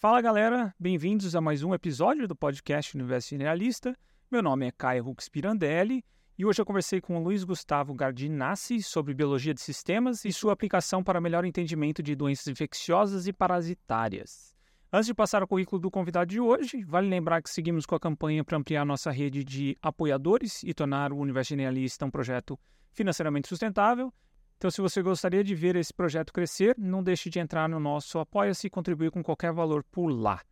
Fala 0.00 0.22
galera, 0.22 0.74
bem-vindos 0.80 1.36
a 1.36 1.42
mais 1.42 1.62
um 1.62 1.74
episódio 1.74 2.26
do 2.26 2.34
podcast 2.34 2.96
Universo 2.96 3.28
Generalista. 3.28 3.94
Meu 4.30 4.42
nome 4.42 4.66
é 4.66 4.72
Caio 4.72 5.06
Hux 5.06 5.28
Pirandelli 5.28 6.02
e 6.38 6.46
hoje 6.46 6.58
eu 6.58 6.64
conversei 6.64 7.02
com 7.02 7.18
o 7.18 7.22
Luiz 7.22 7.44
Gustavo 7.44 7.92
Gardinassi 7.92 8.82
sobre 8.82 9.12
biologia 9.12 9.52
de 9.52 9.60
sistemas 9.60 10.24
e 10.24 10.32
sua 10.32 10.54
aplicação 10.54 11.04
para 11.04 11.20
melhor 11.20 11.44
entendimento 11.44 12.02
de 12.02 12.16
doenças 12.16 12.46
infecciosas 12.46 13.26
e 13.26 13.32
parasitárias. 13.34 14.56
Antes 14.90 15.08
de 15.08 15.12
passar 15.12 15.42
ao 15.42 15.48
currículo 15.48 15.78
do 15.78 15.90
convidado 15.90 16.30
de 16.30 16.40
hoje, 16.40 16.82
vale 16.82 17.06
lembrar 17.06 17.42
que 17.42 17.50
seguimos 17.50 17.84
com 17.84 17.94
a 17.94 18.00
campanha 18.00 18.42
para 18.42 18.56
ampliar 18.56 18.86
nossa 18.86 19.10
rede 19.10 19.44
de 19.44 19.76
apoiadores 19.82 20.62
e 20.62 20.72
tornar 20.72 21.12
o 21.12 21.18
Universo 21.18 21.50
Generalista 21.50 22.06
um 22.06 22.10
projeto 22.10 22.58
financeiramente 22.94 23.48
sustentável. 23.48 24.10
Então, 24.60 24.70
se 24.70 24.82
você 24.82 25.00
gostaria 25.00 25.42
de 25.42 25.54
ver 25.54 25.74
esse 25.74 25.90
projeto 25.90 26.34
crescer, 26.34 26.74
não 26.76 27.02
deixe 27.02 27.30
de 27.30 27.38
entrar 27.38 27.66
no 27.66 27.80
nosso 27.80 28.18
Apoia-se 28.18 28.66
e 28.66 28.70
contribuir 28.70 29.10
com 29.10 29.22
qualquer 29.22 29.54
valor 29.54 29.82
por 29.82 30.08
lá. 30.08 30.42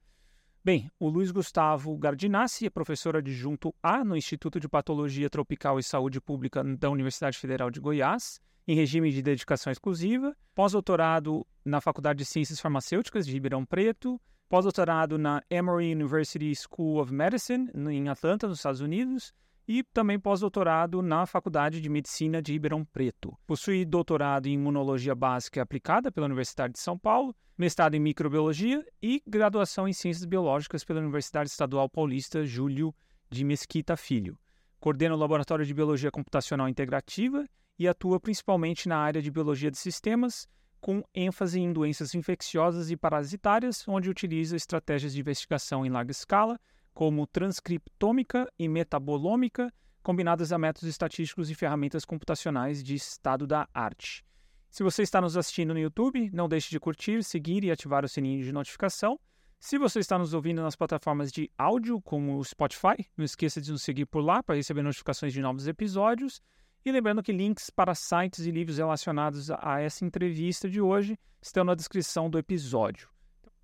Bem, 0.64 0.90
o 0.98 1.10
Luiz 1.10 1.30
Gustavo 1.30 1.94
Gardinassi 1.98 2.64
é 2.64 2.70
professor 2.70 3.18
adjunto 3.18 3.74
A 3.82 4.02
no 4.02 4.16
Instituto 4.16 4.58
de 4.58 4.66
Patologia 4.66 5.28
Tropical 5.28 5.78
e 5.78 5.82
Saúde 5.82 6.22
Pública 6.22 6.64
da 6.64 6.88
Universidade 6.88 7.36
Federal 7.36 7.70
de 7.70 7.80
Goiás, 7.80 8.40
em 8.66 8.74
regime 8.74 9.12
de 9.12 9.20
dedicação 9.20 9.70
exclusiva, 9.70 10.34
pós-doutorado 10.54 11.46
na 11.62 11.78
Faculdade 11.78 12.20
de 12.20 12.24
Ciências 12.24 12.60
Farmacêuticas 12.60 13.26
de 13.26 13.32
Ribeirão 13.34 13.62
Preto, 13.66 14.18
pós-doutorado 14.48 15.18
na 15.18 15.42
Emory 15.50 15.92
University 15.92 16.50
School 16.54 16.98
of 16.98 17.12
Medicine, 17.12 17.70
em 17.74 18.08
Atlanta, 18.08 18.48
nos 18.48 18.56
Estados 18.56 18.80
Unidos, 18.80 19.34
e 19.68 19.82
também 19.82 20.18
pós-doutorado 20.18 21.02
na 21.02 21.26
Faculdade 21.26 21.78
de 21.78 21.90
Medicina 21.90 22.40
de 22.40 22.52
Ribeirão 22.52 22.86
Preto. 22.86 23.36
Possui 23.46 23.84
doutorado 23.84 24.46
em 24.46 24.54
Imunologia 24.54 25.14
Básica 25.14 25.60
Aplicada 25.60 26.10
pela 26.10 26.24
Universidade 26.24 26.72
de 26.72 26.78
São 26.78 26.98
Paulo, 26.98 27.36
mestrado 27.56 27.94
em 27.94 28.00
Microbiologia 28.00 28.82
e 29.02 29.22
graduação 29.26 29.86
em 29.86 29.92
Ciências 29.92 30.24
Biológicas 30.24 30.84
pela 30.84 31.00
Universidade 31.00 31.50
Estadual 31.50 31.86
Paulista 31.86 32.46
Júlio 32.46 32.94
de 33.28 33.44
Mesquita 33.44 33.94
Filho. 33.94 34.38
Coordena 34.80 35.14
o 35.14 35.18
Laboratório 35.18 35.66
de 35.66 35.74
Biologia 35.74 36.10
Computacional 36.10 36.66
Integrativa 36.66 37.44
e 37.78 37.86
atua 37.86 38.18
principalmente 38.18 38.88
na 38.88 38.96
área 38.96 39.20
de 39.20 39.30
Biologia 39.30 39.70
de 39.70 39.76
Sistemas, 39.76 40.48
com 40.80 41.02
ênfase 41.14 41.60
em 41.60 41.72
doenças 41.72 42.14
infecciosas 42.14 42.90
e 42.90 42.96
parasitárias, 42.96 43.86
onde 43.86 44.08
utiliza 44.08 44.56
estratégias 44.56 45.12
de 45.12 45.20
investigação 45.20 45.84
em 45.84 45.90
larga 45.90 46.12
escala, 46.12 46.58
como 46.98 47.28
transcriptômica 47.28 48.52
e 48.58 48.66
metabolômica, 48.66 49.72
combinadas 50.02 50.50
a 50.50 50.58
métodos 50.58 50.88
estatísticos 50.88 51.48
e 51.48 51.54
ferramentas 51.54 52.04
computacionais 52.04 52.82
de 52.82 52.96
estado 52.96 53.46
da 53.46 53.68
arte. 53.72 54.24
Se 54.68 54.82
você 54.82 55.04
está 55.04 55.20
nos 55.20 55.36
assistindo 55.36 55.72
no 55.72 55.78
YouTube, 55.78 56.28
não 56.32 56.48
deixe 56.48 56.70
de 56.70 56.80
curtir, 56.80 57.22
seguir 57.22 57.62
e 57.62 57.70
ativar 57.70 58.04
o 58.04 58.08
sininho 58.08 58.42
de 58.42 58.50
notificação. 58.50 59.16
Se 59.60 59.78
você 59.78 60.00
está 60.00 60.18
nos 60.18 60.34
ouvindo 60.34 60.60
nas 60.60 60.74
plataformas 60.74 61.30
de 61.30 61.48
áudio, 61.56 62.00
como 62.00 62.36
o 62.36 62.44
Spotify, 62.44 63.06
não 63.16 63.24
esqueça 63.24 63.60
de 63.60 63.70
nos 63.70 63.84
seguir 63.84 64.06
por 64.06 64.20
lá 64.20 64.42
para 64.42 64.56
receber 64.56 64.82
notificações 64.82 65.32
de 65.32 65.40
novos 65.40 65.68
episódios. 65.68 66.42
E 66.84 66.90
lembrando 66.90 67.22
que 67.22 67.30
links 67.30 67.70
para 67.70 67.94
sites 67.94 68.44
e 68.44 68.50
livros 68.50 68.78
relacionados 68.78 69.52
a 69.52 69.80
essa 69.80 70.04
entrevista 70.04 70.68
de 70.68 70.80
hoje 70.80 71.16
estão 71.40 71.62
na 71.62 71.76
descrição 71.76 72.28
do 72.28 72.40
episódio. 72.40 73.08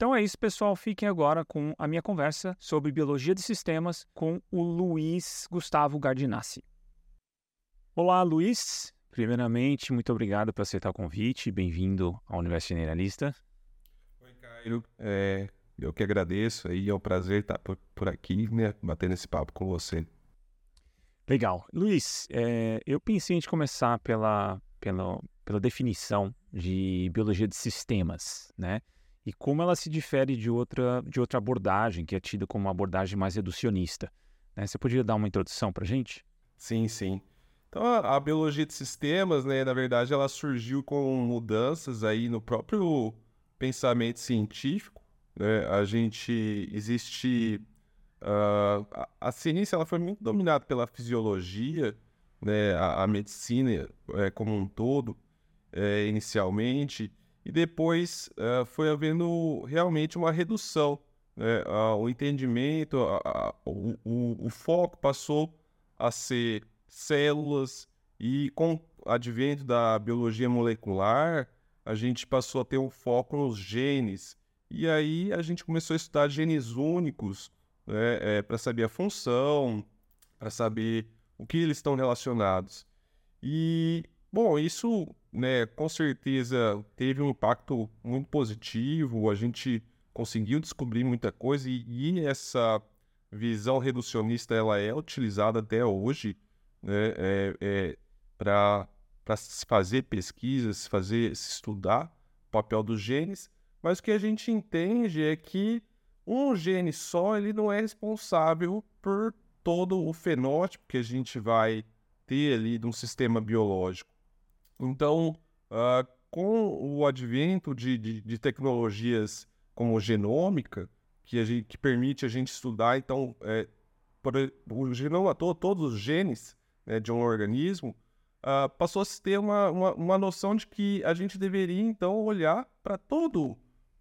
Então 0.05 0.15
é 0.15 0.23
isso, 0.23 0.39
pessoal. 0.39 0.77
Fiquem 0.77 1.09
agora 1.09 1.47
com 1.47 1.75
a 1.79 1.89
minha 1.89 2.03
conversa 2.03 2.55
sobre 2.61 2.93
biologia 2.93 3.35
de 3.35 3.41
sistemas 3.41 4.05
com 4.13 4.39
o 4.51 4.63
Luiz 4.63 5.49
Gustavo 5.51 5.99
Gardinassi. 5.99 6.63
Olá, 7.97 8.23
Luiz. 8.23 8.93
Primeiramente, 9.11 9.95
muito 9.95 10.13
obrigado 10.13 10.53
por 10.53 10.61
aceitar 10.61 10.91
o 10.91 10.93
convite. 10.93 11.51
Bem-vindo 11.51 12.21
ao 12.27 12.41
Universo 12.41 12.69
Generalista. 12.69 13.35
Oi, 14.21 14.35
Caio. 14.35 14.85
É, 14.99 15.49
eu 15.79 15.91
que 15.91 16.03
agradeço. 16.03 16.69
Aí 16.69 16.91
é 16.91 16.95
um 16.95 17.01
prazer 17.01 17.41
estar 17.41 17.59
por, 17.61 17.79
por 17.95 18.07
aqui, 18.07 18.47
né, 18.55 18.75
batendo 18.83 19.15
esse 19.15 19.27
papo 19.27 19.55
com 19.55 19.65
você. 19.65 20.07
Legal. 21.27 21.65
Luiz, 21.73 22.29
é, 22.31 22.79
eu 22.85 23.01
pensei 23.01 23.39
em 23.39 23.41
começar 23.41 23.99
pela, 24.01 24.61
pela, 24.79 25.19
pela 25.47 25.59
definição 25.59 26.35
de 26.53 27.11
biologia 27.11 27.49
de 27.49 27.57
sistemas, 27.57 28.53
né? 28.59 28.83
E 29.27 29.33
como 29.33 29.63
ela 29.63 29.75
se 29.75 29.89
difere 29.89 30.37
de 30.37 30.51
outra, 30.51 31.03
de 31.07 31.19
outra 31.19 31.39
abordagem, 31.39 32.05
que 32.05 32.15
é 32.15 32.21
tida 32.21 32.47
como 32.47 32.65
uma 32.65 32.71
abordagem 32.71 33.19
mais 33.19 33.35
reducionista. 33.37 34.13
Né? 34.55 34.67
Você 34.67 34.77
poderia 34.77 35.03
dar 35.03 35.15
uma 35.15 35.27
introdução 35.27 35.73
para 35.73 35.85
a 35.85 35.87
gente? 35.87 36.25
Sim, 36.57 36.87
sim. 36.89 37.21
Então, 37.69 37.85
a, 37.85 38.17
a, 38.17 38.21
biologia 38.21 38.67
de 38.67 38.75
sistemas, 38.75 39.45
né, 39.45 39.65
na 39.65 39.73
verdade, 39.73 40.13
ela 40.13 40.29
surgiu 40.29 40.83
com 40.83 41.17
mudanças 41.17 42.05
aí 42.05 42.29
no 42.29 42.41
próprio 42.41 43.13
pensamento 43.59 44.21
científico. 44.21 45.03
Né? 45.35 45.67
A 45.67 45.85
gente 45.85 46.69
existe 46.73 47.61
uh, 48.23 48.87
a, 48.93 49.09
a, 49.21 49.33
ciência 49.33 49.75
ela 49.75 49.87
foi 49.87 49.99
muito 49.99 50.23
dominada 50.23 50.65
pela 50.65 50.87
fisiologia, 50.87 51.97
né? 52.41 52.75
a, 52.75 53.03
a 53.03 53.07
medicina 53.07 53.89
é, 54.15 54.31
como 54.31 54.55
um 54.55 54.69
todo, 54.69 55.17
é, 55.73 56.07
inicialmente 56.07 57.11
e 57.45 57.53
depois 57.53 58.31
uh, 58.39 58.65
foi 58.65 58.89
havendo 58.89 59.63
realmente 59.65 60.17
uma 60.17 60.33
redução. 60.33 60.99
Né? 61.37 61.63
Uh, 61.63 61.97
o 61.97 62.09
entendimento, 62.09 62.97
uh, 62.97 63.55
o, 63.65 63.99
o, 64.05 64.47
o, 64.47 64.51
foco 64.51 64.97
passou 64.97 65.53
a 65.99 66.11
ser 66.11 66.65
células, 66.89 67.89
e 68.19 68.51
com 68.55 68.81
o 69.05 69.11
advento 69.11 69.65
da 69.65 69.99
biologia 69.99 70.49
molecular, 70.49 71.49
a 71.85 71.95
gente 71.95 72.27
passou 72.27 72.61
a 72.61 72.65
ter 72.65 72.79
um 72.79 72.89
foco 72.89 73.37
nos 73.37 73.59
genes. 73.59 74.37
E 74.71 74.89
aí 74.89 75.33
a 75.33 75.43
gente 75.43 75.65
começou 75.65 75.95
a 75.95 75.97
estudar 75.97 76.29
genes 76.29 76.71
únicos 76.71 77.51
né? 77.87 78.39
é, 78.39 78.43
para 78.43 78.57
saber 78.57 78.85
a 78.85 78.89
função, 78.89 79.85
para 80.39 80.51
saber 80.51 81.07
o 81.37 81.47
que 81.47 81.59
eles 81.59 81.79
estão 81.79 81.95
relacionados. 81.95 82.87
E, 83.43 84.05
bom, 84.35 84.59
isso 84.59 85.07
né, 85.33 85.65
com 85.65 85.89
certeza 85.89 86.85
teve 86.97 87.23
um 87.23 87.31
impacto 87.31 87.89
muito 88.03 88.29
positivo, 88.29 89.31
a 89.31 89.35
gente 89.35 89.81
conseguiu 90.13 90.59
descobrir 90.59 91.05
muita 91.05 91.31
coisa 91.31 91.71
e, 91.71 91.85
e 91.87 92.27
essa 92.27 92.83
visão 93.31 93.79
reducionista 93.79 94.55
ela 94.55 94.79
é 94.79 94.93
utilizada 94.93 95.61
até 95.61 95.85
hoje 95.85 96.37
né, 96.83 97.15
é, 97.17 97.57
é, 97.61 97.99
para 98.37 98.89
fazer 99.67 100.03
pesquisas, 100.03 100.87
fazer 100.87 101.31
estudar 101.31 102.13
o 102.49 102.51
papel 102.51 102.83
dos 102.83 103.01
genes, 103.01 103.49
mas 103.81 104.01
o 104.01 104.03
que 104.03 104.11
a 104.11 104.19
gente 104.19 104.51
entende 104.51 105.23
é 105.23 105.37
que 105.37 105.81
um 106.27 106.57
gene 106.57 106.93
só 106.93 107.37
ele 107.39 107.53
não 107.53 107.71
é 107.71 107.81
responsável 107.81 108.85
por 109.01 109.33
todo 109.63 110.05
o 110.05 110.13
fenótipo 110.13 110.85
que 110.89 110.97
a 110.97 111.03
gente 111.03 111.39
vai 111.39 111.85
ter 112.27 112.55
ali 112.55 112.79
de 112.79 112.87
um 112.87 112.93
sistema 112.93 113.41
biológico. 113.41 114.14
Então, 114.79 115.37
uh, 115.71 116.07
com 116.31 116.99
o 116.99 117.07
advento 117.07 117.75
de, 117.75 117.97
de, 117.97 118.21
de, 118.21 118.39
tecnologias 118.39 119.47
como 119.75 120.01
genômica, 120.01 120.91
que, 121.25 121.39
a 121.39 121.45
gente, 121.45 121.65
que 121.65 121.79
permite 121.79 122.25
a 122.27 122.29
gente 122.29 122.49
estudar, 122.49 122.99
então, 122.99 123.37
é, 123.43 123.69
por, 124.23 124.35
o 124.71 124.93
genoma 124.93 125.35
todo, 125.35 125.55
todos 125.55 125.95
os 125.95 126.01
genes 126.01 126.57
né, 126.85 126.99
de 126.99 127.13
um 127.13 127.21
organismo, 127.21 127.95
uh, 128.45 128.69
passou 128.77 129.03
a 129.03 129.05
se 129.05 129.23
ter 129.23 129.39
uma, 129.39 129.71
uma, 129.71 129.95
uma, 129.95 130.19
noção 130.19 130.57
de 130.57 130.67
que 130.67 131.05
a 131.05 131.15
gente 131.15 131.39
deveria, 131.39 131.83
então, 131.83 132.25
olhar 132.25 132.69
para 132.83 132.99
todo 132.99 133.57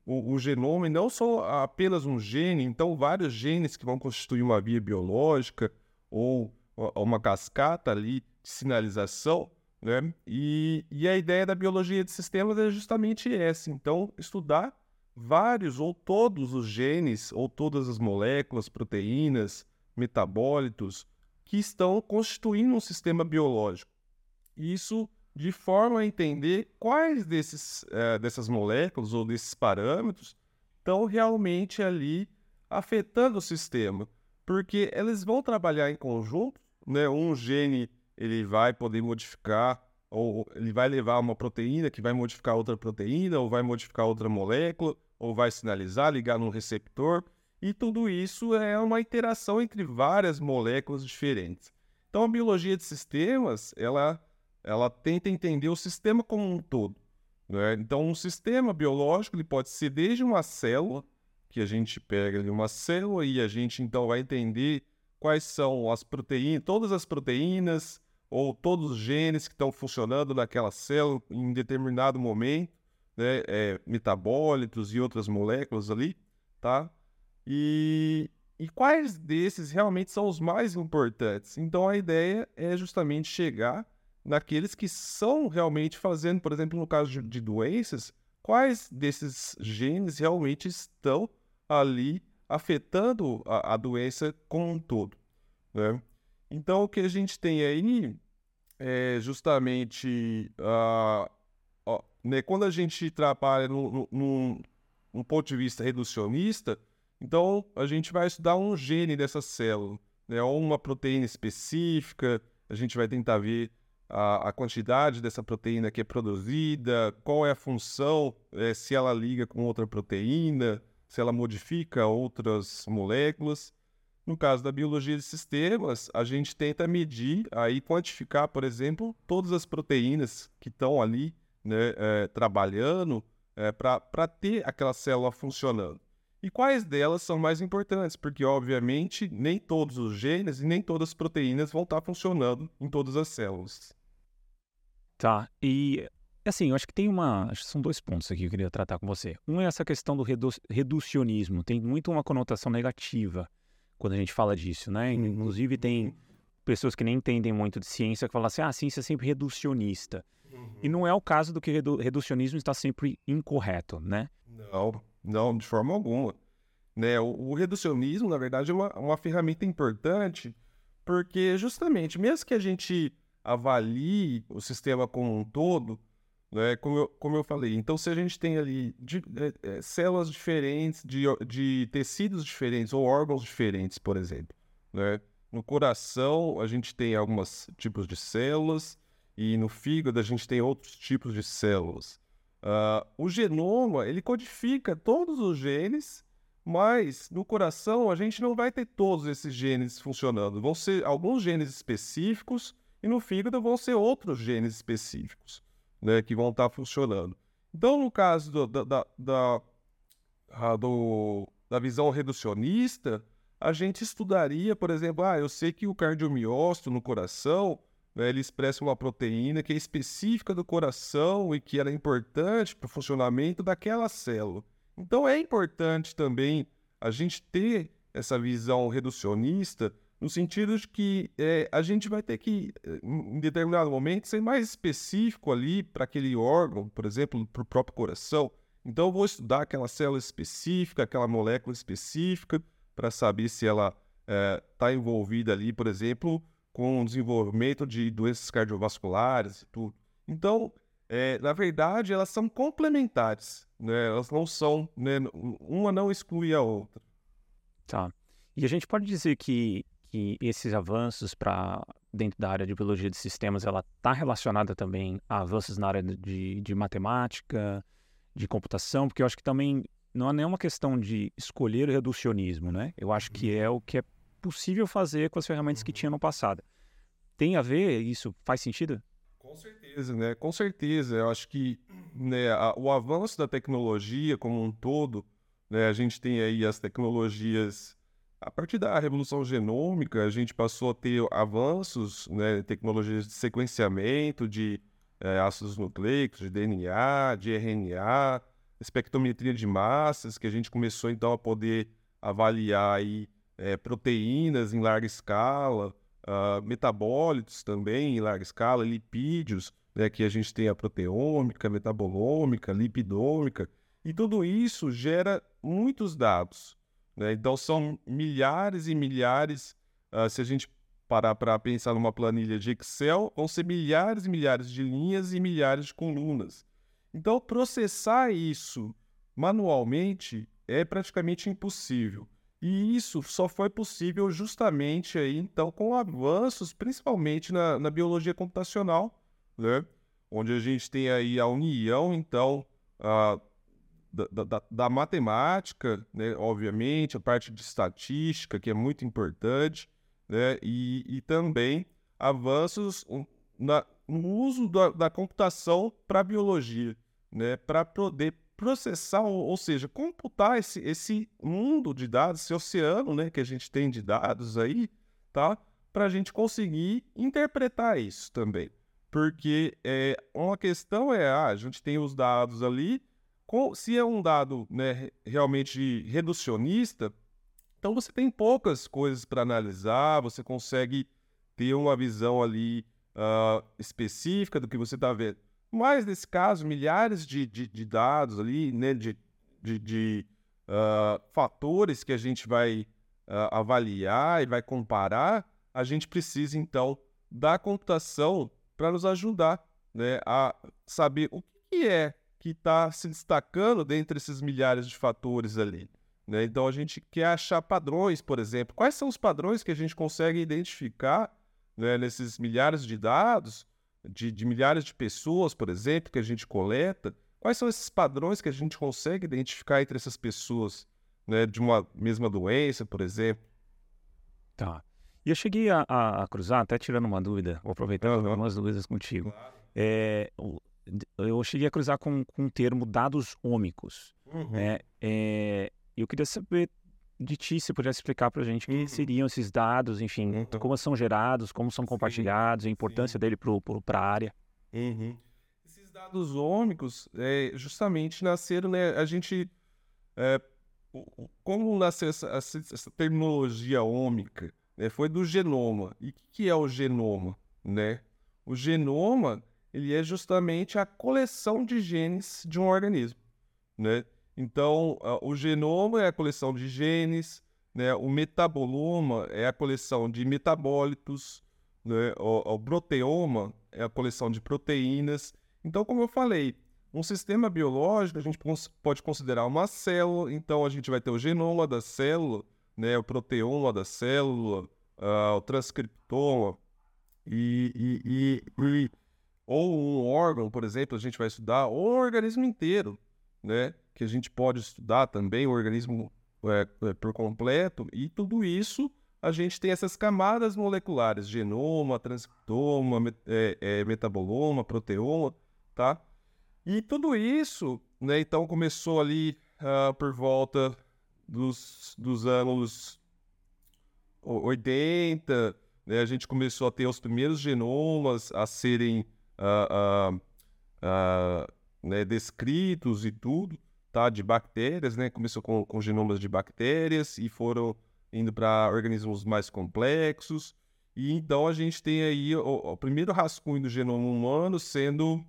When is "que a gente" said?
61.50-62.00, 96.90-97.40, 172.46-173.12, 300.38-300.70, 310.10-310.54, 363.30-363.72, 392.04-392.48, 409.64-409.96, 416.12-416.46, 418.42-418.78, 493.94-494.30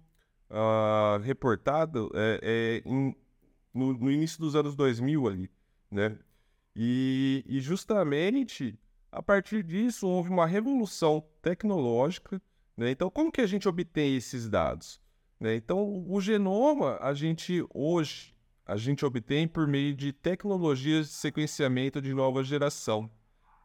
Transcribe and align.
uh, 0.50 1.18
reportado 1.22 2.10
é, 2.14 2.40
é 2.42 2.88
em, 2.88 3.14
no, 3.72 3.92
no, 3.94 4.10
início 4.10 4.40
dos 4.40 4.56
anos 4.56 4.74
2000 4.74 5.28
ali, 5.28 5.50
né? 5.90 6.18
E, 6.76 7.44
e 7.46 7.60
justamente 7.60 8.78
a 9.12 9.22
partir 9.22 9.62
disso 9.62 10.08
houve 10.08 10.30
uma 10.30 10.46
revolução 10.46 11.24
tecnológica, 11.40 12.40
né? 12.76 12.90
Então 12.90 13.10
como 13.10 13.32
que 13.32 13.40
a 13.40 13.46
gente 13.46 13.68
obtém 13.68 14.16
esses 14.16 14.48
dados? 14.48 15.00
Né? 15.38 15.56
Então 15.56 16.04
o 16.08 16.20
genoma 16.20 16.98
a 17.00 17.14
gente 17.14 17.64
hoje 17.72 18.34
a 18.66 18.76
gente 18.76 19.04
obtém 19.04 19.46
por 19.46 19.66
meio 19.66 19.94
de 19.94 20.12
tecnologias 20.12 21.08
de 21.08 21.12
sequenciamento 21.14 22.00
de 22.00 22.14
nova 22.14 22.42
geração. 22.42 23.10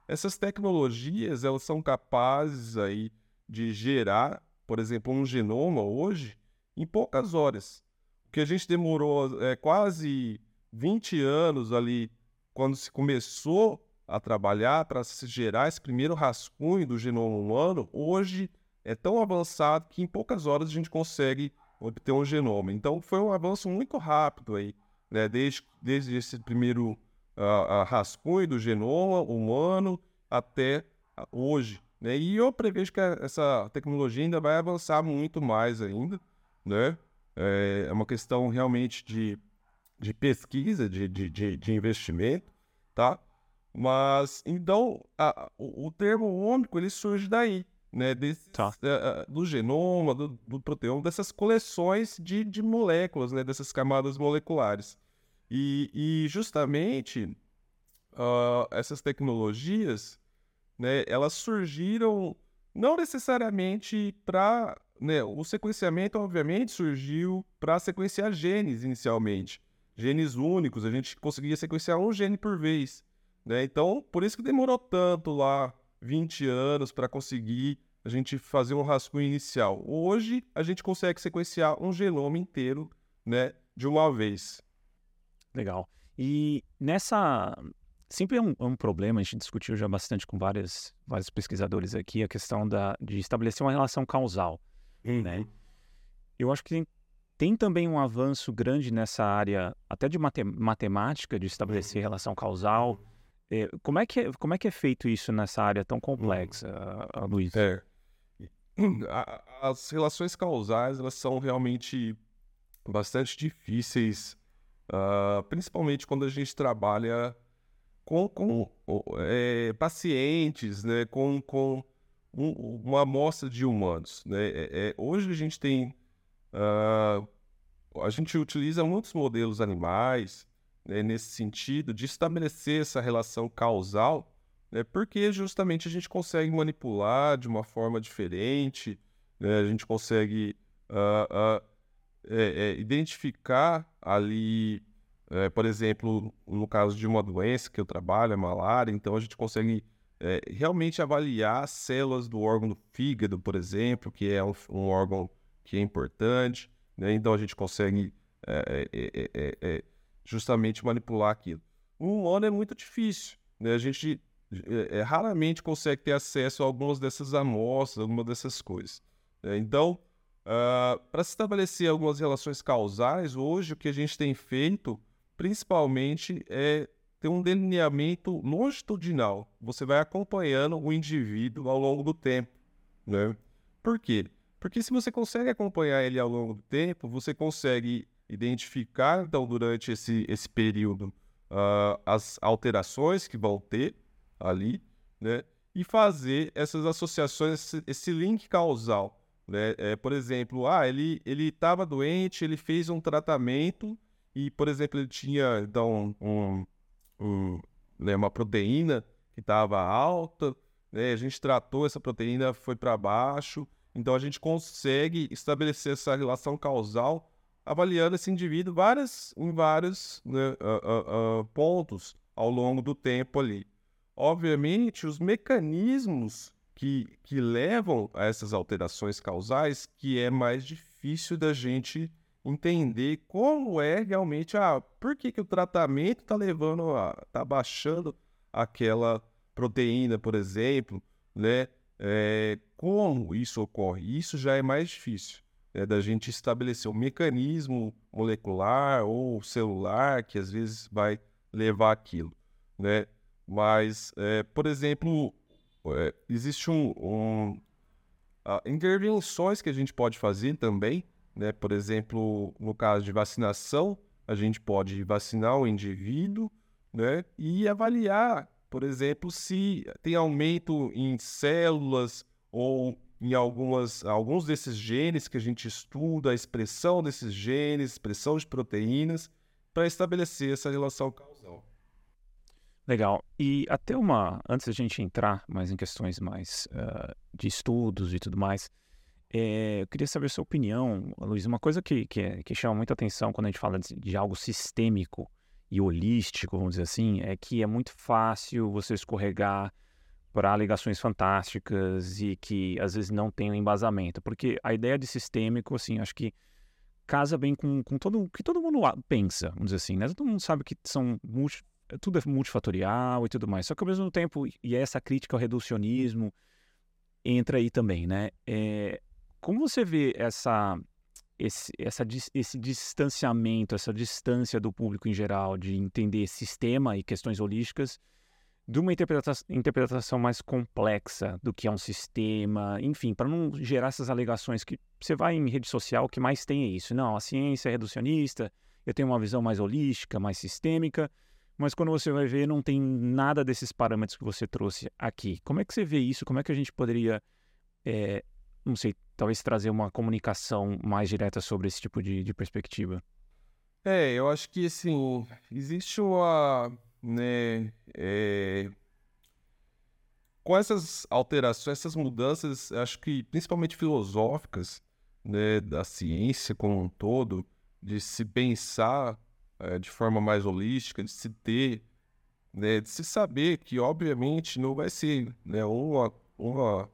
Essas 0.08 0.38
tecnologias 0.38 1.44
elas 1.44 1.64
são 1.64 1.82
capazes 1.82 2.78
aí 2.78 3.12
de 3.48 3.72
gerar, 3.72 4.44
por 4.68 4.80
exemplo, 4.80 5.14
um 5.14 5.26
genoma 5.26 5.82
hoje 5.82 6.38
em 6.76 6.86
poucas 6.86 7.34
horas. 7.34 7.84
O 8.28 8.32
que 8.32 8.40
a 8.40 8.46
gente 8.46 8.68
demorou 8.68 9.42
é, 9.42 9.56
quase 9.56 10.40
20 10.72 11.22
anos 11.22 11.72
ali, 11.72 12.12
quando 12.54 12.76
se 12.76 12.92
começou 12.92 13.84
a 14.08 14.20
trabalhar 14.20 14.86
para 14.86 15.02
gerar 15.24 15.68
esse 15.68 15.80
primeiro 15.80 16.14
rascunho 16.14 16.86
do 16.86 16.98
genoma 16.98 17.36
humano, 17.36 17.88
hoje 17.92 18.50
é 18.90 18.96
tão 18.96 19.22
avançado 19.22 19.86
que 19.88 20.02
em 20.02 20.08
poucas 20.08 20.48
horas 20.48 20.68
a 20.68 20.74
gente 20.74 20.90
consegue 20.90 21.54
obter 21.80 22.12
um 22.12 22.26
genoma. 22.26 22.74
Então 22.74 23.00
foi 23.00 23.20
um 23.20 23.32
avanço 23.32 23.70
muito 23.70 24.00
rápido 24.00 24.56
aí 24.56 24.74
né, 25.12 25.30
desde, 25.30 25.64
desde 25.80 26.16
esse 26.16 26.40
primeiro 26.40 26.98
uh, 27.38 27.84
rascunho 27.86 28.48
do 28.48 28.58
genoma 28.58 29.22
humano 29.22 30.00
até 30.28 30.84
hoje. 31.32 31.80
Né? 32.02 32.18
E 32.18 32.36
eu 32.36 32.52
prevejo 32.52 32.92
que 32.92 33.00
essa 33.00 33.70
tecnologia 33.72 34.24
ainda 34.24 34.40
vai 34.40 34.56
avançar 34.56 35.04
muito 35.04 35.40
mais 35.40 35.84
ainda. 35.84 36.20
Né? 36.66 36.98
É, 37.36 37.86
é 37.90 37.94
uma 37.94 38.08
questão 38.08 38.48
realmente 38.50 39.06
de, 39.06 39.38
de 40.00 40.16
pesquisa, 40.16 40.90
de, 40.90 41.08
de, 41.08 41.58
de, 41.58 41.74
investimento, 41.74 42.52
tá? 42.96 43.20
Mas, 43.72 44.42
então, 44.48 45.06
a, 45.16 45.48
o, 45.58 45.88
o 45.88 45.92
termo 45.92 46.26
ômico, 46.40 46.78
ele 46.80 46.90
surge 46.90 47.28
daí, 47.30 47.66
né, 47.92 48.14
desse, 48.14 48.50
tá. 48.52 48.70
uh, 48.70 49.32
do 49.32 49.46
genoma, 49.46 50.14
do, 50.14 50.40
do 50.48 50.60
proteoma, 50.60 51.02
dessas 51.02 51.32
coleções 51.32 52.18
de, 52.22 52.44
de 52.44 52.62
moléculas, 52.62 53.32
né, 53.32 53.44
dessas 53.44 53.72
camadas 53.72 54.18
moleculares. 54.18 54.98
E, 55.50 55.90
e 55.94 56.28
justamente 56.28 57.26
uh, 58.14 58.68
essas 58.72 59.02
tecnologias, 59.02 60.20
né, 60.78 61.04
elas 61.08 61.34
surgiram 61.34 62.36
não 62.74 62.96
necessariamente 62.96 64.16
para. 64.26 64.80
Né, 65.02 65.24
o 65.24 65.46
sequenciamento, 65.46 66.20
obviamente, 66.20 66.74
surgiu 66.74 67.46
para 67.58 67.80
sequenciar 67.80 68.34
genes 68.34 68.84
inicialmente. 68.84 69.62
Genes 69.96 70.36
únicos, 70.36 70.84
a 70.84 70.92
gente 70.92 71.16
conseguia 71.16 71.56
sequenciar 71.56 71.98
um 71.98 72.12
gene 72.12 72.38
por 72.38 72.60
vez. 72.60 73.02
Né? 73.46 73.64
Então, 73.64 74.04
por 74.12 74.26
isso 74.26 74.36
que 74.36 74.44
demorou 74.44 74.78
tanto 74.78 75.32
lá 75.32 75.74
20 76.02 76.48
anos 76.48 76.92
para 76.92 77.08
conseguir 77.08 77.80
a 78.04 78.10
gente 78.10 78.38
fazer 78.38 78.74
um 78.74 78.82
rascunho 78.82 79.28
inicial. 79.28 79.84
Hoje 79.86 80.44
a 80.56 80.64
gente 80.64 80.82
consegue 80.82 81.20
sequenciar 81.20 81.82
um 81.82 81.92
genoma 81.92 82.38
inteiro, 82.38 82.90
né, 83.26 83.54
de 83.76 83.88
uma 83.88 84.12
vez. 84.12 84.62
Legal. 85.54 85.90
E 86.18 86.64
nessa. 86.80 87.58
Sempre 88.12 88.38
é 88.38 88.42
um, 88.42 88.56
é 88.58 88.64
um, 88.64 88.76
problema, 88.76 89.20
a 89.20 89.24
gente 89.24 89.38
discutiu 89.38 89.76
já 89.76 89.88
bastante 89.88 90.26
com 90.26 90.36
várias, 90.36 90.92
vários 91.06 91.30
pesquisadores 91.30 91.94
aqui, 91.94 92.24
a 92.24 92.28
questão 92.28 92.68
da, 92.68 92.98
de 93.00 93.20
estabelecer 93.20 93.64
uma 93.64 93.72
relação 93.72 94.04
causal. 94.04 94.60
Uhum. 95.06 95.22
Né? 95.22 95.46
Eu 96.40 96.52
acho 96.52 96.64
que 96.64 96.70
tem 96.70 96.88
tem 97.40 97.56
também 97.56 97.88
um 97.88 97.98
avanço 97.98 98.52
grande 98.52 98.92
nessa 98.92 99.24
área, 99.24 99.74
até 99.90 100.10
de 100.10 100.20
mate 100.20 100.44
matemática, 100.44 101.40
de 101.40 101.48
estabelecer 101.48 102.02
relação 102.02 102.36
causal. 102.36 103.00
É, 103.52 103.68
como, 103.82 104.00
é 104.00 104.06
que 104.06 104.20
é, 104.20 104.32
como 104.40 104.54
é 104.54 104.58
que 104.58 104.68
é 104.68 104.72
feito 104.72 105.10
isso 105.10 105.32
nessa 105.32 105.64
área 105.64 105.84
tão 105.84 106.00
complexa, 106.00 106.68
hum. 107.18 107.26
Luiz? 107.26 107.56
É. 107.56 107.82
As 109.62 109.90
relações 109.90 110.36
causais, 110.36 111.00
elas 111.00 111.16
são 111.16 111.40
realmente 111.40 112.16
bastante 112.88 113.38
difíceis, 113.38 114.38
uh, 114.92 115.44
principalmente 115.44 116.08
quando 116.08 116.26
a 116.26 116.30
gente 116.30 116.56
trabalha 116.56 117.36
com, 118.06 118.28
com 118.30 118.72
é, 119.18 119.74
pacientes, 119.74 120.84
né, 120.84 121.06
com, 121.06 121.42
com 121.42 121.84
um, 122.34 122.82
uma 122.84 123.02
amostra 123.02 123.50
de 123.50 123.66
humanos. 123.66 124.24
Né? 124.26 124.48
É, 124.48 124.70
é, 124.72 124.96
hoje 124.98 125.30
a 125.30 125.36
gente 125.36 125.60
tem 125.60 125.94
Uh, 126.54 127.28
a 128.02 128.10
gente 128.10 128.38
utiliza 128.38 128.84
muitos 128.84 129.14
modelos 129.14 129.62
animais 129.62 130.48
né, 130.90 131.04
nesse 131.04 131.30
sentido 131.30 131.94
de 131.94 132.06
estabelecer 132.06 132.82
essa 132.82 133.00
relação 133.00 133.48
causal, 133.48 134.34
né, 134.72 134.84
porque 134.84 135.32
justamente 135.32 135.88
a 135.88 135.92
gente 135.92 136.10
consegue 136.10 136.50
manipular 136.50 137.38
de 137.38 137.48
uma 137.48 137.64
forma 137.64 138.02
diferente, 138.02 139.00
né, 139.40 139.60
a 139.60 139.66
gente 139.66 139.86
consegue 139.86 140.56
uh, 140.90 141.60
uh, 141.60 141.64
é, 142.28 142.72
é, 142.72 142.80
identificar 142.80 143.88
ali, 144.02 144.82
é, 145.30 145.48
por 145.50 145.64
exemplo, 145.64 146.34
no 146.48 146.68
caso 146.68 146.98
de 146.98 147.06
uma 147.06 147.22
doença 147.22 147.70
que 147.70 147.80
eu 147.80 147.86
trabalho, 147.86 148.34
a 148.34 148.38
malária, 148.38 148.92
então 148.92 149.16
a 149.16 149.20
gente 149.20 149.38
consegue 149.38 149.84
é, 150.20 150.42
realmente 150.48 151.04
avaliar 151.04 151.68
células 151.68 152.28
do 152.28 152.42
órgão 152.42 152.68
do 152.68 152.78
fígado, 152.92 153.40
por 153.40 153.56
exemplo, 153.56 154.12
que 154.12 154.34
é 154.34 154.44
um, 154.44 154.54
um 154.70 154.88
órgão 154.88 155.30
que 155.64 155.78
é 155.78 155.80
importante, 155.80 156.70
né? 156.98 157.14
então 157.14 157.32
a 157.32 157.38
gente 157.38 157.56
consegue 157.56 158.12
é, 158.48 158.90
é, 158.92 159.56
é, 159.62 159.84
justamente 160.30 160.86
manipular 160.86 161.32
aquilo. 161.32 161.62
Um 162.00 162.22
humano 162.22 162.46
é 162.46 162.50
muito 162.50 162.76
difícil, 162.76 163.38
né? 163.60 163.74
a 163.74 163.78
gente 163.78 164.22
raramente 165.06 165.62
consegue 165.62 166.04
ter 166.04 166.12
acesso 166.12 166.64
a 166.64 166.66
algumas 166.66 167.00
dessas 167.00 167.34
amostras, 167.34 168.02
algumas 168.02 168.26
dessas 168.26 168.62
coisas. 168.62 169.02
Né? 169.42 169.58
Então, 169.58 170.00
uh, 170.46 171.00
para 171.12 171.24
se 171.24 171.32
estabelecer 171.32 171.90
algumas 171.90 172.20
relações 172.20 172.62
causais, 172.62 173.36
hoje 173.36 173.74
o 173.74 173.76
que 173.76 173.90
a 173.90 173.94
gente 173.94 174.18
tem 174.18 174.34
feito, 174.34 175.00
principalmente, 175.36 176.44
é 176.48 176.88
ter 177.20 177.28
um 177.28 177.42
delineamento 177.42 178.40
longitudinal. 178.42 179.52
Você 179.60 179.84
vai 179.84 180.00
acompanhando 180.00 180.80
o 180.80 180.94
indivíduo 180.94 181.70
ao 181.70 181.78
longo 181.78 182.04
do 182.04 182.14
tempo. 182.14 182.52
Né? 183.06 183.36
Por 183.82 184.00
quê? 184.00 184.26
Porque 184.60 184.82
se 184.82 184.92
você 184.92 185.12
consegue 185.12 185.50
acompanhar 185.50 186.04
ele 186.04 186.20
ao 186.20 186.30
longo 186.30 186.54
do 186.54 186.62
tempo, 186.64 187.08
você 187.08 187.34
consegue 187.34 188.08
identificar, 188.30 189.24
então, 189.24 189.46
durante 189.46 189.92
esse, 189.92 190.26
esse 190.30 190.48
período, 190.48 191.14
uh, 191.50 192.00
as 192.06 192.38
alterações 192.42 193.28
que 193.28 193.38
vão 193.38 193.60
ter 193.60 193.96
ali, 194.40 194.82
né? 195.20 195.44
E 195.74 195.84
fazer 195.84 196.52
essas 196.56 196.86
associações, 196.86 197.54
esse, 197.54 197.84
esse 197.88 198.12
link 198.12 198.48
causal. 198.48 199.20
Né? 199.48 199.74
É, 199.78 199.96
por 199.96 200.12
exemplo, 200.14 200.68
ah, 200.68 200.88
ele 200.88 201.22
estava 201.26 201.86
doente, 201.86 202.44
ele 202.44 202.58
fez 202.58 202.90
um 202.90 203.02
tratamento 203.02 203.98
e, 204.36 204.52
por 204.52 204.68
exemplo, 204.68 205.00
ele 205.00 205.08
tinha, 205.08 205.60
então, 205.62 206.16
um, 206.22 206.66
um, 207.20 207.60
né, 207.98 208.16
uma 208.16 208.30
proteína 208.30 209.04
que 209.34 209.40
estava 209.40 209.80
alta, 209.80 210.56
né? 210.92 211.14
a 211.14 211.16
gente 211.16 211.40
tratou 211.42 211.86
essa 211.86 212.00
proteína, 212.00 212.54
foi 212.54 212.76
para 212.76 212.96
baixo, 212.98 213.68
então 213.96 214.14
a 214.14 214.20
gente 214.20 214.40
consegue 214.40 215.28
estabelecer 215.32 215.94
essa 215.94 216.16
relação 216.16 216.58
causal 216.58 217.32
avaliando 217.70 218.16
esse 218.16 218.32
indivíduo 218.32 218.74
várias, 218.74 219.32
em 219.38 219.52
vários 219.52 220.24
né, 220.26 220.58
uh, 220.60 220.88
uh, 220.88 221.40
uh, 221.42 221.46
pontos 221.54 222.16
ao 222.36 222.50
longo 222.50 222.82
do 222.82 222.96
tempo 222.96 223.40
ali. 223.40 223.68
Obviamente, 224.16 225.06
os 225.06 225.20
mecanismos 225.20 226.52
que, 226.74 227.08
que 227.22 227.40
levam 227.40 228.10
a 228.12 228.26
essas 228.26 228.54
alterações 228.54 229.20
causais 229.20 229.86
que 229.86 230.18
é 230.20 230.32
mais 230.32 230.66
difícil 230.66 231.38
da 231.38 231.54
gente 231.54 232.12
entender 232.44 233.24
como 233.28 233.80
é 233.80 234.02
realmente 234.02 234.58
ah, 234.58 234.82
por 235.00 235.16
que, 235.16 235.32
que 235.32 235.42
o 235.42 235.46
tratamento 235.46 236.22
está 236.22 236.36
levando 236.36 236.96
a 236.96 237.16
está 237.28 237.46
baixando 237.46 238.16
aquela 238.52 239.22
proteína, 239.54 240.18
por 240.18 240.34
exemplo, 240.34 241.04
né? 241.36 241.68
É, 242.00 242.58
como 242.76 243.36
isso 243.36 243.62
ocorre? 243.62 244.18
Isso 244.18 244.38
já 244.38 244.56
é 244.56 244.62
mais 244.62 244.90
difícil 244.90 245.44
né, 245.74 245.86
da 245.86 246.02
gente 246.02 246.30
estabelecer 246.30 246.90
um 246.90 246.94
mecanismo 246.94 247.94
molecular 248.12 249.04
ou 249.06 249.42
celular 249.42 250.24
que 250.24 250.38
às 250.38 250.52
vezes 250.52 250.88
vai 250.92 251.20
levar 251.52 251.92
aquilo, 251.92 252.34
né? 252.78 253.06
Mas, 253.48 254.12
é, 254.16 254.44
por 254.44 254.68
exemplo, 254.68 255.34
é, 255.88 256.14
existe 256.30 256.70
um, 256.70 256.94
um 256.98 257.62
uh, 258.46 258.62
intervenções 258.70 259.62
que 259.62 259.70
a 259.70 259.74
gente 259.74 259.94
pode 259.94 260.20
fazer 260.20 260.56
também, 260.58 261.04
né? 261.36 261.52
Por 261.52 261.72
exemplo, 261.72 262.54
no 262.60 262.74
caso 262.76 263.04
de 263.04 263.12
vacinação, 263.12 263.98
a 264.28 264.36
gente 264.36 264.60
pode 264.62 265.04
vacinar 265.04 265.58
o 265.58 265.68
indivíduo, 265.68 266.52
né? 266.94 267.26
E 267.38 267.68
avaliar, 267.68 268.48
por 268.70 268.84
exemplo, 268.84 269.32
se 269.32 269.86
tem 270.02 270.16
aumento 270.16 270.92
em 270.94 271.18
células 271.18 272.24
ou 272.52 272.98
em 273.22 273.34
algumas, 273.34 274.06
alguns 274.06 274.46
desses 274.46 274.76
genes 274.76 275.28
que 275.28 275.38
a 275.38 275.42
gente 275.42 275.68
estuda, 275.68 276.32
a 276.32 276.34
expressão 276.34 277.04
desses 277.04 277.34
genes, 277.34 277.92
expressão 277.92 278.38
de 278.38 278.48
proteínas, 278.48 279.30
para 279.74 279.86
estabelecer 279.86 280.54
essa 280.54 280.70
relação 280.70 281.12
causal. 281.12 281.64
Legal. 282.88 283.24
E 283.38 283.66
até 283.70 283.96
uma, 283.96 284.42
antes 284.50 284.66
da 284.66 284.74
gente 284.74 285.02
entrar 285.02 285.44
mais 285.48 285.70
em 285.70 285.76
questões 285.76 286.20
mais 286.20 286.68
uh, 286.72 287.14
de 287.34 287.48
estudos 287.48 288.14
e 288.14 288.20
tudo 288.20 288.38
mais, 288.38 288.70
é, 289.32 289.82
eu 289.84 289.88
queria 289.88 290.08
saber 290.08 290.26
a 290.26 290.30
sua 290.30 290.42
opinião, 290.42 291.14
Luiz. 291.20 291.46
Uma 291.46 291.60
coisa 291.60 291.84
que, 291.84 292.08
que, 292.08 292.20
é, 292.20 292.42
que 292.42 292.56
chama 292.56 292.76
muita 292.76 292.94
atenção 292.94 293.32
quando 293.32 293.46
a 293.46 293.50
gente 293.50 293.60
fala 293.60 293.78
de, 293.78 293.96
de 293.96 294.18
algo 294.18 294.36
sistêmico 294.36 295.30
e 295.70 295.80
holístico, 295.80 296.58
vamos 296.58 296.74
dizer 296.74 296.84
assim, 296.84 297.22
é 297.22 297.38
que 297.38 297.62
é 297.62 297.68
muito 297.68 297.92
fácil 297.96 298.72
você 298.72 298.96
escorregar 298.96 299.72
para 300.32 300.52
alegações 300.52 301.00
fantásticas 301.00 302.22
e 302.22 302.36
que 302.36 302.80
às 302.80 302.94
vezes 302.94 303.10
não 303.10 303.32
tem 303.32 303.50
um 303.52 303.56
embasamento, 303.56 304.22
porque 304.22 304.58
a 304.64 304.74
ideia 304.74 304.98
de 304.98 305.08
sistêmico, 305.08 305.76
assim, 305.76 306.00
acho 306.00 306.14
que 306.14 306.34
casa 307.08 307.38
bem 307.38 307.56
com, 307.56 307.84
com 307.84 307.98
todo 307.98 308.22
o 308.22 308.30
que 308.30 308.44
todo 308.44 308.62
mundo 308.62 308.80
pensa, 309.08 309.50
vamos 309.50 309.66
dizer 309.66 309.78
assim, 309.78 309.98
né? 309.98 310.08
Todo 310.08 310.28
mundo 310.28 310.40
sabe 310.40 310.64
que 310.64 310.76
são 310.84 311.20
multi, 311.24 311.64
tudo 312.00 312.20
é 312.20 312.22
multifatorial 312.28 313.26
e 313.26 313.30
tudo 313.30 313.48
mais, 313.48 313.66
só 313.66 313.74
que 313.74 313.84
ao 313.84 313.88
mesmo 313.88 314.12
tempo, 314.12 314.46
e 314.64 314.76
essa 314.76 315.02
crítica 315.02 315.36
ao 315.36 315.40
reducionismo 315.40 316.32
entra 317.26 317.58
aí 317.58 317.72
também, 317.72 318.06
né? 318.06 318.30
É, 318.46 319.02
como 319.42 319.60
você 319.60 319.84
vê 319.84 320.14
essa, 320.16 320.80
esse, 321.40 321.72
essa, 321.80 322.06
esse 322.36 322.60
distanciamento, 322.60 323.74
essa 323.74 323.92
distância 323.92 324.60
do 324.60 324.72
público 324.72 325.08
em 325.08 325.14
geral 325.14 325.58
de 325.58 325.76
entender 325.76 326.28
sistema 326.28 326.96
e 326.96 327.02
questões 327.02 327.40
holísticas 327.40 328.00
de 328.70 328.80
uma 328.80 328.94
interpretação, 328.94 329.44
interpretação 329.50 330.20
mais 330.20 330.42
complexa 330.42 331.40
do 331.42 331.52
que 331.52 331.68
é 331.68 331.72
um 331.72 331.78
sistema, 331.78 332.78
enfim, 332.80 333.16
para 333.16 333.28
não 333.28 333.52
gerar 333.56 333.88
essas 333.88 334.12
alegações 334.12 334.64
que 334.64 334.80
você 335.02 335.16
vai 335.16 335.34
em 335.34 335.50
rede 335.50 335.68
social, 335.68 336.06
o 336.06 336.08
que 336.08 336.20
mais 336.20 336.46
tem 336.46 336.66
é 336.66 336.68
isso. 336.68 336.94
Não, 336.94 337.16
a 337.16 337.20
ciência 337.20 337.70
é 337.70 337.72
reducionista, 337.72 338.54
eu 338.86 338.94
tenho 338.94 339.08
uma 339.08 339.20
visão 339.20 339.42
mais 339.42 339.60
holística, 339.60 340.20
mais 340.20 340.38
sistêmica, 340.38 341.10
mas 341.58 341.74
quando 341.74 341.90
você 341.90 342.12
vai 342.12 342.28
ver, 342.28 342.48
não 342.48 342.62
tem 342.62 342.80
nada 342.80 343.44
desses 343.44 343.72
parâmetros 343.72 344.16
que 344.16 344.24
você 344.24 344.46
trouxe 344.46 344.88
aqui. 345.00 345.40
Como 345.44 345.60
é 345.60 345.66
que 345.66 345.74
você 345.74 345.84
vê 345.84 345.98
isso? 345.98 346.24
Como 346.24 346.38
é 346.38 346.44
que 346.44 346.52
a 346.52 346.56
gente 346.56 346.72
poderia, 346.72 347.24
é, 347.84 348.24
não 348.64 348.76
sei, 348.76 348.94
talvez 349.18 349.42
trazer 349.42 349.72
uma 349.72 349.90
comunicação 349.90 350.78
mais 350.84 351.10
direta 351.10 351.42
sobre 351.42 351.68
esse 351.68 351.82
tipo 351.82 352.04
de, 352.04 352.24
de 352.24 352.34
perspectiva? 352.36 353.04
É, 353.84 354.14
eu 354.14 354.30
acho 354.30 354.48
que, 354.52 354.68
assim, 354.68 355.26
existe 355.52 356.00
uma 356.00 356.72
né? 357.02 357.72
É... 357.94 358.70
Com 360.44 360.58
essas 360.58 361.06
alterações, 361.10 361.80
essas 361.80 361.96
mudanças, 361.96 362.72
acho 362.72 363.00
que 363.00 363.24
principalmente 363.24 363.76
filosóficas, 363.76 364.82
né, 365.24 365.60
da 365.60 365.84
ciência 365.84 366.56
como 366.56 366.82
um 366.82 366.90
todo, 366.90 367.46
de 367.82 368.00
se 368.02 368.26
pensar 368.26 369.20
é, 369.60 369.78
de 369.78 369.90
forma 369.90 370.20
mais 370.22 370.46
holística, 370.46 371.04
de 371.04 371.12
se 371.12 371.30
ter, 371.30 371.84
né, 372.54 372.82
de 372.82 372.90
se 372.90 373.04
saber 373.04 373.58
que, 373.58 373.80
obviamente, 373.80 374.60
não 374.60 374.74
vai 374.74 374.90
ser 374.90 375.36
né, 375.46 375.64
uma, 375.66 376.12
uma, 376.38 376.90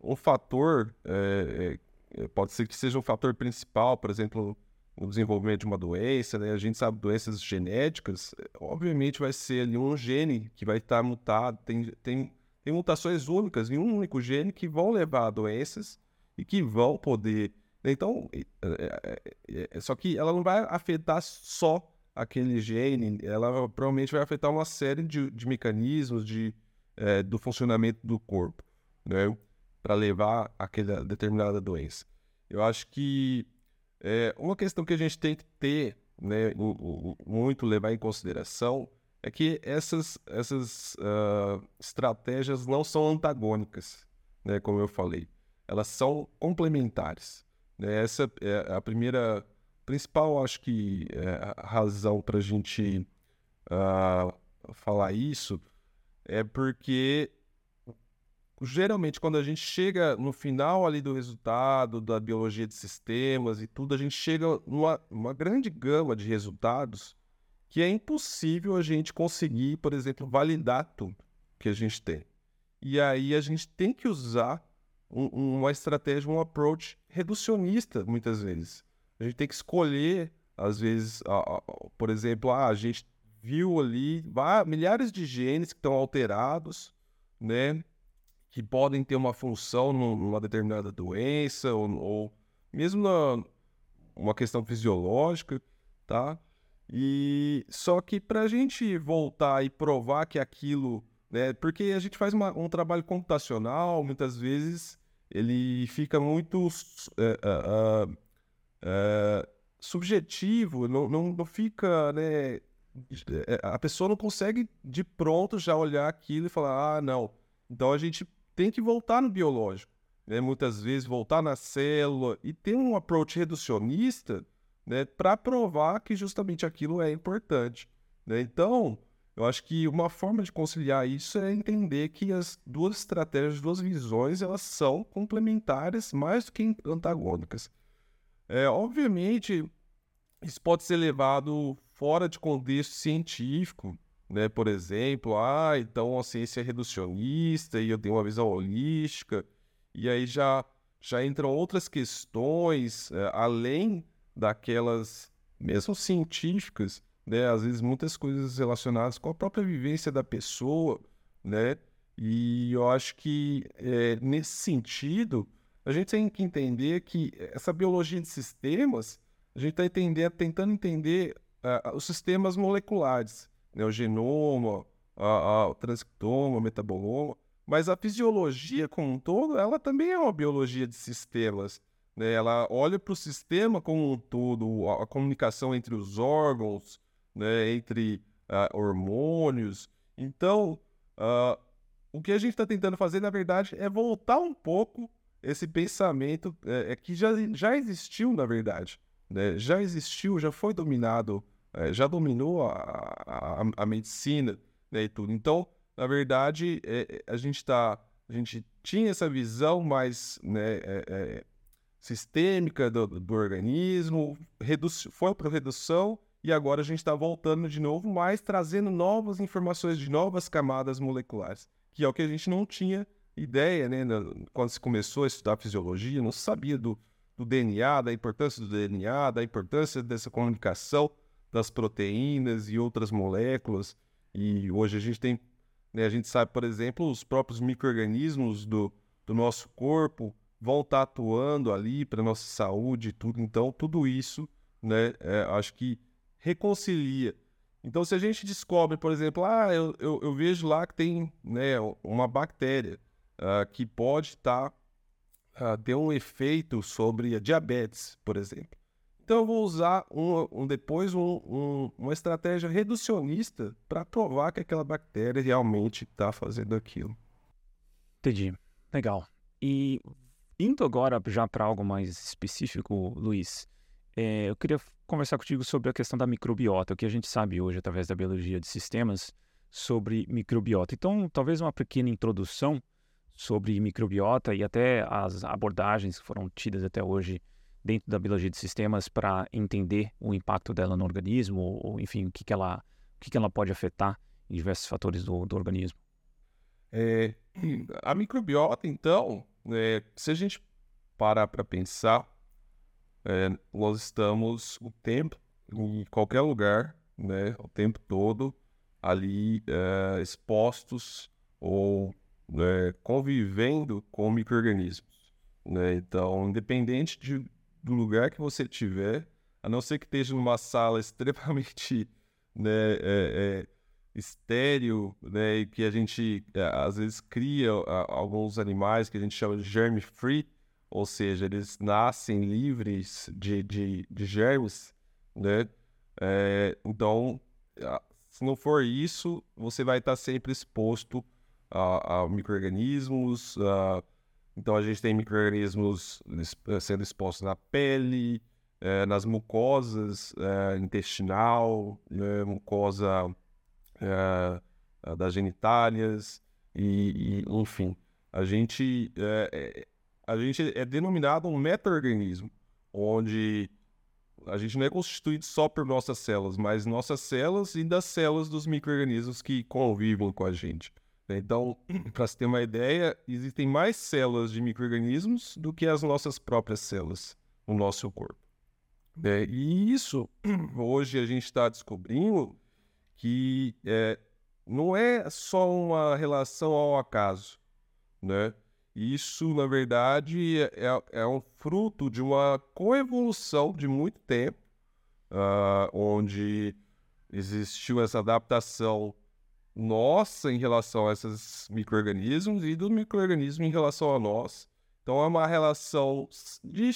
um 0.00 0.14
fator, 0.14 0.94
é, 1.04 1.78
é, 2.16 2.28
pode 2.28 2.52
ser 2.52 2.68
que 2.68 2.76
seja 2.76 2.98
um 2.98 3.02
fator 3.02 3.34
principal, 3.34 3.96
por 3.96 4.10
exemplo, 4.10 4.56
o 4.96 5.06
desenvolvimento 5.06 5.60
de 5.60 5.66
uma 5.66 5.76
doença, 5.76 6.38
né? 6.38 6.52
A 6.52 6.56
gente 6.56 6.78
sabe 6.78 6.98
doenças 6.98 7.40
genéticas, 7.42 8.34
obviamente 8.58 9.20
vai 9.20 9.32
ser 9.32 9.62
ali 9.62 9.76
um 9.76 9.96
gene 9.96 10.50
que 10.56 10.64
vai 10.64 10.78
estar 10.78 11.02
mutado, 11.02 11.58
tem, 11.64 11.92
tem, 12.02 12.32
tem 12.64 12.72
mutações 12.72 13.28
únicas 13.28 13.70
em 13.70 13.76
um 13.76 13.96
único 13.96 14.20
gene 14.20 14.52
que 14.52 14.66
vão 14.66 14.90
levar 14.90 15.26
a 15.26 15.30
doenças 15.30 16.00
e 16.36 16.44
que 16.44 16.62
vão 16.62 16.96
poder 16.96 17.52
Então, 17.84 18.28
é, 18.32 18.42
é, 19.48 19.68
é, 19.70 19.80
só 19.80 19.94
que 19.94 20.16
ela 20.16 20.32
não 20.32 20.42
vai 20.42 20.66
afetar 20.68 21.20
só 21.22 21.86
aquele 22.14 22.58
gene, 22.60 23.18
ela 23.22 23.68
provavelmente 23.68 24.12
vai 24.12 24.22
afetar 24.22 24.50
uma 24.50 24.64
série 24.64 25.02
de, 25.02 25.30
de 25.30 25.46
mecanismos 25.46 26.24
de, 26.24 26.54
é, 26.96 27.22
do 27.22 27.38
funcionamento 27.38 28.00
do 28.02 28.18
corpo, 28.18 28.64
né? 29.04 29.36
Para 29.82 29.94
levar 29.94 30.50
aquela 30.58 31.04
determinada 31.04 31.60
doença. 31.60 32.06
Eu 32.48 32.62
acho 32.62 32.86
que 32.88 33.46
é, 34.08 34.32
uma 34.38 34.54
questão 34.54 34.84
que 34.84 34.94
a 34.94 34.96
gente 34.96 35.18
tem 35.18 35.34
que 35.34 35.44
ter, 35.58 35.96
né, 36.16 36.52
muito 37.26 37.66
levar 37.66 37.92
em 37.92 37.98
consideração, 37.98 38.88
é 39.20 39.32
que 39.32 39.60
essas, 39.64 40.16
essas 40.28 40.94
uh, 40.94 41.60
estratégias 41.80 42.68
não 42.68 42.84
são 42.84 43.08
antagônicas, 43.08 44.06
né, 44.44 44.60
como 44.60 44.78
eu 44.78 44.86
falei. 44.86 45.28
Elas 45.66 45.88
são 45.88 46.28
complementares. 46.38 47.44
Né? 47.76 48.04
Essa 48.04 48.30
é 48.40 48.72
a 48.72 48.80
primeira, 48.80 49.44
principal, 49.84 50.44
acho 50.44 50.60
que, 50.60 51.08
é 51.10 51.66
razão 51.66 52.22
para 52.22 52.38
a 52.38 52.40
gente 52.40 53.04
uh, 53.72 54.32
falar 54.72 55.12
isso 55.12 55.60
é 56.28 56.42
porque 56.44 57.30
geralmente 58.62 59.20
quando 59.20 59.36
a 59.36 59.42
gente 59.42 59.60
chega 59.60 60.16
no 60.16 60.32
final 60.32 60.86
ali 60.86 61.00
do 61.00 61.12
resultado 61.12 62.00
da 62.00 62.18
biologia 62.18 62.66
de 62.66 62.74
sistemas 62.74 63.60
e 63.60 63.66
tudo, 63.66 63.94
a 63.94 63.98
gente 63.98 64.14
chega 64.14 64.46
numa 64.66 65.00
uma 65.10 65.32
grande 65.34 65.68
gama 65.68 66.16
de 66.16 66.26
resultados 66.26 67.16
que 67.68 67.82
é 67.82 67.88
impossível 67.88 68.76
a 68.76 68.82
gente 68.82 69.12
conseguir, 69.12 69.76
por 69.78 69.92
exemplo, 69.92 70.26
validar 70.26 70.84
tudo 70.96 71.16
que 71.58 71.68
a 71.68 71.72
gente 71.72 72.00
tem. 72.00 72.24
E 72.80 73.00
aí 73.00 73.34
a 73.34 73.40
gente 73.40 73.68
tem 73.68 73.92
que 73.92 74.08
usar 74.08 74.64
um, 75.10 75.26
uma 75.58 75.70
estratégia, 75.70 76.30
um 76.30 76.40
approach 76.40 76.98
reducionista, 77.08 78.04
muitas 78.04 78.42
vezes. 78.42 78.84
A 79.18 79.24
gente 79.24 79.34
tem 79.34 79.48
que 79.48 79.54
escolher, 79.54 80.32
às 80.56 80.78
vezes, 80.78 81.22
a, 81.26 81.38
a, 81.38 81.62
por 81.96 82.10
exemplo, 82.10 82.50
ah, 82.50 82.68
a 82.68 82.74
gente 82.74 83.06
viu 83.42 83.80
ali 83.80 84.24
milhares 84.66 85.12
de 85.12 85.24
genes 85.24 85.72
que 85.72 85.78
estão 85.78 85.92
alterados, 85.92 86.94
né? 87.40 87.82
Que 88.56 88.62
podem 88.62 89.04
ter 89.04 89.16
uma 89.16 89.34
função 89.34 89.92
numa 89.92 90.40
determinada 90.40 90.90
doença, 90.90 91.74
ou, 91.74 91.90
ou 91.98 92.32
mesmo 92.72 93.02
na, 93.02 93.44
uma 94.16 94.34
questão 94.34 94.64
fisiológica, 94.64 95.60
tá? 96.06 96.38
E 96.90 97.66
só 97.68 98.00
que 98.00 98.18
para 98.18 98.40
a 98.40 98.48
gente 98.48 98.96
voltar 98.96 99.62
e 99.62 99.68
provar 99.68 100.24
que 100.24 100.38
aquilo, 100.38 101.04
né? 101.30 101.52
Porque 101.52 101.92
a 101.94 101.98
gente 101.98 102.16
faz 102.16 102.32
uma, 102.32 102.50
um 102.58 102.66
trabalho 102.66 103.04
computacional, 103.04 104.02
muitas 104.02 104.38
vezes 104.38 104.98
ele 105.30 105.86
fica 105.88 106.18
muito 106.18 106.66
é, 107.18 107.38
é, 107.42 108.16
é, 108.86 109.48
subjetivo, 109.78 110.88
não, 110.88 111.10
não, 111.10 111.30
não 111.34 111.44
fica, 111.44 112.10
né? 112.14 112.62
A 113.62 113.78
pessoa 113.78 114.08
não 114.08 114.16
consegue 114.16 114.66
de 114.82 115.04
pronto 115.04 115.58
já 115.58 115.76
olhar 115.76 116.08
aquilo 116.08 116.46
e 116.46 116.48
falar, 116.48 116.96
ah, 116.96 117.02
não. 117.02 117.30
Então 117.68 117.92
a 117.92 117.98
gente 117.98 118.26
tem 118.56 118.70
que 118.70 118.80
voltar 118.80 119.20
no 119.20 119.28
biológico, 119.28 119.92
né? 120.26 120.40
Muitas 120.40 120.82
vezes 120.82 121.06
voltar 121.06 121.42
na 121.42 121.54
célula 121.54 122.38
e 122.42 122.52
ter 122.52 122.74
um 122.74 122.96
approach 122.96 123.38
reducionista 123.38 124.44
né, 124.86 125.04
para 125.04 125.36
provar 125.36 126.00
que 126.00 126.16
justamente 126.16 126.64
aquilo 126.64 127.02
é 127.02 127.10
importante. 127.12 127.88
Né? 128.24 128.40
Então, 128.40 128.98
eu 129.36 129.44
acho 129.44 129.62
que 129.64 129.86
uma 129.86 130.08
forma 130.08 130.42
de 130.42 130.50
conciliar 130.50 131.06
isso 131.06 131.38
é 131.38 131.52
entender 131.52 132.08
que 132.08 132.32
as 132.32 132.58
duas 132.64 132.98
estratégias, 132.98 133.60
duas 133.60 133.80
visões, 133.80 134.40
elas 134.40 134.62
são 134.62 135.04
complementares 135.04 136.12
mais 136.12 136.46
do 136.46 136.52
que 136.52 136.74
antagônicas. 136.86 137.70
É, 138.48 138.66
obviamente, 138.68 139.68
isso 140.40 140.60
pode 140.60 140.84
ser 140.84 140.96
levado 140.96 141.76
fora 141.90 142.28
de 142.28 142.38
contexto 142.38 142.92
científico, 142.92 143.98
né? 144.28 144.48
Por 144.48 144.68
exemplo, 144.68 145.36
ah, 145.36 145.78
então 145.78 146.18
a 146.18 146.24
ciência 146.24 146.60
é 146.60 146.64
reducionista 146.64 147.80
e 147.80 147.90
eu 147.90 147.98
tenho 147.98 148.14
uma 148.14 148.24
visão 148.24 148.48
holística, 148.48 149.44
e 149.94 150.08
aí 150.08 150.26
já, 150.26 150.64
já 151.00 151.24
entram 151.24 151.50
outras 151.50 151.88
questões 151.88 153.10
é, 153.12 153.30
além 153.32 154.04
daquelas, 154.34 155.32
mesmo 155.58 155.94
científicas, 155.94 157.02
né? 157.24 157.48
Às 157.48 157.62
vezes 157.64 157.80
muitas 157.80 158.16
coisas 158.16 158.58
relacionadas 158.58 159.18
com 159.18 159.30
a 159.30 159.34
própria 159.34 159.64
vivência 159.64 160.12
da 160.12 160.22
pessoa, 160.22 161.00
né? 161.42 161.76
E 162.18 162.72
eu 162.72 162.88
acho 162.90 163.14
que 163.16 163.64
é, 163.74 164.16
nesse 164.20 164.56
sentido 164.56 165.46
a 165.84 165.92
gente 165.92 166.08
tem 166.08 166.28
que 166.28 166.42
entender 166.42 167.00
que 167.02 167.32
essa 167.38 167.72
biologia 167.72 168.20
de 168.20 168.26
sistemas, 168.26 169.20
a 169.54 169.60
gente 169.60 169.80
está 169.80 170.30
tentando 170.30 170.72
entender 170.72 171.36
uh, 171.62 171.94
os 171.94 172.04
sistemas 172.04 172.56
moleculares, 172.56 173.48
né? 173.76 173.84
o 173.84 173.90
genoma, 173.90 174.78
uh, 175.16 175.66
uh, 175.66 175.70
o 175.70 175.74
transcriptoma, 175.74 176.56
o 176.56 176.60
metaboloma, 176.60 177.36
mas 177.66 177.88
a 177.88 177.96
fisiologia 177.96 178.88
como 178.88 179.12
um 179.12 179.18
todo, 179.18 179.58
ela 179.58 179.78
também 179.78 180.10
é 180.12 180.18
uma 180.18 180.32
biologia 180.32 180.86
de 180.86 180.96
sistemas. 180.96 181.80
Né? 182.16 182.32
Ela 182.32 182.66
olha 182.70 182.98
para 182.98 183.12
o 183.12 183.16
sistema 183.16 183.80
como 183.80 184.12
um 184.12 184.16
todo, 184.16 184.88
a, 184.88 185.02
a 185.02 185.06
comunicação 185.06 185.74
entre 185.74 185.94
os 185.94 186.18
órgãos, 186.18 186.98
né? 187.34 187.70
entre 187.70 188.22
uh, 188.48 188.74
hormônios. 188.76 189.90
Então, 190.16 190.78
uh, 191.18 191.60
o 192.10 192.22
que 192.22 192.32
a 192.32 192.38
gente 192.38 192.52
está 192.52 192.64
tentando 192.64 192.96
fazer, 192.96 193.20
na 193.20 193.28
verdade, 193.28 193.76
é 193.78 193.90
voltar 193.90 194.38
um 194.38 194.54
pouco 194.54 195.10
esse 195.42 195.66
pensamento 195.66 196.56
é, 196.64 196.92
é 196.92 196.96
que 196.96 197.14
já, 197.14 197.28
já 197.52 197.76
existiu, 197.76 198.32
na 198.32 198.46
verdade. 198.46 198.98
Né? 199.28 199.58
Já 199.58 199.82
existiu, 199.82 200.38
já 200.38 200.50
foi 200.50 200.72
dominado, 200.72 201.44
é, 201.76 201.92
já 201.92 202.06
dominou 202.06 202.66
a, 202.66 203.22
a, 203.26 203.62
a 203.76 203.86
medicina 203.86 204.58
né, 204.90 205.04
e 205.04 205.08
tudo. 205.08 205.30
Então, 205.32 205.66
na 205.96 206.06
verdade, 206.06 206.80
é, 206.84 207.22
a 207.26 207.36
gente 207.36 207.56
está. 207.56 207.98
A 208.28 208.32
gente 208.32 208.64
tinha 208.82 209.10
essa 209.10 209.28
visão 209.28 209.80
mais 209.80 210.38
né, 210.42 210.76
é, 210.78 211.04
é, 211.06 211.44
sistêmica 212.00 212.90
do, 212.90 213.06
do 213.06 213.34
organismo, 213.34 214.36
foi 215.12 215.32
para 215.32 215.48
redução 215.48 216.18
e 216.42 216.52
agora 216.52 216.80
a 216.80 216.84
gente 216.84 216.98
está 216.98 217.14
voltando 217.14 217.68
de 217.68 217.78
novo, 217.78 218.08
mas 218.08 218.40
trazendo 218.40 218.90
novas 218.90 219.38
informações 219.38 219.96
de 219.98 220.10
novas 220.10 220.48
camadas 220.48 220.98
moleculares, 220.98 221.68
que 221.94 222.02
é 222.02 222.08
o 222.08 222.12
que 222.12 222.22
a 222.22 222.28
gente 222.28 222.50
não 222.50 222.66
tinha 222.66 223.06
ideia, 223.36 223.88
né? 223.88 224.04
Quando 224.52 224.70
se 224.70 224.80
começou 224.80 225.22
a 225.24 225.26
estudar 225.28 225.56
fisiologia, 225.56 226.20
não 226.20 226.32
sabia 226.32 226.76
do, 226.76 226.98
do 227.36 227.44
DNA, 227.44 228.02
da 228.02 228.12
importância 228.12 228.60
do 228.60 228.68
DNA, 228.68 229.30
da 229.30 229.42
importância 229.42 230.02
dessa 230.02 230.30
comunicação 230.30 231.10
das 231.56 231.70
proteínas 231.70 232.68
e 232.68 232.78
outras 232.78 233.10
moléculas. 233.10 233.96
E 234.34 234.70
hoje 234.70 234.98
a 234.98 235.00
gente 235.00 235.18
tem, 235.18 235.40
né, 235.90 236.04
a 236.04 236.10
gente 236.10 236.28
sabe, 236.28 236.52
por 236.52 236.64
exemplo, 236.64 237.10
os 237.10 237.24
próprios 237.24 237.60
micro-organismos 237.60 238.66
do, 238.66 238.92
do 239.24 239.32
nosso 239.32 239.66
corpo, 239.70 240.34
vão 240.60 240.82
estar 240.82 240.98
tá 240.98 241.02
atuando 241.02 241.72
ali 241.72 242.04
para 242.04 242.22
nossa 242.22 242.46
saúde 242.46 243.08
e 243.08 243.12
tudo. 243.12 243.40
Então, 243.40 243.72
tudo 243.72 244.06
isso, 244.06 244.46
né, 244.82 245.14
é, 245.18 245.46
acho 245.48 245.72
que 245.72 245.98
reconcilia. 246.38 247.34
Então, 247.82 248.04
se 248.04 248.14
a 248.14 248.18
gente 248.18 248.44
descobre, 248.44 248.98
por 248.98 249.10
exemplo, 249.10 249.42
ah, 249.42 249.72
eu, 249.72 249.94
eu, 249.98 250.20
eu 250.22 250.34
vejo 250.34 250.66
lá 250.66 250.86
que 250.86 250.94
tem 250.94 251.32
né, 251.42 251.76
uma 252.04 252.28
bactéria 252.28 252.98
uh, 253.40 253.66
que 253.72 253.86
pode 253.86 254.30
estar 254.30 254.70
tá, 255.54 255.74
uh, 255.74 255.78
ter 255.78 255.94
um 255.94 256.12
efeito 256.12 256.82
sobre 256.82 257.34
a 257.34 257.40
diabetes, 257.40 258.18
por 258.24 258.36
exemplo. 258.36 258.78
Então, 259.26 259.38
eu 259.38 259.46
vou 259.46 259.64
usar 259.64 260.06
um, 260.08 260.46
um 260.52 260.66
depois 260.68 261.12
um, 261.12 261.40
um, 261.44 261.90
uma 261.98 262.12
estratégia 262.12 262.70
reducionista 262.70 263.76
para 263.88 264.04
provar 264.04 264.52
que 264.52 264.60
aquela 264.60 264.84
bactéria 264.84 265.42
realmente 265.42 266.04
está 266.04 266.30
fazendo 266.30 266.76
aquilo. 266.76 267.16
Entendi. 268.20 268.54
Legal. 268.92 269.26
E 269.60 270.00
Indo 270.58 270.84
agora 270.84 271.22
já 271.26 271.46
para 271.46 271.66
algo 271.66 271.84
mais 271.84 272.08
específico, 272.08 273.12
Luiz, 273.14 273.68
é, 274.16 274.48
eu 274.48 274.56
queria 274.56 274.80
conversar 275.06 275.36
contigo 275.36 275.62
sobre 275.62 275.90
a 275.90 275.92
questão 275.92 276.16
da 276.16 276.26
microbiota, 276.26 276.94
o 276.94 276.96
que 276.96 277.04
a 277.04 277.10
gente 277.10 277.28
sabe 277.28 277.60
hoje 277.60 277.76
através 277.76 278.06
da 278.06 278.14
biologia 278.14 278.58
de 278.58 278.66
sistemas 278.66 279.34
sobre 279.70 280.26
microbiota. 280.30 280.94
Então, 280.94 281.28
talvez 281.28 281.60
uma 281.60 281.74
pequena 281.74 282.08
introdução 282.08 282.82
sobre 283.36 283.78
microbiota 283.80 284.54
e 284.54 284.64
até 284.64 285.06
as 285.10 285.44
abordagens 285.44 286.18
que 286.18 286.24
foram 286.24 286.48
tidas 286.54 286.82
até 286.82 287.04
hoje 287.04 287.38
dentro 287.86 288.10
da 288.10 288.18
biologia 288.18 288.50
de 288.50 288.56
sistemas 288.56 289.08
para 289.08 289.46
entender 289.52 290.10
o 290.20 290.34
impacto 290.34 290.74
dela 290.74 290.96
no 290.96 291.04
organismo, 291.04 291.60
ou, 291.82 292.00
enfim, 292.00 292.26
o 292.26 292.32
que, 292.32 292.44
que, 292.44 292.52
ela, 292.52 292.78
o 293.16 293.20
que, 293.20 293.30
que 293.30 293.36
ela 293.36 293.48
pode 293.48 293.70
afetar 293.70 294.20
em 294.50 294.56
diversos 294.56 294.86
fatores 294.86 295.24
do, 295.24 295.46
do 295.46 295.56
organismo. 295.56 295.98
É, 296.92 297.34
a 298.02 298.14
microbiota, 298.14 298.86
então, 298.86 299.44
é, 299.70 300.02
se 300.14 300.30
a 300.30 300.34
gente 300.34 300.62
parar 301.16 301.46
para 301.46 301.64
pensar, 301.64 302.28
é, 303.24 303.48
nós 303.72 304.02
estamos 304.02 304.78
o 304.80 304.90
tempo, 305.02 305.40
em 305.72 306.04
qualquer 306.10 306.40
lugar, 306.40 306.96
né, 307.16 307.54
o 307.58 307.68
tempo 307.68 307.98
todo, 308.00 308.54
ali 309.02 309.62
é, 309.66 310.20
expostos 310.20 311.30
ou 311.60 312.14
né, 312.48 312.92
convivendo 313.02 314.02
com 314.10 314.30
micro-organismos. 314.30 315.34
Né? 315.64 315.94
Então, 315.94 316.48
independente 316.48 317.18
de, 317.18 317.44
do 317.86 317.94
lugar 317.94 318.32
que 318.32 318.40
você 318.40 318.64
estiver, 318.64 319.24
a 319.62 319.68
não 319.68 319.80
ser 319.80 320.00
que 320.00 320.06
esteja 320.06 320.34
numa 320.34 320.58
sala 320.58 320.98
extremamente 321.00 322.08
né, 322.52 322.94
é, 322.94 322.98
é, 323.02 323.66
estéreo, 324.12 325.14
né, 325.22 325.58
e 325.58 325.66
que 325.66 325.84
a 325.84 325.90
gente 325.90 326.44
é, 326.52 326.62
às 326.62 326.96
vezes 326.96 327.20
cria 327.20 327.70
a, 327.70 328.12
alguns 328.12 328.58
animais 328.58 329.08
que 329.08 329.16
a 329.16 329.20
gente 329.20 329.36
chama 329.36 329.56
de 329.56 329.62
germ 329.62 330.00
free, 330.00 330.48
ou 330.90 331.06
seja, 331.06 331.44
eles 331.44 331.78
nascem 331.78 332.44
livres 332.44 333.30
de, 333.32 333.62
de, 333.62 334.06
de 334.10 334.26
germes, 334.26 334.92
né? 335.34 335.68
É, 336.20 336.76
então, 336.84 337.40
se 338.30 338.44
não 338.44 338.56
for 338.56 338.84
isso, 338.84 339.44
você 339.56 339.84
vai 339.84 339.98
estar 339.98 340.16
sempre 340.16 340.50
exposto 340.50 341.24
a, 341.70 342.22
a 342.22 342.28
micro-organismos. 342.28 343.56
Então, 344.56 344.74
a 344.74 344.82
gente 344.82 345.02
tem 345.02 345.12
micro-organismos 345.12 346.22
sendo 346.80 347.02
expostos 347.02 347.42
na 347.42 347.54
pele, 347.54 348.40
é, 348.80 349.04
nas 349.04 349.24
mucosas 349.24 350.34
é, 350.38 350.78
intestinal, 350.78 352.00
mucosa 352.46 353.34
das 355.16 355.34
genitálias, 355.34 356.42
e, 356.74 357.44
e, 357.46 357.60
enfim. 357.60 357.94
A 358.32 358.44
gente, 358.44 359.12
a 360.26 360.36
gente 360.36 360.76
é 360.76 360.84
denominado 360.84 361.48
um 361.48 361.56
meta-organismo, 361.56 362.50
onde 362.92 363.70
a 364.46 364.58
gente 364.58 364.76
não 364.78 364.86
é 364.86 364.90
constituído 364.90 365.44
só 365.44 365.68
por 365.68 365.84
nossas 365.84 366.18
células, 366.18 366.56
mas 366.56 366.86
nossas 366.86 367.20
células 367.20 367.74
e 367.74 367.84
das 367.84 368.04
células 368.04 368.48
dos 368.48 368.66
micro-organismos 368.66 369.42
que 369.42 369.64
convivem 369.64 370.32
com 370.32 370.44
a 370.44 370.52
gente. 370.52 370.92
Então, 371.28 371.76
para 372.12 372.26
se 372.26 372.36
ter 372.36 372.46
uma 372.46 372.62
ideia, 372.62 373.16
existem 373.26 373.66
mais 373.66 373.96
células 373.96 374.52
de 374.52 374.60
micro-organismos 374.60 375.56
do 375.56 375.72
que 375.72 375.86
as 375.86 376.02
nossas 376.02 376.38
próprias 376.38 376.80
células 376.80 377.36
no 377.66 377.74
nosso 377.74 378.10
corpo. 378.10 378.38
É, 379.22 379.44
e 379.44 379.92
isso, 379.92 380.28
hoje 380.76 381.18
a 381.18 381.26
gente 381.26 381.44
está 381.44 381.68
descobrindo 381.68 382.54
que 383.16 383.74
é, 383.84 384.18
não 384.66 384.96
é 384.96 385.28
só 385.30 385.70
uma 385.70 386.16
relação 386.16 386.72
ao 386.72 386.98
acaso, 386.98 387.58
né? 388.20 388.52
Isso, 388.94 389.52
na 389.52 389.66
verdade, 389.66 390.62
é, 390.62 391.02
é 391.12 391.26
um 391.26 391.42
fruto 391.58 392.08
de 392.08 392.22
uma 392.22 392.58
coevolução 392.72 393.74
de 393.74 393.86
muito 393.86 394.18
tempo, 394.20 394.58
uh, 395.30 395.90
onde 395.92 396.74
existiu 397.30 398.00
essa 398.00 398.20
adaptação 398.20 399.14
nossa 399.76 400.50
em 400.50 400.58
relação 400.58 401.06
a 401.06 401.12
esses 401.12 401.68
micro-organismos 401.70 402.64
e 402.64 402.74
do 402.74 402.88
micro-organismo 402.88 403.64
em 403.64 403.70
relação 403.70 404.14
a 404.14 404.18
nós. 404.18 404.66
Então, 405.02 405.22
é 405.22 405.26
uma 405.26 405.46
relação 405.46 406.28
de... 406.64 406.90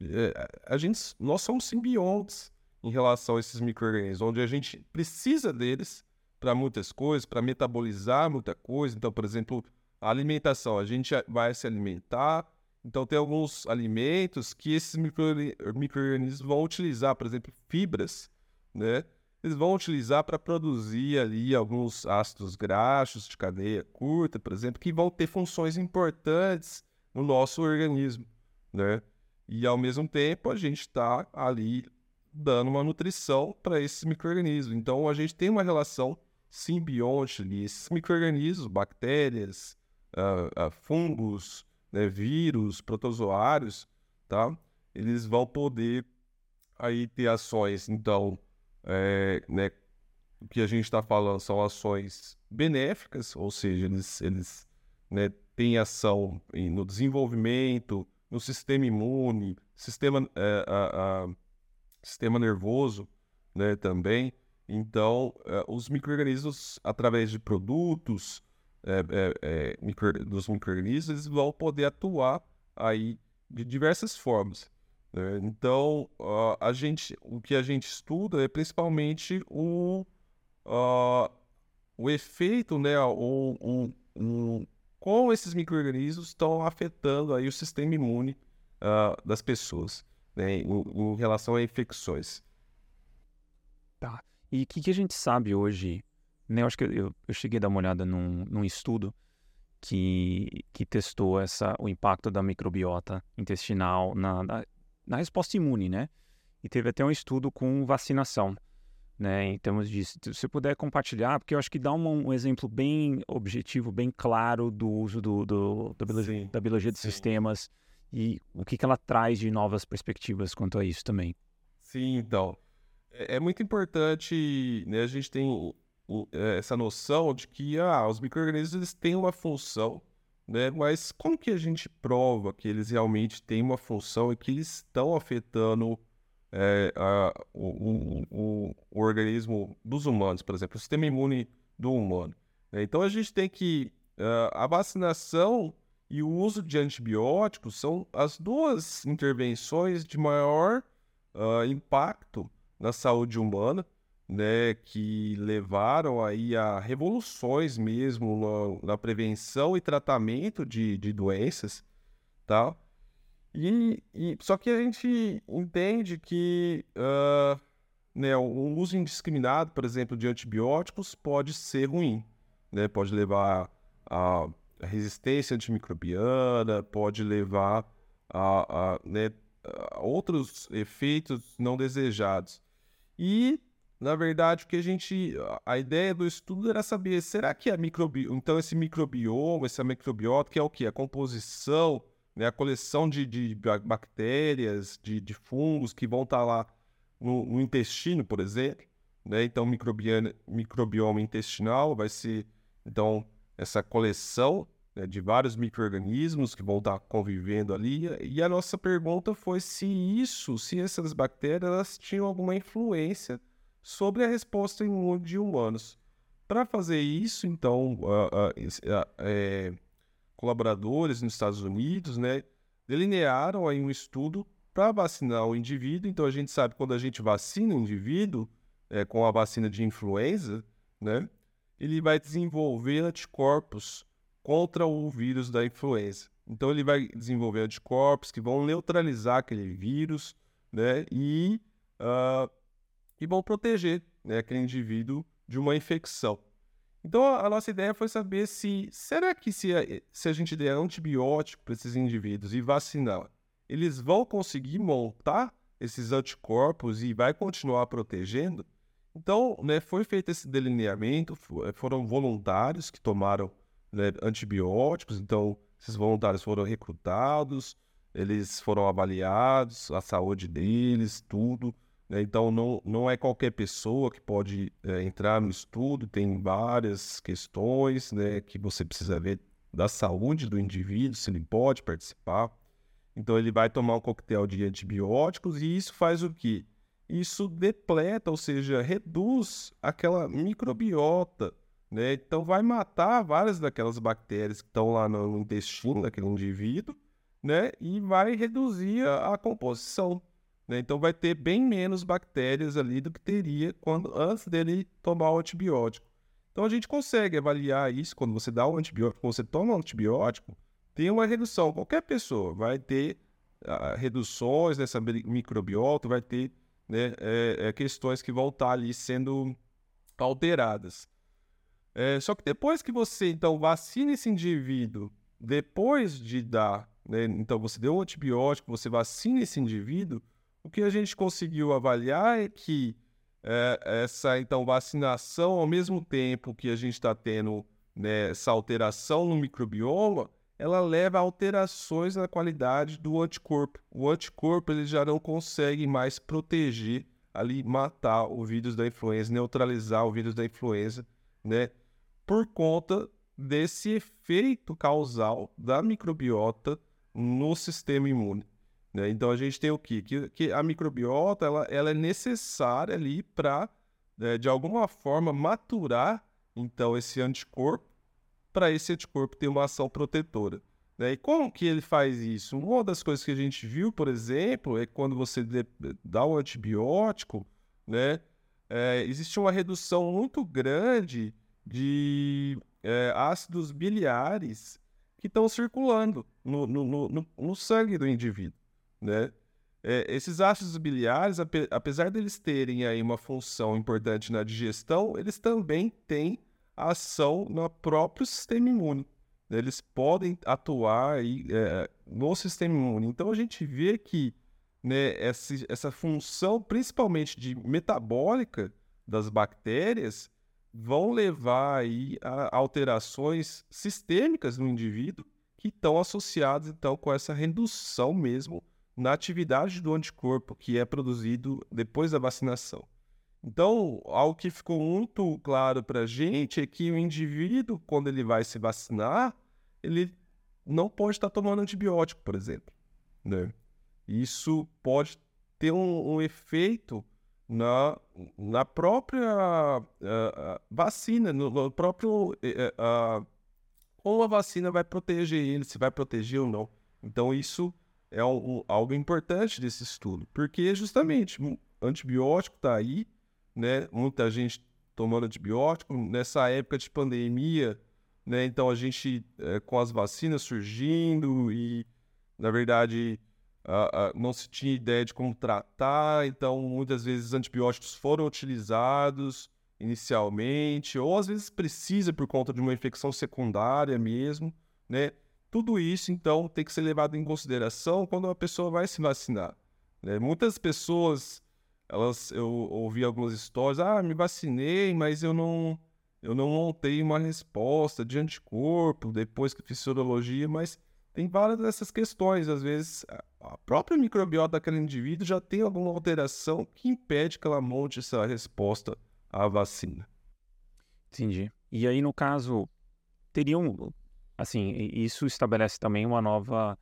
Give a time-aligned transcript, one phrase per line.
[0.00, 2.50] É, a gente, nós somos simbiontes
[2.82, 6.04] em relação a esses micro-organismos, onde a gente precisa deles
[6.40, 8.96] para muitas coisas, para metabolizar muita coisa.
[8.96, 9.64] Então, por exemplo,
[10.00, 12.44] a alimentação, a gente vai se alimentar,
[12.84, 18.28] então tem alguns alimentos que esses micro-organismos vão utilizar, por exemplo, fibras,
[18.74, 19.04] né?
[19.42, 24.92] Eles vão utilizar para produzir ali alguns ácidos graxos de cadeia curta, por exemplo, que
[24.92, 28.24] vão ter funções importantes no nosso organismo,
[28.72, 29.02] né?
[29.48, 31.84] E ao mesmo tempo a gente está ali
[32.32, 34.74] dando uma nutrição para esses micro-organismos.
[34.74, 36.16] Então a gente tem uma relação
[36.48, 37.64] simbionte ali.
[37.64, 39.76] Esses micro-organismos, bactérias,
[40.16, 43.88] uh, uh, fungos, né, vírus, protozoários,
[44.28, 44.56] tá?
[44.94, 46.06] Eles vão poder
[46.78, 48.38] aí ter ações, então,
[48.84, 49.70] é, né,
[50.40, 54.68] o que a gente está falando são ações benéficas, ou seja, eles, eles
[55.10, 61.28] né, têm ação no desenvolvimento, no sistema imune, sistema, é, a, a,
[62.02, 63.06] sistema nervoso
[63.54, 64.32] né, também.
[64.68, 68.42] Então, é, os micro-organismos, através de produtos,
[68.84, 72.42] é, é, é, micro, dos micro-organismos, eles vão poder atuar
[72.74, 73.18] aí
[73.50, 74.71] de diversas formas.
[75.12, 75.38] Né?
[75.42, 80.06] Então, uh, a gente, o que a gente estuda é principalmente o,
[80.64, 81.30] uh,
[81.96, 84.66] o efeito, né, o, o, o,
[84.98, 88.36] como esses micro-organismos estão afetando aí o sistema imune
[88.80, 92.42] uh, das pessoas né, em, em, relação a infecções.
[94.00, 94.22] Tá.
[94.50, 96.04] E o que, que a gente sabe hoje
[96.48, 99.14] né, eu acho que eu, eu cheguei a dar uma olhada num, num estudo
[99.80, 104.64] que, que testou essa, o impacto da microbiota intestinal na, na,
[105.06, 106.08] na, resposta imune, né?
[106.62, 108.56] E teve até um estudo com vacinação,
[109.18, 109.44] né?
[109.46, 110.18] Em termos disso.
[110.22, 114.12] Se você puder compartilhar, porque eu acho que dá um, um exemplo bem objetivo, bem
[114.16, 117.10] claro do uso do, do, do biologia, da biologia de sim.
[117.10, 117.70] sistemas
[118.12, 121.34] e o que, que ela traz de novas perspectivas quanto a isso também.
[121.80, 122.56] Sim, então.
[123.10, 125.02] É, é muito importante, né?
[125.02, 125.74] A gente tem
[126.32, 130.00] é, essa noção de que ah, os micro-organismos têm uma função,
[130.46, 130.70] né?
[130.70, 134.76] mas como que a gente prova que eles realmente têm uma função e que eles
[134.76, 135.98] estão afetando
[136.50, 142.34] é, a, o, o, o, organismo dos humanos, por exemplo, o sistema imune do humano?
[142.70, 142.82] Né?
[142.82, 143.92] Então a gente tem que.
[144.18, 145.74] Uh, a vacinação
[146.10, 150.82] e o uso de antibióticos são as duas intervenções de maior
[151.34, 153.86] uh, impacto na saúde humana
[154.32, 161.84] né, que levaram aí a revoluções mesmo na, na prevenção e tratamento de, de doenças,
[162.46, 162.74] tá?
[163.54, 167.60] E, e, só que a gente entende que uh,
[168.14, 172.24] né, o uso indiscriminado, por exemplo, de antibióticos pode ser ruim,
[172.72, 172.88] né?
[172.88, 173.70] Pode levar
[174.06, 174.48] a
[174.80, 177.84] resistência antimicrobiana, pode levar
[178.30, 179.30] a, a, né,
[179.62, 182.62] a outros efeitos não desejados.
[183.18, 183.60] E
[184.02, 185.32] na verdade, o que a gente.
[185.64, 188.36] A ideia do estudo era saber, será que a microbioma.
[188.36, 190.84] Então, esse microbioma, essa microbiota, que é o que?
[190.88, 192.02] A composição,
[192.34, 196.66] né, a coleção de, de bactérias, de, de, fungos que vão estar tá lá
[197.20, 198.84] no, no, intestino, por exemplo.
[199.24, 199.44] Né?
[199.44, 202.44] Então, microbioma, microbioma intestinal vai ser,
[202.84, 203.24] então,
[203.56, 208.08] essa coleção né, de vários micro-organismos que vão estar convivendo ali.
[208.20, 213.40] E a nossa pergunta foi se isso, se essas bactérias, elas tinham alguma influência
[213.82, 215.98] sobre a resposta imune de humanos.
[216.46, 219.78] Para fazer isso, então, uh,
[220.36, 222.42] colaboradores nos Estados Unidos, né,
[222.86, 226.10] delinearam aí um estudo para vacinar o indivíduo.
[226.10, 228.48] Então, a gente sabe quando a gente vacina o indivíduo
[228.90, 230.62] é, com a vacina de influenza,
[231.00, 231.28] né,
[231.80, 234.06] ele vai desenvolver anticorpos
[234.42, 236.28] contra o vírus da influenza.
[236.46, 240.36] Então ele vai desenvolver anticorpos que vão neutralizar aquele vírus,
[240.70, 241.60] né, e,
[242.00, 242.50] uh,
[243.22, 246.40] e vão proteger né, aquele indivíduo de uma infecção.
[247.04, 249.80] Então a, nossa ideia foi saber se será que se a,
[250.12, 253.30] se a gente der antibiótico para esses indivíduos e vacinar,
[253.68, 258.66] eles vão conseguir montar esses anticorpos e vai continuar protegendo?
[259.14, 261.36] Então, né, foi feito esse delineamento,
[261.74, 263.52] foram voluntários que tomaram
[263.92, 267.76] né, antibióticos, então esses voluntários foram recrutados,
[268.12, 271.72] eles foram avaliados, a saúde deles, tudo.
[272.12, 272.20] Né?
[272.20, 278.12] Então não, não é qualquer pessoa que pode é, entrar no estudo, tem várias questões
[278.12, 279.40] né, que você precisa ver
[279.72, 282.50] da saúde do indivíduo, se ele pode participar.
[283.16, 286.66] Então ele vai tomar um coquetel de antibióticos e isso faz o quê?
[287.08, 291.54] Isso depleta, ou seja, reduz aquela microbiota
[291.92, 292.14] né?
[292.14, 296.96] Então vai matar várias daquelas bactérias que estão lá no intestino daquele indivíduo,
[297.42, 297.70] né?
[297.78, 300.22] E vai reduzir a, a composição.
[300.66, 300.78] Né?
[300.78, 305.38] Então vai ter bem menos bactérias ali do que teria quando antes dele tomar o
[305.38, 306.06] antibiótico.
[306.52, 309.78] Então a gente consegue avaliar isso quando você dá o antibiótico, quando você toma o
[309.78, 310.56] antibiótico,
[310.94, 311.72] tem uma redução.
[311.72, 313.16] Qualquer pessoa vai ter
[313.64, 316.52] uh, reduções nessa microbiota, vai ter
[316.88, 319.56] né, é, é, questões que vão estar ali sendo
[320.18, 321.08] alteradas.
[321.94, 327.58] É, só que depois que você, então, vacina esse indivíduo, depois de dar, né, então
[327.58, 330.22] você deu um antibiótico, você vacina esse indivíduo,
[330.62, 332.96] o que a gente conseguiu avaliar é que
[333.42, 339.26] é, essa, então, vacinação, ao mesmo tempo que a gente está tendo né, essa alteração
[339.26, 343.80] no microbioma, ela leva a alterações na qualidade do anticorpo.
[343.90, 350.06] O anticorpo ele já não consegue mais proteger ali, matar o vírus da influenza, neutralizar
[350.06, 351.04] o vírus da influenza,
[351.42, 351.70] né?
[352.26, 356.78] por conta desse efeito causal da microbiota
[357.14, 358.44] no sistema imune.
[358.92, 359.08] Né?
[359.08, 360.02] Então a gente tem o quê?
[360.02, 363.68] Que, que a microbiota ela, ela é necessária ali para,
[364.16, 366.24] né, de alguma forma, maturar
[366.54, 367.90] então esse anticorpo
[368.52, 370.60] para esse anticorpo ter uma ação protetora.
[370.98, 371.12] Né?
[371.12, 372.58] E como que ele faz isso?
[372.58, 375.44] Uma das coisas que a gente viu, por exemplo, é quando você
[376.04, 377.46] dá o antibiótico,
[377.86, 378.20] né?
[378.68, 381.34] É, existe uma redução muito grande
[381.66, 384.80] de é, ácidos biliares
[385.18, 388.58] que estão circulando no, no, no, no, sangue do indivíduo,
[389.02, 389.32] né?
[389.84, 391.38] É, esses ácidos biliares,
[391.70, 396.38] apesar deles terem aí uma função importante na digestão, eles também têm
[396.76, 399.04] ação no próprio sistema imune.
[399.50, 399.58] Né?
[399.58, 403.08] Eles podem atuar aí, é, no sistema imune.
[403.08, 404.32] Então a gente vê que
[404.82, 408.72] né, essa, essa função, principalmente de metabólica
[409.06, 410.30] das bactérias,
[410.72, 415.26] vão levar aí a alterações sistêmicas no indivíduo
[415.58, 418.62] que estão associadas então com essa redução mesmo
[418.96, 422.86] na atividade do anticorpo que é produzido depois da vacinação.
[423.44, 428.22] Então, algo que ficou muito claro para a gente é que o indivíduo, quando ele
[428.22, 429.34] vai se vacinar,
[429.82, 430.14] ele
[430.64, 432.72] não pode estar tomando antibiótico, por exemplo.
[433.24, 433.52] Né?
[434.06, 435.18] Isso pode
[435.58, 437.04] ter um, um efeito
[437.48, 437.98] na,
[438.38, 442.30] na própria uh, vacina, no, no próprio.
[442.32, 443.26] Uh,
[443.96, 446.68] como a vacina vai proteger ele, se vai proteger ou não.
[447.02, 447.74] Então, isso
[448.12, 451.40] é um, algo importante desse estudo, porque justamente
[451.80, 453.06] antibiótico está aí,
[453.56, 453.88] né?
[453.90, 454.64] Muita gente
[454.94, 457.80] tomando antibiótico nessa época de pandemia,
[458.24, 458.44] né?
[458.44, 461.86] Então a gente é, com as vacinas surgindo e
[462.38, 463.18] na verdade
[463.64, 469.48] Uh, uh, não se tinha ideia de como tratar, então muitas vezes antibióticos foram utilizados
[469.78, 474.52] inicialmente, ou às vezes precisa por conta de uma infecção secundária mesmo,
[474.88, 475.12] né?
[475.52, 479.54] Tudo isso, então, tem que ser levado em consideração quando uma pessoa vai se vacinar.
[480.02, 480.18] Né?
[480.18, 481.42] Muitas pessoas,
[481.86, 485.78] elas, eu ouvi algumas histórias, ah, me vacinei, mas eu não,
[486.22, 490.78] eu não montei uma resposta de anticorpo depois que fiz sorologia, mas
[491.12, 492.48] tem várias dessas questões.
[492.48, 493.04] Às vezes,
[493.38, 498.24] a própria microbiota daquele indivíduo já tem alguma alteração que impede que ela monte essa
[498.24, 498.96] resposta
[499.30, 500.08] à vacina.
[501.08, 501.52] Entendi.
[501.70, 502.66] E aí, no caso,
[503.34, 503.92] teriam.
[504.42, 506.78] Assim, isso estabelece também uma nova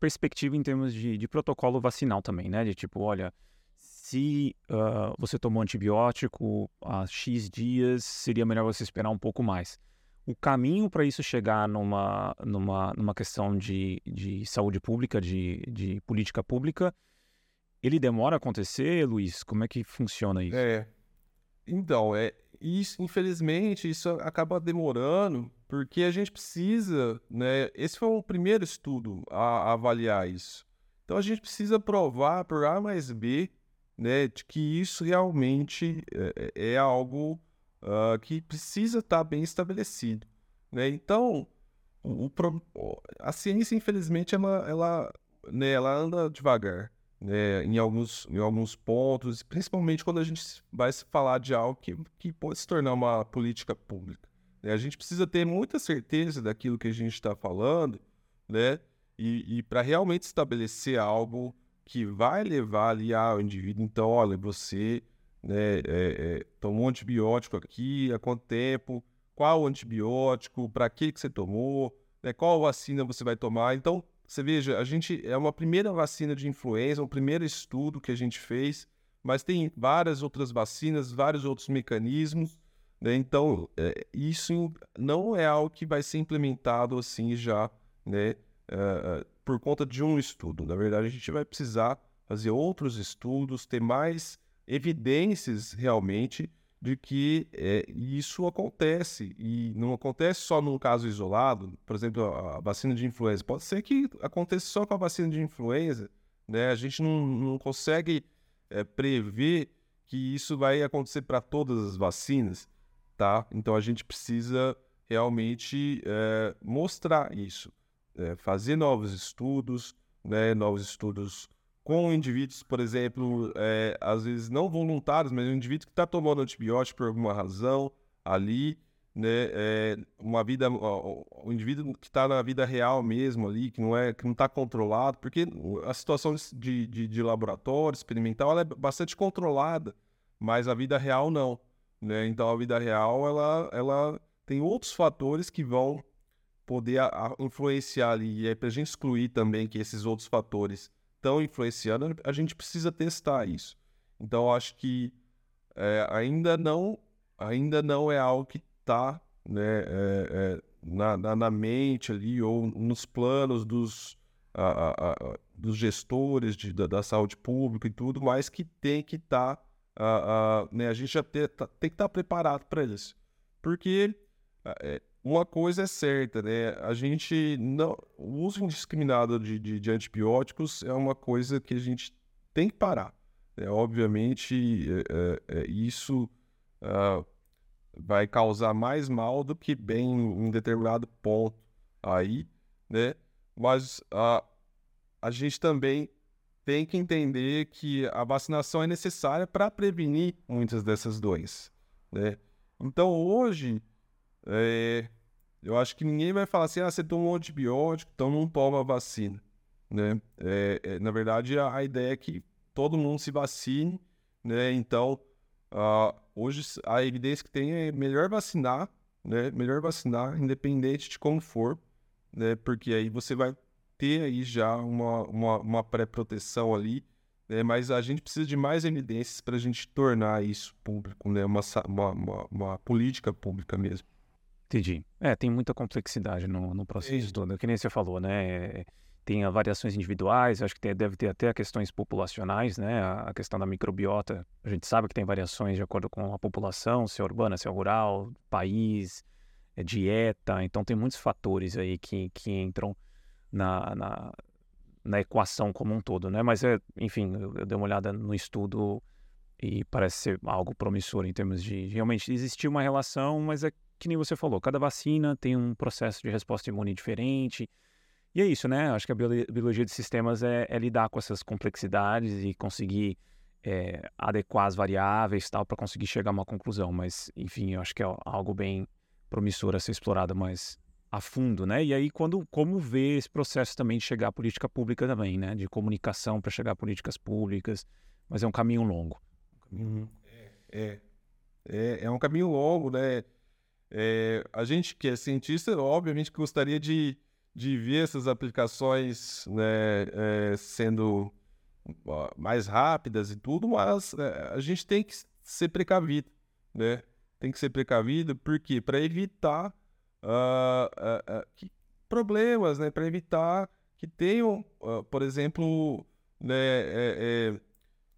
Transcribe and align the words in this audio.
perspectiva 0.00 0.56
em 0.56 0.62
termos 0.62 0.92
de, 0.92 1.16
de 1.16 1.28
protocolo 1.28 1.80
vacinal 1.80 2.20
também, 2.20 2.48
né? 2.48 2.64
De 2.64 2.74
tipo, 2.74 3.00
olha, 3.00 3.32
se 3.76 4.54
uh, 4.68 5.14
você 5.18 5.38
tomou 5.38 5.62
antibiótico 5.62 6.70
há 6.82 7.06
X 7.06 7.48
dias, 7.48 8.04
seria 8.04 8.44
melhor 8.44 8.64
você 8.64 8.82
esperar 8.82 9.10
um 9.10 9.18
pouco 9.18 9.42
mais. 9.42 9.78
O 10.26 10.34
caminho 10.34 10.88
para 10.88 11.04
isso 11.04 11.22
chegar 11.22 11.68
numa, 11.68 12.34
numa, 12.44 12.92
numa 12.94 13.14
questão 13.14 13.56
de, 13.56 14.00
de 14.06 14.44
saúde 14.46 14.80
pública, 14.80 15.20
de, 15.20 15.62
de 15.68 16.00
política 16.02 16.42
pública, 16.42 16.94
ele 17.82 17.98
demora 17.98 18.36
a 18.36 18.38
acontecer, 18.38 19.06
Luiz? 19.06 19.42
Como 19.42 19.64
é 19.64 19.68
que 19.68 19.84
funciona 19.84 20.42
isso? 20.42 20.56
É. 20.56 20.88
Então, 21.66 22.16
é, 22.16 22.32
isso, 22.60 23.02
infelizmente, 23.02 23.88
isso 23.88 24.08
acaba 24.20 24.58
demorando, 24.58 25.50
porque 25.74 26.04
a 26.04 26.10
gente 26.12 26.30
precisa, 26.30 27.20
né? 27.28 27.68
Esse 27.74 27.98
foi 27.98 28.08
um 28.08 28.22
primeiro 28.22 28.62
estudo 28.62 29.24
a, 29.28 29.70
a 29.70 29.72
avaliar 29.72 30.28
isso. 30.28 30.64
Então 31.04 31.16
a 31.16 31.20
gente 31.20 31.40
precisa 31.40 31.80
provar 31.80 32.44
por 32.44 32.64
A 32.64 32.80
mais 32.80 33.10
B, 33.10 33.50
né, 33.98 34.28
de 34.28 34.44
que 34.44 34.80
isso 34.80 35.02
realmente 35.02 36.04
é, 36.14 36.52
é, 36.54 36.72
é 36.74 36.78
algo 36.78 37.40
uh, 37.82 38.18
que 38.20 38.40
precisa 38.40 39.00
estar 39.00 39.18
tá 39.18 39.24
bem 39.24 39.42
estabelecido, 39.42 40.26
né? 40.70 40.88
Então, 40.88 41.46
o, 42.04 42.30
o, 42.74 43.02
a 43.18 43.32
ciência, 43.32 43.74
infelizmente, 43.74 44.34
ela, 44.34 44.64
ela, 44.68 45.12
né, 45.50 45.72
ela 45.72 45.92
anda 45.92 46.30
devagar 46.30 46.92
né, 47.20 47.64
em, 47.64 47.78
alguns, 47.78 48.26
em 48.30 48.38
alguns 48.38 48.76
pontos, 48.76 49.42
principalmente 49.42 50.04
quando 50.04 50.20
a 50.20 50.24
gente 50.24 50.62
vai 50.72 50.92
falar 50.92 51.38
de 51.38 51.52
algo 51.52 51.78
que, 51.80 51.96
que 52.18 52.32
pode 52.32 52.60
se 52.60 52.66
tornar 52.66 52.92
uma 52.92 53.24
política 53.24 53.74
pública. 53.74 54.33
Né? 54.64 54.72
A 54.72 54.78
gente 54.78 54.96
precisa 54.96 55.26
ter 55.26 55.44
muita 55.44 55.78
certeza 55.78 56.40
daquilo 56.40 56.78
que 56.78 56.88
a 56.88 56.92
gente 56.92 57.12
está 57.12 57.36
falando, 57.36 58.00
né? 58.48 58.80
E, 59.18 59.58
e 59.58 59.62
para 59.62 59.82
realmente 59.82 60.22
estabelecer 60.22 60.98
algo 60.98 61.54
que 61.84 62.06
vai 62.06 62.42
levar 62.42 62.88
ali 62.88 63.12
ao 63.12 63.40
indivíduo, 63.40 63.84
então, 63.84 64.08
olha, 64.08 64.38
você 64.38 65.02
né, 65.42 65.80
é, 65.80 65.82
é, 65.86 66.46
tomou 66.58 66.88
antibiótico 66.88 67.58
aqui, 67.58 68.10
há 68.10 68.18
quanto 68.18 68.40
tempo, 68.46 69.04
qual 69.36 69.66
antibiótico, 69.66 70.68
para 70.70 70.88
que, 70.88 71.12
que 71.12 71.20
você 71.20 71.28
tomou, 71.28 71.94
né, 72.22 72.32
qual 72.32 72.58
vacina 72.62 73.04
você 73.04 73.22
vai 73.22 73.36
tomar. 73.36 73.76
Então, 73.76 74.02
você 74.26 74.42
veja, 74.42 74.78
a 74.78 74.84
gente 74.84 75.24
é 75.26 75.36
uma 75.36 75.52
primeira 75.52 75.92
vacina 75.92 76.34
de 76.34 76.48
influenza, 76.48 77.02
um 77.02 77.06
primeiro 77.06 77.44
estudo 77.44 78.00
que 78.00 78.10
a 78.10 78.16
gente 78.16 78.40
fez, 78.40 78.88
mas 79.22 79.42
tem 79.42 79.70
várias 79.76 80.22
outras 80.22 80.50
vacinas, 80.50 81.12
vários 81.12 81.44
outros 81.44 81.68
mecanismos. 81.68 82.58
Né? 83.04 83.14
Então, 83.16 83.68
é, 83.76 84.06
isso 84.14 84.72
não 84.98 85.36
é 85.36 85.44
algo 85.44 85.68
que 85.68 85.84
vai 85.84 86.02
ser 86.02 86.16
implementado 86.16 86.98
assim 86.98 87.36
já, 87.36 87.70
né? 88.02 88.30
Uh, 88.72 89.26
por 89.44 89.60
conta 89.60 89.84
de 89.84 90.02
um 90.02 90.18
estudo. 90.18 90.64
Na 90.64 90.74
verdade, 90.74 91.08
a 91.08 91.10
gente 91.10 91.30
vai 91.30 91.44
precisar 91.44 92.02
fazer 92.24 92.48
outros 92.48 92.96
estudos, 92.96 93.66
ter 93.66 93.78
mais 93.78 94.38
evidências 94.66 95.74
realmente 95.74 96.50
de 96.80 96.96
que 96.96 97.46
é, 97.52 97.84
isso 97.88 98.46
acontece 98.46 99.36
e 99.38 99.74
não 99.76 99.92
acontece 99.92 100.40
só 100.40 100.62
num 100.62 100.78
caso 100.78 101.06
isolado. 101.06 101.78
Por 101.84 101.94
exemplo, 101.94 102.24
a, 102.24 102.58
vacina 102.60 102.94
de 102.94 103.04
influenza. 103.04 103.44
Pode 103.44 103.64
ser 103.64 103.82
que 103.82 104.08
aconteça 104.22 104.64
só 104.64 104.86
com 104.86 104.94
a 104.94 104.96
vacina 104.96 105.28
de 105.28 105.42
influenza. 105.42 106.10
Né? 106.48 106.70
A 106.70 106.74
gente 106.74 107.02
não, 107.02 107.26
não 107.26 107.58
consegue 107.58 108.24
é, 108.70 108.82
prever 108.82 109.68
que 110.06 110.34
isso 110.34 110.56
vai 110.56 110.82
acontecer 110.82 111.20
para 111.20 111.42
todas 111.42 111.78
as 111.86 111.96
vacinas, 111.98 112.66
tá? 113.16 113.46
Então 113.52 113.74
a 113.74 113.80
gente 113.80 114.04
precisa 114.04 114.76
realmente 115.08 116.02
é, 116.04 116.54
mostrar 116.62 117.36
isso, 117.36 117.72
é, 118.16 118.36
fazer 118.36 118.76
novos 118.76 119.12
estudos, 119.12 119.94
né? 120.24 120.54
Novos 120.54 120.82
estudos 120.82 121.48
com 121.84 122.10
indivíduos, 122.12 122.62
por 122.62 122.80
exemplo, 122.80 123.52
é, 123.56 123.96
às 124.00 124.24
vezes 124.24 124.48
não 124.48 124.70
voluntários, 124.70 125.30
mas 125.30 125.46
um 125.46 125.52
indivíduo 125.52 125.86
que 125.86 125.92
está 125.92 126.06
tomando 126.06 126.40
antibiótico 126.40 126.96
por 126.96 127.08
alguma 127.08 127.34
razão 127.34 127.92
ali, 128.24 128.78
né, 129.14 129.28
é, 129.52 129.96
uma 130.18 130.42
vida, 130.42 130.68
o, 130.70 131.26
o 131.44 131.52
indivíduo 131.52 131.92
que 131.94 132.06
está 132.06 132.26
na 132.26 132.40
vida 132.42 132.64
real 132.64 133.02
mesmo 133.02 133.48
ali, 133.48 133.70
que 133.70 133.80
não 133.80 133.96
é, 133.96 134.14
que 134.14 134.24
não 134.24 134.32
está 134.32 134.48
controlado, 134.48 135.18
porque 135.18 135.46
a 135.84 135.92
situação 135.92 136.34
de, 136.54 136.86
de, 136.86 137.06
de, 137.06 137.22
laboratório 137.22 137.94
experimental 137.94 138.58
é 138.58 138.64
bastante 138.64 139.14
controlada, 139.14 139.94
mas 140.40 140.66
a 140.66 140.74
vida 140.74 140.96
real 140.98 141.30
não, 141.30 141.60
né? 142.04 142.26
Então 142.26 142.48
a 142.48 142.56
vida 142.56 142.78
real 142.78 143.26
ela, 143.26 143.70
ela 143.72 144.20
tem 144.46 144.60
outros 144.60 144.92
fatores 144.92 145.50
que 145.50 145.64
vão 145.64 146.02
poder 146.66 146.98
a, 146.98 147.06
a 147.06 147.34
influenciar 147.38 148.12
ali, 148.12 148.42
e 148.42 148.48
é 148.48 148.54
para 148.54 148.68
a 148.68 148.70
gente 148.70 148.88
excluir 148.88 149.28
também 149.28 149.66
que 149.66 149.78
esses 149.78 150.04
outros 150.04 150.28
fatores 150.28 150.90
estão 151.16 151.42
influenciando, 151.42 152.14
a 152.22 152.32
gente 152.32 152.54
precisa 152.54 152.92
testar 152.92 153.46
isso. 153.48 153.76
Então, 154.20 154.52
acho 154.52 154.76
que 154.76 155.12
é, 155.74 156.06
ainda 156.10 156.56
não 156.56 156.98
ainda 157.36 157.82
não 157.82 158.12
é 158.12 158.18
algo 158.18 158.46
que 158.46 158.62
está 158.80 159.20
né, 159.48 159.80
é, 159.80 160.28
é, 160.30 160.62
na, 160.82 161.16
na, 161.16 161.36
na, 161.36 161.50
mente 161.50 162.12
ali 162.12 162.40
ou 162.40 162.66
nos 162.68 163.04
planos 163.04 163.64
dos, 163.64 164.16
a, 164.54 164.62
a, 164.62 165.12
a, 165.12 165.38
dos 165.54 165.76
gestores 165.76 166.56
de, 166.56 166.72
da, 166.72 166.86
da, 166.86 167.02
saúde 167.02 167.36
pública 167.36 167.88
e 167.88 167.90
tudo, 167.90 168.20
mas 168.22 168.48
que 168.48 168.64
tem 168.64 169.02
que 169.02 169.16
estar, 169.16 169.56
tá, 169.56 169.62
né, 170.72 170.88
a 170.88 170.94
gente 170.94 171.12
já 171.12 171.22
ter, 171.22 171.48
tá, 171.48 171.66
tem 171.66 171.90
que 171.90 171.94
estar 171.94 172.04
tá 172.04 172.08
preparado 172.08 172.64
para 172.66 172.84
isso. 172.84 173.16
Porque 173.62 174.14
é, 174.82 175.00
uma 175.22 175.46
coisa 175.46 175.82
é 175.82 175.86
certa, 175.86 176.42
né? 176.42 176.70
A 176.82 176.92
gente 176.92 177.56
não. 177.58 177.96
O 178.18 178.44
uso 178.44 178.62
indiscriminado 178.62 179.38
de, 179.38 179.58
de, 179.58 179.80
de 179.80 179.90
antibióticos 179.90 180.82
é 180.82 180.92
uma 180.92 181.14
coisa 181.14 181.60
que 181.60 181.74
a 181.74 181.78
gente 181.78 182.14
tem 182.52 182.68
que 182.68 182.76
parar. 182.76 183.14
Né? 183.56 183.68
Obviamente, 183.68 184.86
é, 185.08 185.58
é, 185.58 185.60
é 185.60 185.70
isso 185.70 186.28
uh, 186.82 187.24
vai 187.96 188.26
causar 188.26 188.74
mais 188.74 189.08
mal 189.08 189.42
do 189.42 189.56
que 189.56 189.74
bem 189.74 190.04
em 190.04 190.50
determinado 190.50 191.06
ponto 191.22 191.58
aí, 192.02 192.46
né? 192.88 193.14
Mas 193.56 194.00
uh, 194.12 194.44
a 195.22 195.30
gente 195.30 195.58
também 195.58 196.10
tem 196.64 196.86
que 196.86 196.96
entender 196.96 197.66
que 197.66 198.06
a 198.12 198.24
vacinação 198.24 198.82
é 198.82 198.86
necessária 198.86 199.46
para 199.46 199.70
prevenir 199.70 200.34
muitas 200.48 200.82
dessas 200.82 201.20
doenças, 201.20 201.70
né? 202.10 202.38
Então, 202.80 203.10
hoje 203.12 203.82
é, 204.46 205.08
eu 205.62 205.76
acho 205.76 205.96
que 205.96 206.04
ninguém 206.04 206.32
vai 206.32 206.46
falar 206.46 206.66
assim, 206.66 206.80
ah, 206.80 206.90
você 206.90 207.02
tomou 207.02 207.32
um 207.32 207.36
antibiótico, 207.36 208.10
então 208.14 208.30
não 208.30 208.48
toma 208.48 208.84
vacina, 208.84 209.42
né? 209.90 210.20
É, 210.38 210.80
é, 210.82 210.98
na 210.98 211.10
verdade, 211.10 211.58
a, 211.58 211.74
a, 211.74 211.84
ideia 211.84 212.12
é 212.12 212.16
que 212.16 212.42
todo 212.74 212.98
mundo 212.98 213.18
se 213.18 213.30
vacine, 213.30 214.00
né? 214.42 214.72
Então, 214.72 215.18
uh, 215.72 216.14
hoje 216.34 216.80
a 216.86 217.02
evidência 217.04 217.44
que 217.44 217.50
tem 217.50 217.72
é 217.72 217.92
melhor 217.92 218.28
vacinar, 218.28 218.88
né? 219.24 219.50
Melhor 219.50 219.80
vacinar, 219.80 220.40
independente 220.40 221.08
de 221.08 221.18
como 221.18 221.40
for, 221.40 221.78
né? 222.34 222.56
Porque 222.56 222.92
aí 222.92 223.08
você 223.08 223.34
vai 223.34 223.56
ter 224.04 224.20
aí 224.20 224.42
já 224.42 224.76
uma, 224.76 225.22
uma, 225.22 225.58
uma 225.58 225.84
pré-proteção 225.84 226.74
ali, 226.74 227.02
né? 227.48 227.62
Mas 227.62 227.90
a 227.90 228.02
gente 228.02 228.20
precisa 228.20 228.44
de 228.44 228.54
mais 228.54 228.84
evidências 228.84 229.40
para 229.40 229.56
a 229.56 229.58
gente 229.58 229.88
tornar 229.88 230.44
isso 230.44 230.74
público, 230.84 231.32
né? 231.32 231.42
Uma, 231.42 231.60
uma, 231.88 232.46
uma, 232.50 232.78
política 232.80 233.32
pública 233.32 233.78
mesmo. 233.78 234.06
Entendi. 234.66 235.02
É, 235.18 235.34
tem 235.34 235.48
muita 235.48 235.72
complexidade 235.72 236.46
no, 236.46 236.74
no 236.74 236.84
processo 236.84 237.32
todo, 237.32 237.56
que 237.56 237.66
nem 237.66 237.78
você 237.78 237.88
falou, 237.88 238.20
né? 238.20 238.84
Tem 239.24 239.48
variações 239.50 239.94
individuais, 239.94 240.60
acho 240.60 240.74
que 240.74 240.80
tem, 240.80 240.94
deve 240.94 241.16
ter 241.16 241.28
até 241.28 241.54
questões 241.54 241.90
populacionais, 241.90 242.76
né? 242.76 243.02
A 243.02 243.32
questão 243.34 243.58
da 243.58 243.64
microbiota, 243.64 244.46
a 244.62 244.68
gente 244.68 244.86
sabe 244.86 245.08
que 245.08 245.14
tem 245.14 245.24
variações 245.24 245.76
de 245.76 245.82
acordo 245.82 246.10
com 246.10 246.34
a 246.34 246.38
população, 246.38 247.08
se 247.08 247.22
é 247.22 247.24
urbana, 247.24 247.56
se 247.56 247.66
é 247.66 247.70
rural, 247.70 248.30
país, 248.50 249.24
é 249.74 249.82
dieta, 249.82 250.62
então 250.62 250.84
tem 250.84 250.94
muitos 250.94 251.18
fatores 251.18 251.78
aí 251.78 251.96
que, 251.96 252.30
que 252.34 252.50
entram 252.50 252.94
na, 253.54 253.94
na, 253.94 254.32
na 255.04 255.20
equação 255.20 255.72
como 255.72 255.94
um 255.94 256.00
todo, 256.00 256.28
né? 256.28 256.42
Mas, 256.42 256.64
é, 256.64 256.78
enfim, 256.98 257.32
eu, 257.34 257.54
eu 257.58 257.66
dei 257.66 257.76
uma 257.76 257.84
olhada 257.84 258.12
no 258.12 258.34
estudo 258.34 259.02
e 259.62 259.84
parece 259.84 260.16
ser 260.16 260.40
algo 260.44 260.74
promissor 260.74 261.24
em 261.24 261.32
termos 261.32 261.62
de 261.62 261.86
realmente 261.86 262.32
existir 262.32 262.68
uma 262.68 262.82
relação, 262.82 263.40
mas 263.40 263.62
é 263.64 263.72
que 263.98 264.08
nem 264.08 264.16
você 264.16 264.34
falou, 264.34 264.60
cada 264.60 264.78
vacina 264.78 265.36
tem 265.36 265.56
um 265.56 265.74
processo 265.74 266.20
de 266.20 266.28
resposta 266.28 266.68
imune 266.68 266.92
diferente. 266.92 267.70
E 268.34 268.42
é 268.42 268.44
isso, 268.44 268.66
né? 268.66 268.90
Acho 268.90 269.06
que 269.06 269.12
a 269.12 269.14
biologia 269.14 269.84
de 269.84 269.92
sistemas 269.92 270.42
é, 270.42 270.66
é 270.68 270.76
lidar 270.78 271.08
com 271.08 271.20
essas 271.20 271.42
complexidades 271.42 272.42
e 272.42 272.52
conseguir 272.52 273.16
é, 273.62 274.02
adequar 274.18 274.66
as 274.66 274.74
variáveis 274.74 275.48
tal 275.48 275.64
para 275.64 275.76
conseguir 275.76 276.08
chegar 276.08 276.30
a 276.30 276.32
uma 276.32 276.44
conclusão. 276.44 276.92
Mas, 276.92 277.30
enfim, 277.36 277.74
eu 277.74 277.80
acho 277.80 277.94
que 277.94 278.02
é 278.02 278.16
algo 278.24 278.52
bem 278.52 278.88
promissor 279.30 279.76
a 279.76 279.80
ser 279.80 279.92
explorado 279.92 280.34
mais 280.34 280.76
a 281.16 281.20
fundo, 281.20 281.66
né? 281.66 281.84
E 281.84 281.92
aí, 281.92 282.10
quando, 282.10 282.46
como 282.50 282.78
ver 282.78 283.18
esse 283.18 283.28
processo 283.28 283.76
também 283.76 283.98
de 283.98 284.04
chegar 284.04 284.28
à 284.28 284.32
política 284.32 284.68
pública 284.68 285.06
também, 285.06 285.38
né? 285.38 285.54
De 285.54 285.68
comunicação 285.68 286.40
para 286.40 286.50
chegar 286.50 286.72
a 286.72 286.76
políticas 286.76 287.16
públicas, 287.16 287.86
mas 288.28 288.42
é 288.42 288.46
um 288.46 288.52
caminho 288.52 288.82
longo. 288.82 289.20
Uhum. 289.70 290.08
É, 290.26 290.50
é, 290.72 291.00
é, 291.66 292.04
é 292.04 292.10
um 292.10 292.18
caminho 292.18 292.50
longo, 292.50 292.90
né? 292.90 293.24
é, 293.96 294.44
a 294.52 294.64
gente 294.64 294.96
que 294.96 295.08
é 295.08 295.14
cientista, 295.14 295.78
obviamente 295.78 296.30
gostaria 296.32 296.80
de, 296.80 297.16
de 297.54 297.76
ver 297.78 298.02
essas 298.02 298.26
aplicações 298.26 299.46
né, 299.46 300.02
é, 300.12 300.56
sendo 300.56 301.32
mais 302.36 302.66
rápidas 302.66 303.30
e 303.30 303.36
tudo, 303.36 303.68
mas 303.68 304.14
é, 304.14 304.52
a 304.52 304.60
gente 304.60 304.84
tem 304.84 305.04
que 305.04 305.14
ser 305.42 305.68
precavido, 305.68 306.28
né? 306.74 307.02
Tem 307.38 307.52
que 307.52 307.58
ser 307.58 307.68
precavido, 307.68 308.34
por 308.34 308.58
quê? 308.58 308.80
Para 308.80 308.98
evitar 308.98 309.72
uh, 310.24 310.88
uh, 310.98 311.40
uh, 311.40 311.70
problemas, 312.08 312.78
né? 312.78 312.90
Para 312.90 313.06
evitar 313.06 313.68
que 313.96 314.06
tenham, 314.06 314.64
por 315.10 315.22
exemplo, 315.22 316.04
né, 316.40 316.54
é, 316.54 317.16
é, 317.54 317.60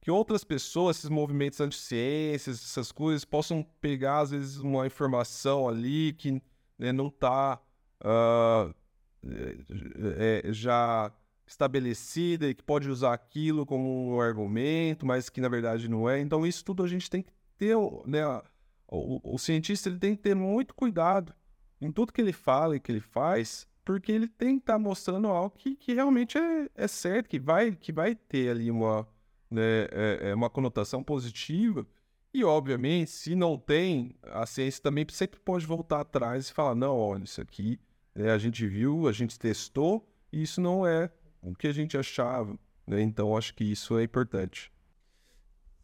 que 0.00 0.10
outras 0.10 0.42
pessoas, 0.42 0.96
esses 0.98 1.10
movimentos 1.10 1.60
anti-ciências, 1.60 2.62
essas 2.62 2.90
coisas, 2.90 3.24
possam 3.24 3.64
pegar, 3.80 4.20
às 4.20 4.30
vezes, 4.30 4.56
uma 4.56 4.86
informação 4.86 5.68
ali 5.68 6.12
que 6.14 6.42
né, 6.78 6.92
não 6.92 7.08
está 7.08 7.60
é, 9.24 10.44
é, 10.48 10.52
já 10.52 11.12
estabelecida 11.46 12.48
e 12.48 12.54
que 12.54 12.62
pode 12.62 12.90
usar 12.90 13.12
aquilo 13.12 13.64
como 13.64 14.14
um 14.14 14.20
argumento, 14.20 15.06
mas 15.06 15.28
que 15.28 15.40
na 15.40 15.48
verdade 15.48 15.88
não 15.88 16.08
é. 16.08 16.20
Então, 16.20 16.44
isso 16.44 16.64
tudo 16.64 16.82
a 16.82 16.88
gente 16.88 17.08
tem 17.08 17.22
que 17.22 17.32
ter, 17.56 17.76
né? 18.04 18.24
O, 18.88 19.34
o, 19.34 19.38
cientista 19.38 19.88
ele 19.88 19.98
tem 19.98 20.14
que 20.14 20.22
ter 20.22 20.34
muito 20.34 20.74
cuidado 20.74 21.34
em 21.80 21.90
tudo 21.90 22.12
que 22.12 22.20
ele 22.20 22.32
fala 22.32 22.76
e 22.76 22.80
que 22.80 22.90
ele 22.90 23.00
faz, 23.00 23.66
porque 23.84 24.10
ele 24.10 24.28
tem 24.28 24.56
que 24.56 24.62
estar 24.62 24.74
tá 24.74 24.78
mostrando 24.78 25.28
algo 25.28 25.50
que, 25.50 25.76
que 25.76 25.94
realmente 25.94 26.36
é, 26.36 26.68
é, 26.74 26.88
certo, 26.88 27.28
que 27.28 27.38
vai, 27.38 27.72
que 27.72 27.92
vai 27.92 28.14
ter 28.14 28.50
ali 28.50 28.70
uma, 28.70 29.06
né, 29.50 29.84
é, 29.92 30.30
é 30.30 30.34
uma 30.34 30.50
conotação 30.50 31.02
positiva. 31.02 31.86
E, 32.34 32.44
obviamente, 32.44 33.10
se 33.10 33.34
não 33.34 33.56
tem, 33.56 34.14
a 34.24 34.44
ciência 34.44 34.82
também 34.82 35.06
sempre 35.10 35.40
pode 35.40 35.64
voltar 35.64 36.00
atrás 36.00 36.48
e 36.48 36.52
falar: 36.52 36.74
não, 36.74 36.98
olha, 36.98 37.24
isso 37.24 37.40
aqui 37.40 37.78
né, 38.14 38.30
a 38.30 38.38
gente 38.38 38.66
viu, 38.66 39.08
a 39.08 39.12
gente 39.12 39.38
testou, 39.38 40.06
e 40.32 40.42
isso 40.42 40.60
não 40.60 40.86
é 40.86 41.10
o 41.40 41.54
que 41.54 41.66
a 41.66 41.72
gente 41.72 41.96
achava. 41.96 42.58
Né? 42.86 43.00
Então, 43.02 43.36
acho 43.36 43.54
que 43.54 43.64
isso 43.64 43.98
é 43.98 44.02
importante. 44.02 44.70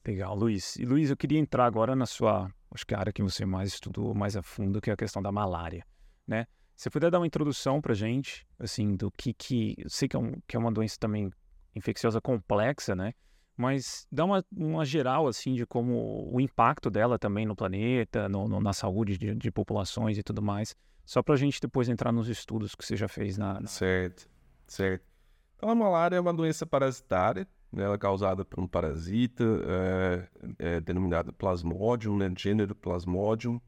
Legal, 0.06 0.34
Luiz. 0.34 0.76
E 0.76 0.84
Luiz, 0.84 1.10
eu 1.10 1.16
queria 1.16 1.38
entrar 1.38 1.64
agora 1.64 1.94
na 1.94 2.06
sua, 2.06 2.52
acho 2.74 2.86
que 2.86 2.94
a 2.94 2.98
área 2.98 3.12
que 3.12 3.22
você 3.22 3.44
mais 3.44 3.68
estudou 3.68 4.14
mais 4.14 4.36
a 4.36 4.42
fundo, 4.42 4.80
que 4.80 4.90
é 4.90 4.92
a 4.92 4.96
questão 4.96 5.22
da 5.22 5.32
malária, 5.32 5.84
né? 6.26 6.46
Você 6.76 6.90
puder 6.90 7.10
dar 7.10 7.20
uma 7.20 7.26
introdução 7.26 7.80
para 7.80 7.94
gente, 7.94 8.46
assim, 8.58 8.96
do 8.96 9.10
que 9.10 9.32
que, 9.32 9.74
eu 9.78 9.88
sei 9.88 10.08
que 10.08 10.16
é, 10.16 10.18
um, 10.18 10.32
que 10.46 10.56
é 10.56 10.58
uma 10.58 10.72
doença 10.72 10.96
também 10.98 11.30
infecciosa 11.76 12.20
complexa, 12.20 12.94
né? 12.94 13.12
Mas 13.56 14.06
dá 14.10 14.24
uma, 14.24 14.44
uma 14.50 14.84
geral, 14.84 15.28
assim, 15.28 15.54
de 15.54 15.66
como 15.66 16.28
o 16.32 16.40
impacto 16.40 16.90
dela 16.90 17.18
também 17.18 17.46
no 17.46 17.54
planeta, 17.54 18.28
no, 18.28 18.48
no 18.48 18.60
na 18.60 18.72
saúde 18.72 19.18
de, 19.18 19.34
de, 19.34 19.50
populações 19.50 20.16
e 20.18 20.22
tudo 20.22 20.42
mais, 20.42 20.74
só 21.04 21.22
para 21.22 21.34
a 21.34 21.36
gente 21.36 21.60
depois 21.60 21.88
entrar 21.88 22.10
nos 22.10 22.28
estudos 22.28 22.74
que 22.74 22.84
você 22.84 22.96
já 22.96 23.08
fez 23.08 23.36
na... 23.36 23.60
na... 23.60 23.66
Certo, 23.66 24.28
certo. 24.66 25.04
Então, 25.56 25.68
a 25.68 25.74
malária 25.74 26.16
é 26.16 26.20
uma 26.20 26.34
doença 26.34 26.66
parasitária? 26.66 27.46
Ela 27.76 27.94
é 27.94 27.98
causada 27.98 28.44
por 28.44 28.60
um 28.60 28.66
parasita, 28.66 29.44
é, 30.58 30.76
é 30.76 30.80
denominado 30.80 31.32
Plasmodium, 31.32 32.16
né? 32.16 32.32
gênero 32.36 32.74
Plasmodium. 32.74 33.60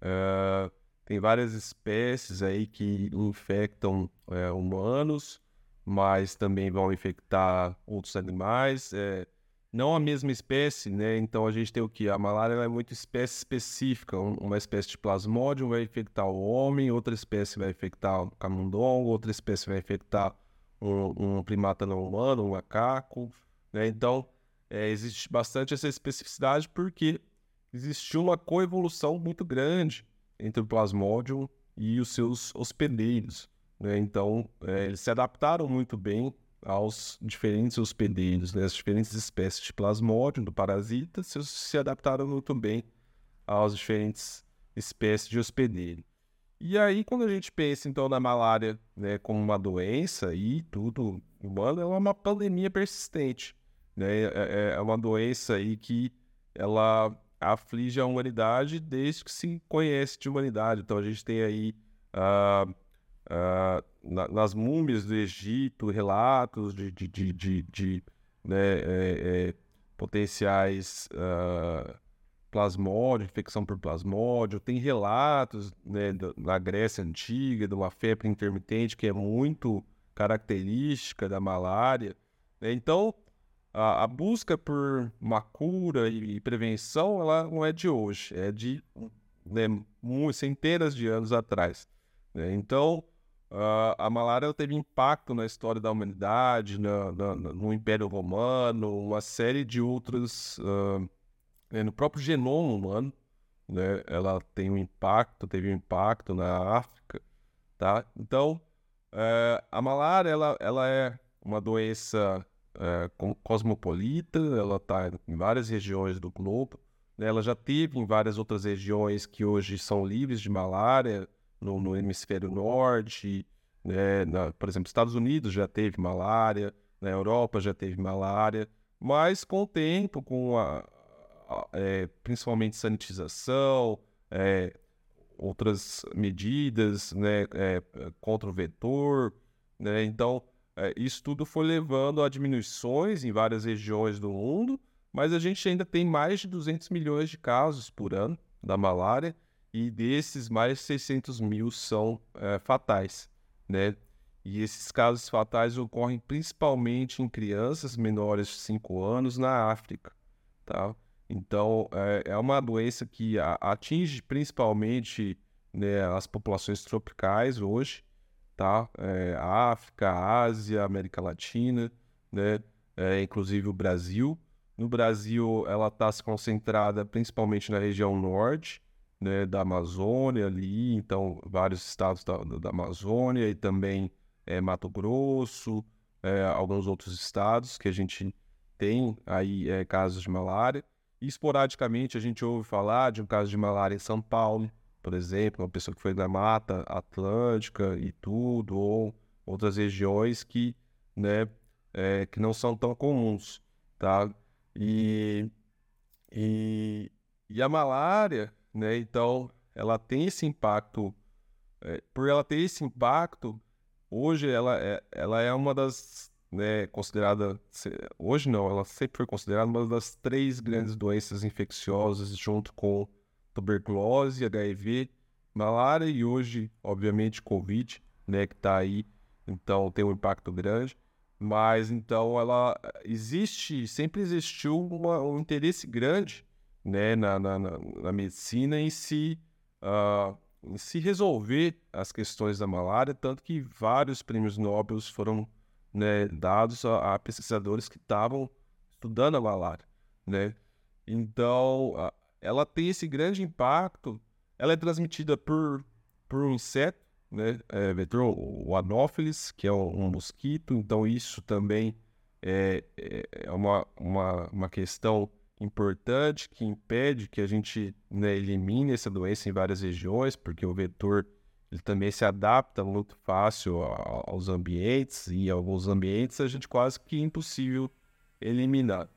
É, 0.00 0.70
tem 1.04 1.20
várias 1.20 1.52
espécies 1.52 2.42
aí 2.42 2.66
que 2.66 3.10
infectam 3.12 4.10
é, 4.30 4.50
humanos, 4.50 5.40
mas 5.84 6.34
também 6.34 6.70
vão 6.70 6.92
infectar 6.92 7.76
outros 7.86 8.16
animais. 8.16 8.92
É, 8.92 9.26
não 9.72 9.94
a 9.94 10.00
mesma 10.00 10.30
espécie, 10.32 10.88
né? 10.88 11.18
Então 11.18 11.46
a 11.46 11.52
gente 11.52 11.72
tem 11.72 11.82
o 11.82 11.88
que? 11.88 12.08
A 12.08 12.16
malária 12.16 12.54
é 12.54 12.68
muito 12.68 12.92
espécie 12.92 13.38
específica. 13.38 14.18
Uma 14.18 14.56
espécie 14.56 14.90
de 14.90 14.98
plasmodium 14.98 15.68
vai 15.68 15.82
infectar 15.82 16.26
o 16.26 16.42
homem, 16.42 16.90
outra 16.90 17.12
espécie 17.12 17.58
vai 17.58 17.70
infectar 17.70 18.22
o 18.22 18.30
camundongo, 18.32 19.10
outra 19.10 19.30
espécie 19.30 19.66
vai 19.68 19.78
infectar 19.78 20.34
um, 20.84 21.38
um 21.38 21.42
primata 21.42 21.86
não 21.86 22.04
humano, 22.04 22.44
um 22.44 22.50
macaco. 22.50 23.32
Né? 23.72 23.86
Então, 23.86 24.28
é, 24.68 24.88
existe 24.88 25.30
bastante 25.30 25.74
essa 25.74 25.88
especificidade 25.88 26.68
porque 26.68 27.20
existiu 27.72 28.22
uma 28.22 28.36
coevolução 28.36 29.18
muito 29.18 29.44
grande 29.44 30.04
entre 30.38 30.62
o 30.62 30.66
Plasmodium 30.66 31.48
e 31.76 32.00
os 32.00 32.10
seus 32.10 32.54
hospedeiros. 32.54 33.48
Né? 33.80 33.98
Então, 33.98 34.48
é, 34.66 34.86
eles 34.86 35.00
se 35.00 35.10
adaptaram 35.10 35.68
muito 35.68 35.96
bem 35.96 36.32
aos 36.62 37.18
diferentes 37.20 37.76
hospedeiros, 37.76 38.54
né? 38.54 38.64
as 38.64 38.72
diferentes 38.72 39.12
espécies 39.12 39.62
de 39.62 39.72
Plasmodium, 39.72 40.44
do 40.44 40.52
parasita, 40.52 41.22
se, 41.22 41.42
se 41.44 41.76
adaptaram 41.76 42.26
muito 42.26 42.54
bem 42.54 42.84
às 43.46 43.76
diferentes 43.76 44.44
espécies 44.74 45.28
de 45.28 45.38
hospedeiro. 45.38 46.02
E 46.66 46.78
aí, 46.78 47.04
quando 47.04 47.24
a 47.24 47.28
gente 47.28 47.52
pensa, 47.52 47.90
então, 47.90 48.08
na 48.08 48.18
malária 48.18 48.80
né, 48.96 49.18
como 49.18 49.38
uma 49.38 49.58
doença 49.58 50.34
e 50.34 50.62
tudo 50.62 51.20
humano, 51.38 51.82
ela 51.82 51.94
é 51.94 51.98
uma 51.98 52.14
pandemia 52.14 52.70
persistente. 52.70 53.54
Né? 53.94 54.22
É, 54.22 54.24
é, 54.24 54.74
é 54.76 54.80
uma 54.80 54.96
doença 54.96 55.56
aí 55.56 55.76
que 55.76 56.10
ela 56.54 57.14
aflige 57.38 58.00
a 58.00 58.06
humanidade 58.06 58.80
desde 58.80 59.24
que 59.24 59.30
se 59.30 59.60
conhece 59.68 60.18
de 60.18 60.26
humanidade. 60.26 60.80
Então, 60.80 60.96
a 60.96 61.02
gente 61.02 61.22
tem 61.22 61.42
aí, 61.42 61.74
uh, 62.16 62.70
uh, 62.70 63.84
na, 64.02 64.26
nas 64.28 64.54
múmias 64.54 65.04
do 65.04 65.14
Egito, 65.14 65.90
relatos 65.90 66.74
de, 66.74 66.90
de, 66.90 67.06
de, 67.06 67.62
de, 67.62 68.02
né, 68.42 68.78
é, 68.78 69.48
é, 69.48 69.54
potenciais... 69.98 71.10
Uh, 71.12 72.03
plasmódio, 72.54 73.24
infecção 73.24 73.66
por 73.66 73.76
plasmódio. 73.76 74.60
Tem 74.60 74.78
relatos 74.78 75.72
né, 75.84 76.12
na 76.36 76.56
Grécia 76.56 77.02
Antiga 77.02 77.66
de 77.66 77.74
uma 77.74 77.90
febre 77.90 78.28
intermitente 78.28 78.96
que 78.96 79.08
é 79.08 79.12
muito 79.12 79.82
característica 80.14 81.28
da 81.28 81.40
malária. 81.40 82.14
Né? 82.60 82.72
Então, 82.72 83.12
a, 83.72 84.04
a, 84.04 84.06
busca 84.06 84.56
por 84.56 85.10
uma 85.20 85.40
cura 85.40 86.08
e, 86.08 86.36
e, 86.36 86.40
prevenção 86.40 87.20
ela 87.20 87.42
não 87.42 87.66
é 87.66 87.72
de 87.72 87.88
hoje, 87.88 88.32
é 88.38 88.52
de 88.52 88.80
né, 89.44 89.66
centenas 90.32 90.94
de 90.94 91.08
anos 91.08 91.32
atrás. 91.32 91.88
Né? 92.32 92.54
Então, 92.54 93.02
a, 93.50 94.06
a 94.06 94.08
malária 94.08 94.54
teve 94.54 94.76
impacto 94.76 95.34
na 95.34 95.44
história 95.44 95.80
da 95.80 95.90
humanidade, 95.90 96.78
na, 96.78 97.10
na, 97.10 97.34
no 97.34 97.72
Império 97.72 98.06
Romano, 98.06 98.96
uma 98.96 99.20
série 99.20 99.64
de 99.64 99.80
outros 99.80 100.58
uh, 100.58 101.10
né, 101.74 101.82
no 101.82 101.90
próprio 101.90 102.22
genoma 102.22 102.72
humano, 102.72 103.12
né, 103.68 104.04
ela 104.06 104.40
tem 104.54 104.70
um 104.70 104.78
impacto, 104.78 105.44
teve 105.44 105.68
um 105.68 105.74
impacto 105.74 106.32
na 106.32 106.76
África, 106.76 107.20
tá? 107.76 108.04
Então, 108.16 108.60
é, 109.10 109.64
a 109.72 109.82
malária, 109.82 110.30
ela, 110.30 110.56
ela 110.60 110.88
é 110.88 111.18
uma 111.44 111.60
doença 111.60 112.46
é, 112.78 113.10
cosmopolita, 113.42 114.38
ela 114.38 114.76
está 114.76 115.10
em 115.26 115.36
várias 115.36 115.68
regiões 115.68 116.20
do 116.20 116.30
globo, 116.30 116.78
né, 117.18 117.26
ela 117.26 117.42
já 117.42 117.56
teve 117.56 117.98
em 117.98 118.06
várias 118.06 118.38
outras 118.38 118.62
regiões 118.62 119.26
que 119.26 119.44
hoje 119.44 119.76
são 119.76 120.06
livres 120.06 120.40
de 120.40 120.48
malária, 120.48 121.28
no, 121.60 121.80
no 121.80 121.96
hemisfério 121.96 122.48
norte, 122.48 123.44
né, 123.84 124.24
na, 124.26 124.52
por 124.52 124.68
exemplo, 124.68 124.86
Estados 124.86 125.16
Unidos 125.16 125.52
já 125.52 125.66
teve 125.66 126.00
malária, 126.00 126.72
na 127.00 127.10
Europa 127.10 127.58
já 127.58 127.74
teve 127.74 128.00
malária, 128.00 128.68
mas 129.00 129.42
com 129.42 129.64
o 129.64 129.66
tempo, 129.66 130.22
com 130.22 130.56
a, 130.56 130.84
é, 131.72 132.08
principalmente 132.22 132.76
sanitização, 132.76 133.98
é, 134.30 134.76
outras 135.36 136.04
medidas 136.14 137.12
né, 137.12 137.42
é, 137.52 137.82
contra 138.20 138.48
o 138.48 138.52
vetor. 138.52 139.32
Né? 139.78 140.04
Então, 140.04 140.42
é, 140.76 140.92
isso 140.96 141.22
tudo 141.22 141.44
foi 141.44 141.66
levando 141.66 142.22
a 142.22 142.28
diminuições 142.28 143.24
em 143.24 143.32
várias 143.32 143.64
regiões 143.64 144.18
do 144.18 144.30
mundo, 144.30 144.80
mas 145.12 145.32
a 145.32 145.38
gente 145.38 145.68
ainda 145.68 145.84
tem 145.84 146.04
mais 146.04 146.40
de 146.40 146.48
200 146.48 146.88
milhões 146.90 147.30
de 147.30 147.38
casos 147.38 147.90
por 147.90 148.14
ano 148.14 148.38
da 148.62 148.76
malária, 148.76 149.36
e 149.72 149.90
desses, 149.90 150.48
mais 150.48 150.78
de 150.78 150.84
600 150.84 151.40
mil 151.40 151.68
são 151.68 152.20
é, 152.34 152.60
fatais. 152.60 153.28
Né? 153.68 153.96
E 154.44 154.62
esses 154.62 154.92
casos 154.92 155.28
fatais 155.28 155.76
ocorrem 155.76 156.20
principalmente 156.20 157.20
em 157.22 157.28
crianças 157.28 157.96
menores 157.96 158.46
de 158.46 158.54
5 158.54 159.02
anos 159.02 159.36
na 159.36 159.72
África. 159.72 160.12
Tá? 160.64 160.94
Então, 161.28 161.88
é, 161.92 162.32
é 162.32 162.36
uma 162.36 162.60
doença 162.60 163.06
que 163.06 163.38
atinge 163.60 164.22
principalmente 164.22 165.38
né, 165.72 166.04
as 166.06 166.26
populações 166.26 166.84
tropicais 166.84 167.60
hoje, 167.60 168.04
tá? 168.56 168.88
É, 168.98 169.36
África, 169.38 170.12
Ásia, 170.12 170.84
América 170.84 171.20
Latina, 171.20 171.90
né? 172.30 172.60
É, 172.96 173.22
inclusive 173.22 173.68
o 173.68 173.72
Brasil. 173.72 174.38
No 174.76 174.88
Brasil, 174.88 175.64
ela 175.68 175.88
está 175.88 176.10
se 176.10 176.22
concentrada 176.22 177.04
principalmente 177.04 177.70
na 177.70 177.78
região 177.78 178.18
norte, 178.20 178.82
né, 179.20 179.46
da 179.46 179.60
Amazônia 179.62 180.46
ali, 180.46 180.94
então 180.94 181.40
vários 181.46 181.86
estados 181.86 182.24
da, 182.24 182.36
da 182.38 182.70
Amazônia 182.70 183.48
e 183.48 183.54
também 183.54 184.10
é, 184.46 184.60
Mato 184.60 184.88
Grosso, 184.88 185.84
é, 186.22 186.44
alguns 186.44 186.86
outros 186.86 187.14
estados 187.14 187.78
que 187.78 187.88
a 187.88 187.92
gente 187.92 188.34
tem 188.76 189.16
aí 189.24 189.68
é, 189.70 189.84
casos 189.84 190.22
de 190.22 190.30
malária. 190.30 190.84
Esporadicamente 191.26 192.18
a 192.18 192.20
gente 192.20 192.44
ouve 192.44 192.68
falar 192.68 193.10
de 193.10 193.22
um 193.22 193.26
caso 193.26 193.50
de 193.50 193.56
malária 193.56 193.94
em 193.94 193.98
São 193.98 194.20
Paulo, 194.20 194.70
por 195.02 195.14
exemplo, 195.14 195.64
uma 195.64 195.70
pessoa 195.70 195.94
que 195.94 196.00
foi 196.00 196.12
da 196.12 196.28
Mata 196.28 196.82
Atlântica 196.86 197.96
e 197.96 198.12
tudo, 198.12 198.76
ou 198.76 199.14
outras 199.46 199.76
regiões 199.76 200.44
que, 200.44 200.74
né, 201.16 201.48
é, 201.92 202.26
que 202.26 202.40
não 202.40 202.52
são 202.52 202.76
tão 202.76 202.94
comuns, 202.94 203.62
tá? 203.98 204.30
E, 204.74 205.50
e, 206.32 207.10
e 207.48 207.62
a 207.62 207.68
malária, 207.68 208.52
né, 208.72 208.96
então, 208.96 209.50
ela 209.74 209.98
tem 209.98 210.26
esse 210.26 210.44
impacto, 210.46 211.14
é, 211.80 212.02
por 212.12 212.28
ela 212.28 212.44
ter 212.44 212.60
esse 212.60 212.84
impacto, 212.84 213.60
hoje 214.10 214.50
ela 214.50 214.78
é, 214.78 215.02
ela 215.12 215.40
é 215.40 215.52
uma 215.52 215.74
das, 215.74 216.30
né, 216.54 216.86
considerada, 216.86 217.60
hoje 218.18 218.48
não, 218.48 218.70
ela 218.70 218.84
sempre 218.84 219.18
foi 219.18 219.26
considerada 219.26 219.66
uma 219.66 219.86
das 219.86 220.14
três 220.14 220.60
grandes 220.60 220.94
doenças 220.94 221.42
infecciosas 221.42 222.36
junto 222.36 222.72
com 222.72 223.08
tuberculose, 223.52 224.44
HIV, 224.44 225.10
malária 225.52 226.06
e 226.06 226.24
hoje, 226.24 226.70
obviamente, 226.82 227.42
Covid, 227.42 228.02
né, 228.26 228.46
que 228.46 228.54
está 228.54 228.76
aí, 228.76 229.04
então 229.46 229.90
tem 229.90 230.04
um 230.04 230.12
impacto 230.12 230.52
grande. 230.52 230.96
Mas 231.38 231.90
então 231.90 232.38
ela 232.38 232.78
existe, 233.04 233.86
sempre 233.88 234.22
existiu 234.22 234.80
uma, 234.80 235.20
um 235.20 235.38
interesse 235.38 235.86
grande 235.86 236.46
né, 236.84 237.16
na, 237.16 237.38
na, 237.38 237.58
na 237.58 238.12
medicina 238.12 238.80
em 238.80 238.88
se, 238.88 239.38
uh, 239.82 240.38
em 240.62 240.78
se 240.78 241.00
resolver 241.00 241.76
as 241.92 242.12
questões 242.12 242.58
da 242.58 242.66
malária, 242.66 243.12
tanto 243.12 243.42
que 243.42 243.60
vários 243.60 244.22
prêmios 244.22 244.56
Nobel 244.56 245.00
foram 245.00 245.46
né, 245.94 246.26
dados 246.26 246.84
a, 246.84 247.14
a, 247.14 247.18
pesquisadores 247.18 247.88
que 247.88 247.96
estavam 247.96 248.50
estudando 248.90 249.36
a 249.36 249.40
malária. 249.40 249.84
Né? 250.26 250.54
Então, 251.06 251.92
uh, 251.92 252.12
ela 252.40 252.66
tem 252.66 252.88
esse 252.88 253.06
grande 253.06 253.42
impacto. 253.42 254.20
Ela 254.58 254.72
é 254.72 254.76
transmitida 254.76 255.36
por, 255.36 255.84
por 256.28 256.42
um 256.44 256.52
inseto, 256.52 257.04
né? 257.30 257.58
É, 257.68 257.92
vetor, 257.92 258.22
o 258.22 258.76
Anopheles, 258.76 259.50
que 259.50 259.66
é 259.66 259.72
um, 259.72 260.04
um, 260.04 260.10
mosquito. 260.10 260.74
Então, 260.74 261.06
isso 261.06 261.42
também 261.42 261.96
é, 262.42 262.84
é, 262.96 263.28
é 263.44 263.50
uma, 263.50 263.86
uma, 263.96 264.48
uma 264.50 264.70
questão 264.70 265.30
importante 265.60 266.48
que 266.48 266.64
impede 266.64 267.28
que 267.28 267.40
a 267.40 267.46
gente 267.46 267.94
né, 268.10 268.36
elimine 268.36 268.92
essa 268.92 269.10
doença 269.10 269.48
em 269.48 269.52
várias 269.52 269.80
regiões, 269.80 270.36
porque 270.36 270.64
o 270.66 270.74
vetor 270.74 271.26
ele 271.74 271.82
também 271.82 272.10
se 272.12 272.24
adapta 272.24 272.84
muito 272.84 273.16
fácil 273.24 273.82
aos 273.82 274.48
ambientes 274.48 275.26
e 275.26 275.50
alguns 275.50 275.88
ambientes 275.88 276.40
a 276.40 276.46
gente 276.46 276.68
quase 276.68 277.00
que 277.00 277.16
é 277.16 277.20
impossível 277.20 277.90
eliminar. 278.40 279.08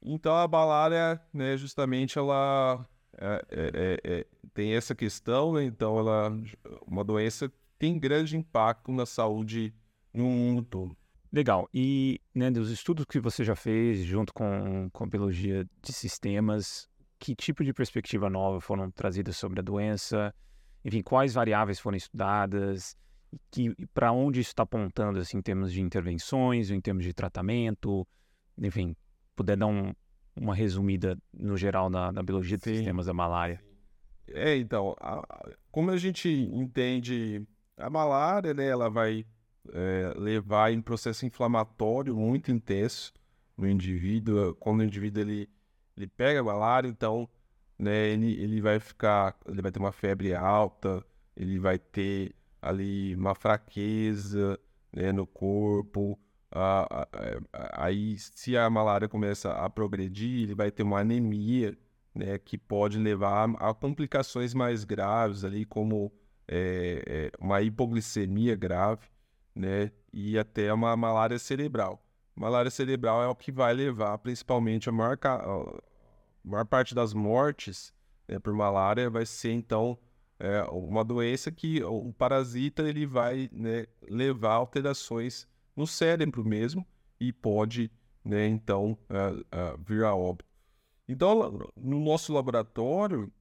Então 0.00 0.32
a 0.32 0.46
malária, 0.46 1.20
né, 1.32 1.56
justamente 1.56 2.16
ela 2.16 2.86
é, 3.18 3.44
é, 3.50 3.70
é, 3.74 4.00
é, 4.04 4.26
tem 4.52 4.74
essa 4.74 4.94
questão, 4.94 5.54
né? 5.54 5.64
então 5.64 5.98
ela 5.98 6.32
uma 6.86 7.02
doença 7.02 7.48
que 7.48 7.56
tem 7.80 7.98
grande 7.98 8.36
impacto 8.36 8.92
na 8.92 9.06
saúde 9.06 9.74
no 10.12 10.24
mundo 10.24 10.62
todo. 10.62 10.96
Legal. 11.32 11.68
E 11.74 12.20
né, 12.32 12.48
dos 12.48 12.70
estudos 12.70 13.06
que 13.06 13.18
você 13.18 13.42
já 13.42 13.56
fez 13.56 14.04
junto 14.04 14.32
com, 14.32 14.88
com 14.92 15.02
a 15.02 15.06
biologia 15.08 15.66
de 15.82 15.92
sistemas, 15.92 16.88
que 17.18 17.34
tipo 17.34 17.64
de 17.64 17.72
perspectiva 17.72 18.30
nova 18.30 18.60
foram 18.60 18.88
trazidas 18.92 19.36
sobre 19.36 19.58
a 19.58 19.64
doença? 19.64 20.32
Enfim, 20.84 21.02
quais 21.02 21.34
variáveis 21.34 21.80
foram 21.80 21.96
estudadas? 21.96 22.96
Que 23.50 23.74
para 23.92 24.12
onde 24.12 24.40
isso 24.40 24.50
está 24.50 24.62
apontando 24.62 25.18
assim, 25.18 25.38
em 25.38 25.42
termos 25.42 25.72
de 25.72 25.80
intervenções, 25.80 26.70
em 26.70 26.80
termos 26.80 27.04
de 27.04 27.12
tratamento? 27.12 28.06
Enfim, 28.58 28.94
puder 29.34 29.56
dar 29.56 29.66
um, 29.66 29.92
uma 30.36 30.54
resumida 30.54 31.16
no 31.32 31.56
geral 31.56 31.88
na, 31.88 32.12
na 32.12 32.22
biologia 32.22 32.58
Sim. 32.58 32.76
sistemas 32.76 33.06
da 33.06 33.14
malária. 33.14 33.62
É, 34.28 34.56
então, 34.56 34.94
a, 35.00 35.22
como 35.70 35.90
a 35.90 35.96
gente 35.96 36.28
entende 36.28 37.46
a 37.76 37.90
malária, 37.90 38.54
né, 38.54 38.66
ela 38.66 38.88
vai 38.88 39.26
é, 39.72 40.14
levar 40.16 40.72
em 40.72 40.80
processo 40.80 41.26
inflamatório 41.26 42.16
muito 42.16 42.50
intenso 42.50 43.12
no 43.56 43.68
indivíduo. 43.68 44.54
Quando 44.56 44.80
o 44.80 44.84
indivíduo 44.84 45.22
ele, 45.22 45.48
ele 45.96 46.06
pega 46.06 46.40
a 46.40 46.44
malária, 46.44 46.88
então, 46.88 47.28
né, 47.78 48.08
ele, 48.08 48.32
ele 48.40 48.60
vai 48.60 48.78
ficar, 48.80 49.36
ele 49.46 49.62
vai 49.62 49.72
ter 49.72 49.78
uma 49.78 49.92
febre 49.92 50.34
alta, 50.34 51.04
ele 51.36 51.58
vai 51.58 51.78
ter 51.78 52.34
ali 52.62 53.14
uma 53.14 53.34
fraqueza 53.34 54.58
né, 54.92 55.12
no 55.12 55.26
corpo, 55.26 56.18
aí, 57.72 58.16
se 58.18 58.56
a 58.56 58.70
malária 58.70 59.08
começa 59.08 59.52
a 59.52 59.68
progredir, 59.68 60.44
ele 60.44 60.54
vai 60.54 60.70
ter 60.70 60.82
uma 60.82 61.00
anemia, 61.00 61.76
né, 62.14 62.38
que 62.38 62.56
pode 62.56 62.98
levar 62.98 63.50
a 63.58 63.74
complicações 63.74 64.54
mais 64.54 64.84
graves 64.84 65.44
ali, 65.44 65.64
como 65.64 66.12
é, 66.46 67.02
é, 67.06 67.30
uma 67.40 67.60
hipoglicemia 67.60 68.54
grave, 68.54 69.08
né, 69.54 69.90
e 70.12 70.38
até 70.38 70.72
uma 70.72 70.96
malária 70.96 71.38
cerebral. 71.38 72.00
Malária 72.36 72.70
cerebral 72.70 73.22
é 73.22 73.28
o 73.28 73.34
que 73.34 73.50
vai 73.50 73.72
levar, 73.74 74.16
principalmente, 74.18 74.88
a 74.88 74.92
maior, 74.92 75.18
a 76.44 76.48
maior 76.48 76.64
parte 76.66 76.94
das 76.94 77.14
mortes 77.14 77.92
né, 78.28 78.38
por 78.38 78.52
malária 78.52 79.08
vai 79.08 79.24
ser, 79.24 79.52
então, 79.52 79.98
é, 80.38 80.62
uma 80.64 81.04
doença 81.04 81.50
que 81.50 81.82
o 81.82 82.12
parasita 82.12 82.82
ele 82.82 83.06
vai 83.06 83.48
né, 83.52 83.86
levar 84.08 84.54
alterações 84.54 85.48
no 85.74 85.86
cérebro 85.86 86.44
mesmo 86.44 86.86
e 87.18 87.32
pode, 87.32 87.90
né, 88.24 88.46
então, 88.46 88.98
uh, 89.08 89.78
vir 89.86 90.04
a 90.04 90.14
óbito. 90.14 90.48
Então, 91.08 91.58
no 91.76 92.00
nosso 92.00 92.32
laboratório, 92.32 93.32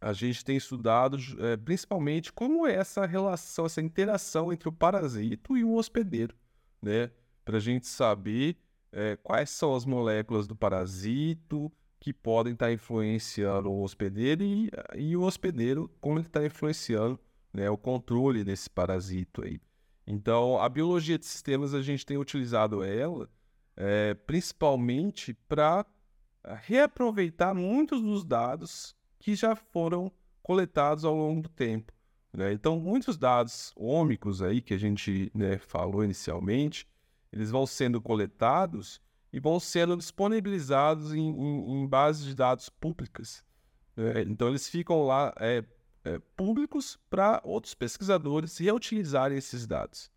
a 0.00 0.12
gente 0.12 0.44
tem 0.44 0.56
estudado 0.56 1.14
uh, 1.14 1.58
principalmente 1.64 2.32
como 2.32 2.66
é 2.66 2.74
essa 2.74 3.06
relação, 3.06 3.66
essa 3.66 3.80
interação 3.80 4.52
entre 4.52 4.68
o 4.68 4.72
parasito 4.72 5.56
e 5.56 5.64
o 5.64 5.74
hospedeiro, 5.74 6.36
né? 6.82 7.10
Para 7.44 7.58
a 7.58 7.60
gente 7.60 7.86
saber 7.86 8.56
eh, 8.92 9.16
quais 9.22 9.50
são 9.50 9.74
as 9.74 9.84
moléculas 9.84 10.48
do 10.48 10.56
parasito 10.56 11.70
que 11.98 12.12
podem 12.12 12.52
estar 12.52 12.66
tá 12.66 12.72
influenciando 12.72 13.70
o 13.70 13.82
hospedeiro 13.82 14.42
e, 14.42 14.70
e 14.96 15.16
o 15.16 15.22
hospedeiro 15.22 15.90
como 16.00 16.18
ele 16.18 16.26
está 16.26 16.44
influenciando 16.44 17.18
né, 17.52 17.70
o 17.70 17.76
controle 17.76 18.44
desse 18.44 18.68
parasito 18.68 19.44
aí. 19.44 19.60
Então, 20.06 20.60
a 20.60 20.68
biologia 20.68 21.18
de 21.18 21.26
sistemas, 21.26 21.74
a 21.74 21.82
gente 21.82 22.06
tem 22.06 22.16
utilizado 22.16 22.84
ela 22.84 23.28
é, 23.76 24.14
principalmente 24.14 25.34
para 25.48 25.84
eh, 26.44 26.58
reaproveitar 26.62 27.54
muitos 27.54 28.00
dos 28.00 28.24
dados 28.24 28.96
que 29.18 29.34
já 29.34 29.54
foram 29.54 30.10
coletados 30.42 31.04
ao 31.04 31.14
longo 31.14 31.42
do 31.42 31.48
tempo. 31.48 31.92
Né? 32.32 32.52
Então, 32.52 32.78
muitos 32.78 33.18
dados 33.18 33.72
ômicos 33.76 34.40
aí 34.42 34.60
que 34.60 34.72
a 34.72 34.78
gente 34.78 35.30
né, 35.34 35.58
falou 35.58 36.04
inicialmente, 36.04 36.86
eles 37.32 37.50
vão 37.50 37.66
sendo 37.66 38.00
coletados 38.00 39.00
e 39.36 39.38
vão 39.38 39.60
sendo 39.60 39.98
disponibilizados 39.98 41.12
em, 41.12 41.28
em, 41.28 41.82
em 41.82 41.86
bases 41.86 42.24
de 42.24 42.34
dados 42.34 42.70
públicas. 42.70 43.44
Né? 43.94 44.22
Então, 44.22 44.48
eles 44.48 44.66
ficam 44.66 45.04
lá 45.04 45.30
é, 45.38 45.62
é, 46.04 46.18
públicos 46.34 46.98
para 47.10 47.42
outros 47.44 47.74
pesquisadores 47.74 48.56
reutilizarem 48.56 49.36
esses 49.36 49.66
dados. 49.66 50.10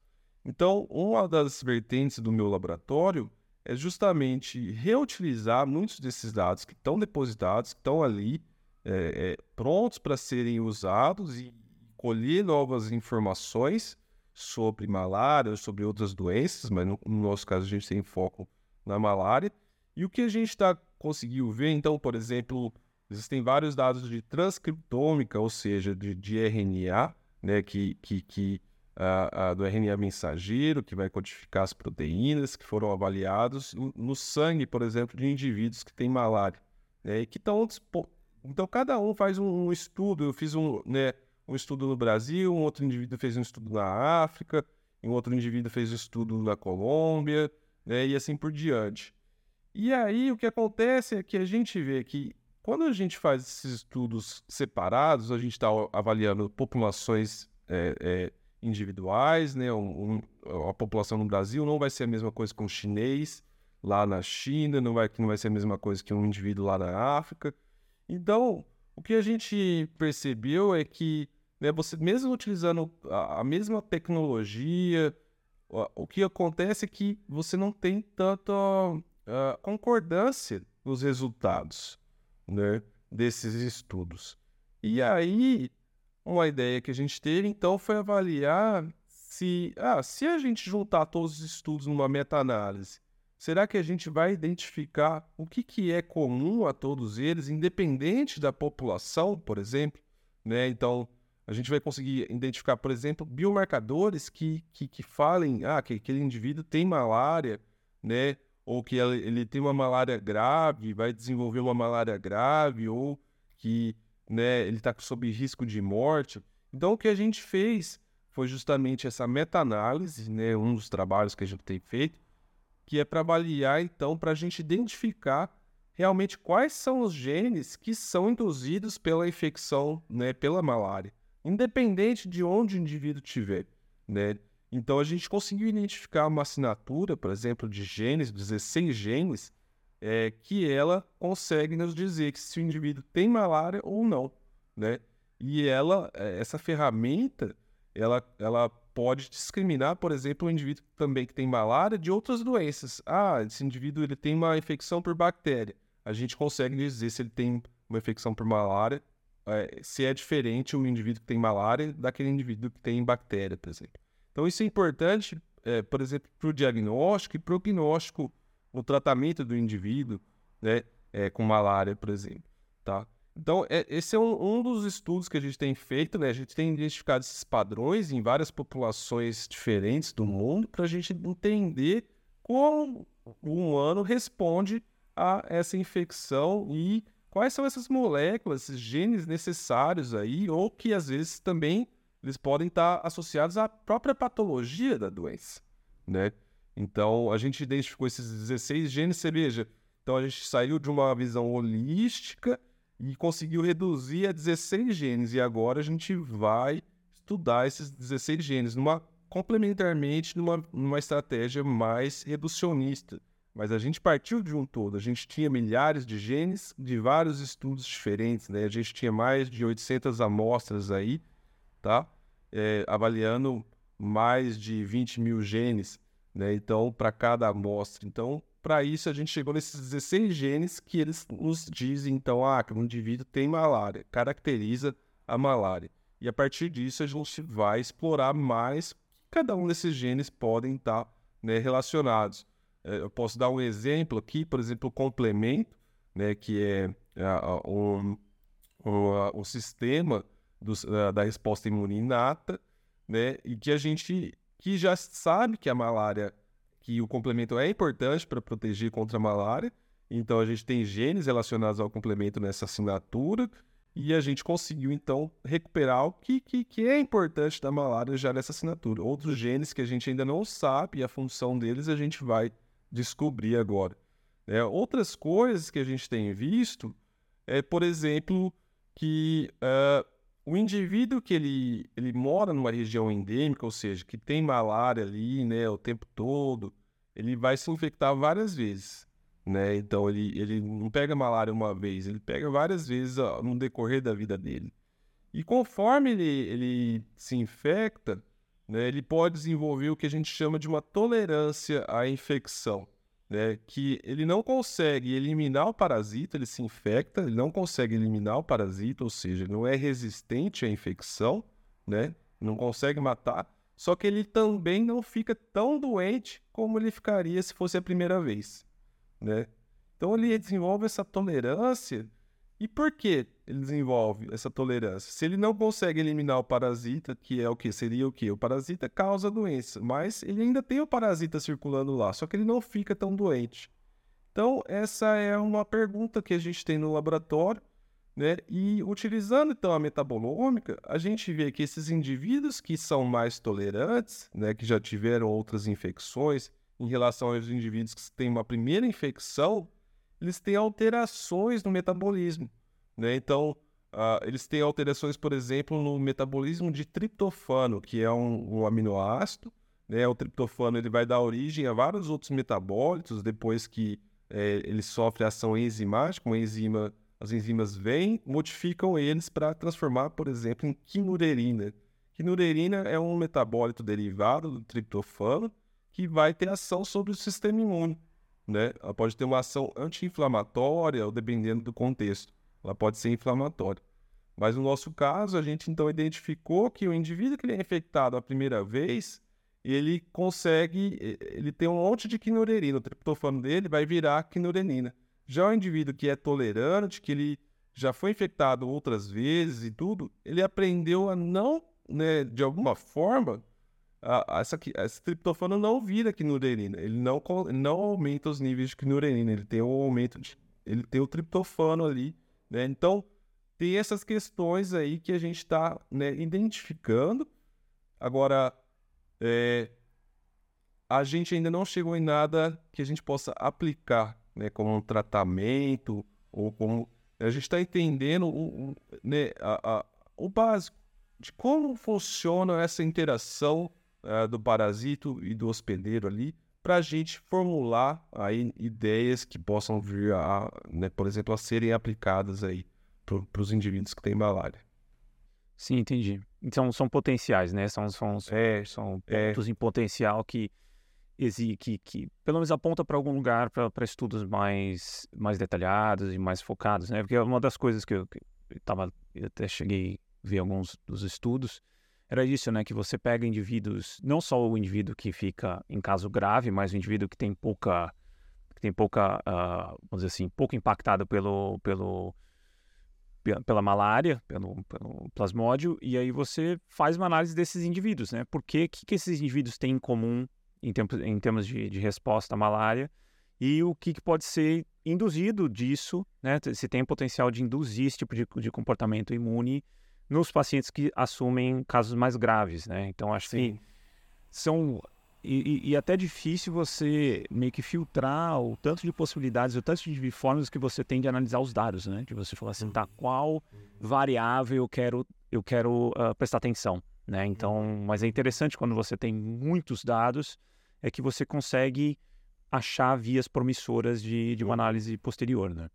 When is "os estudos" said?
91.40-91.86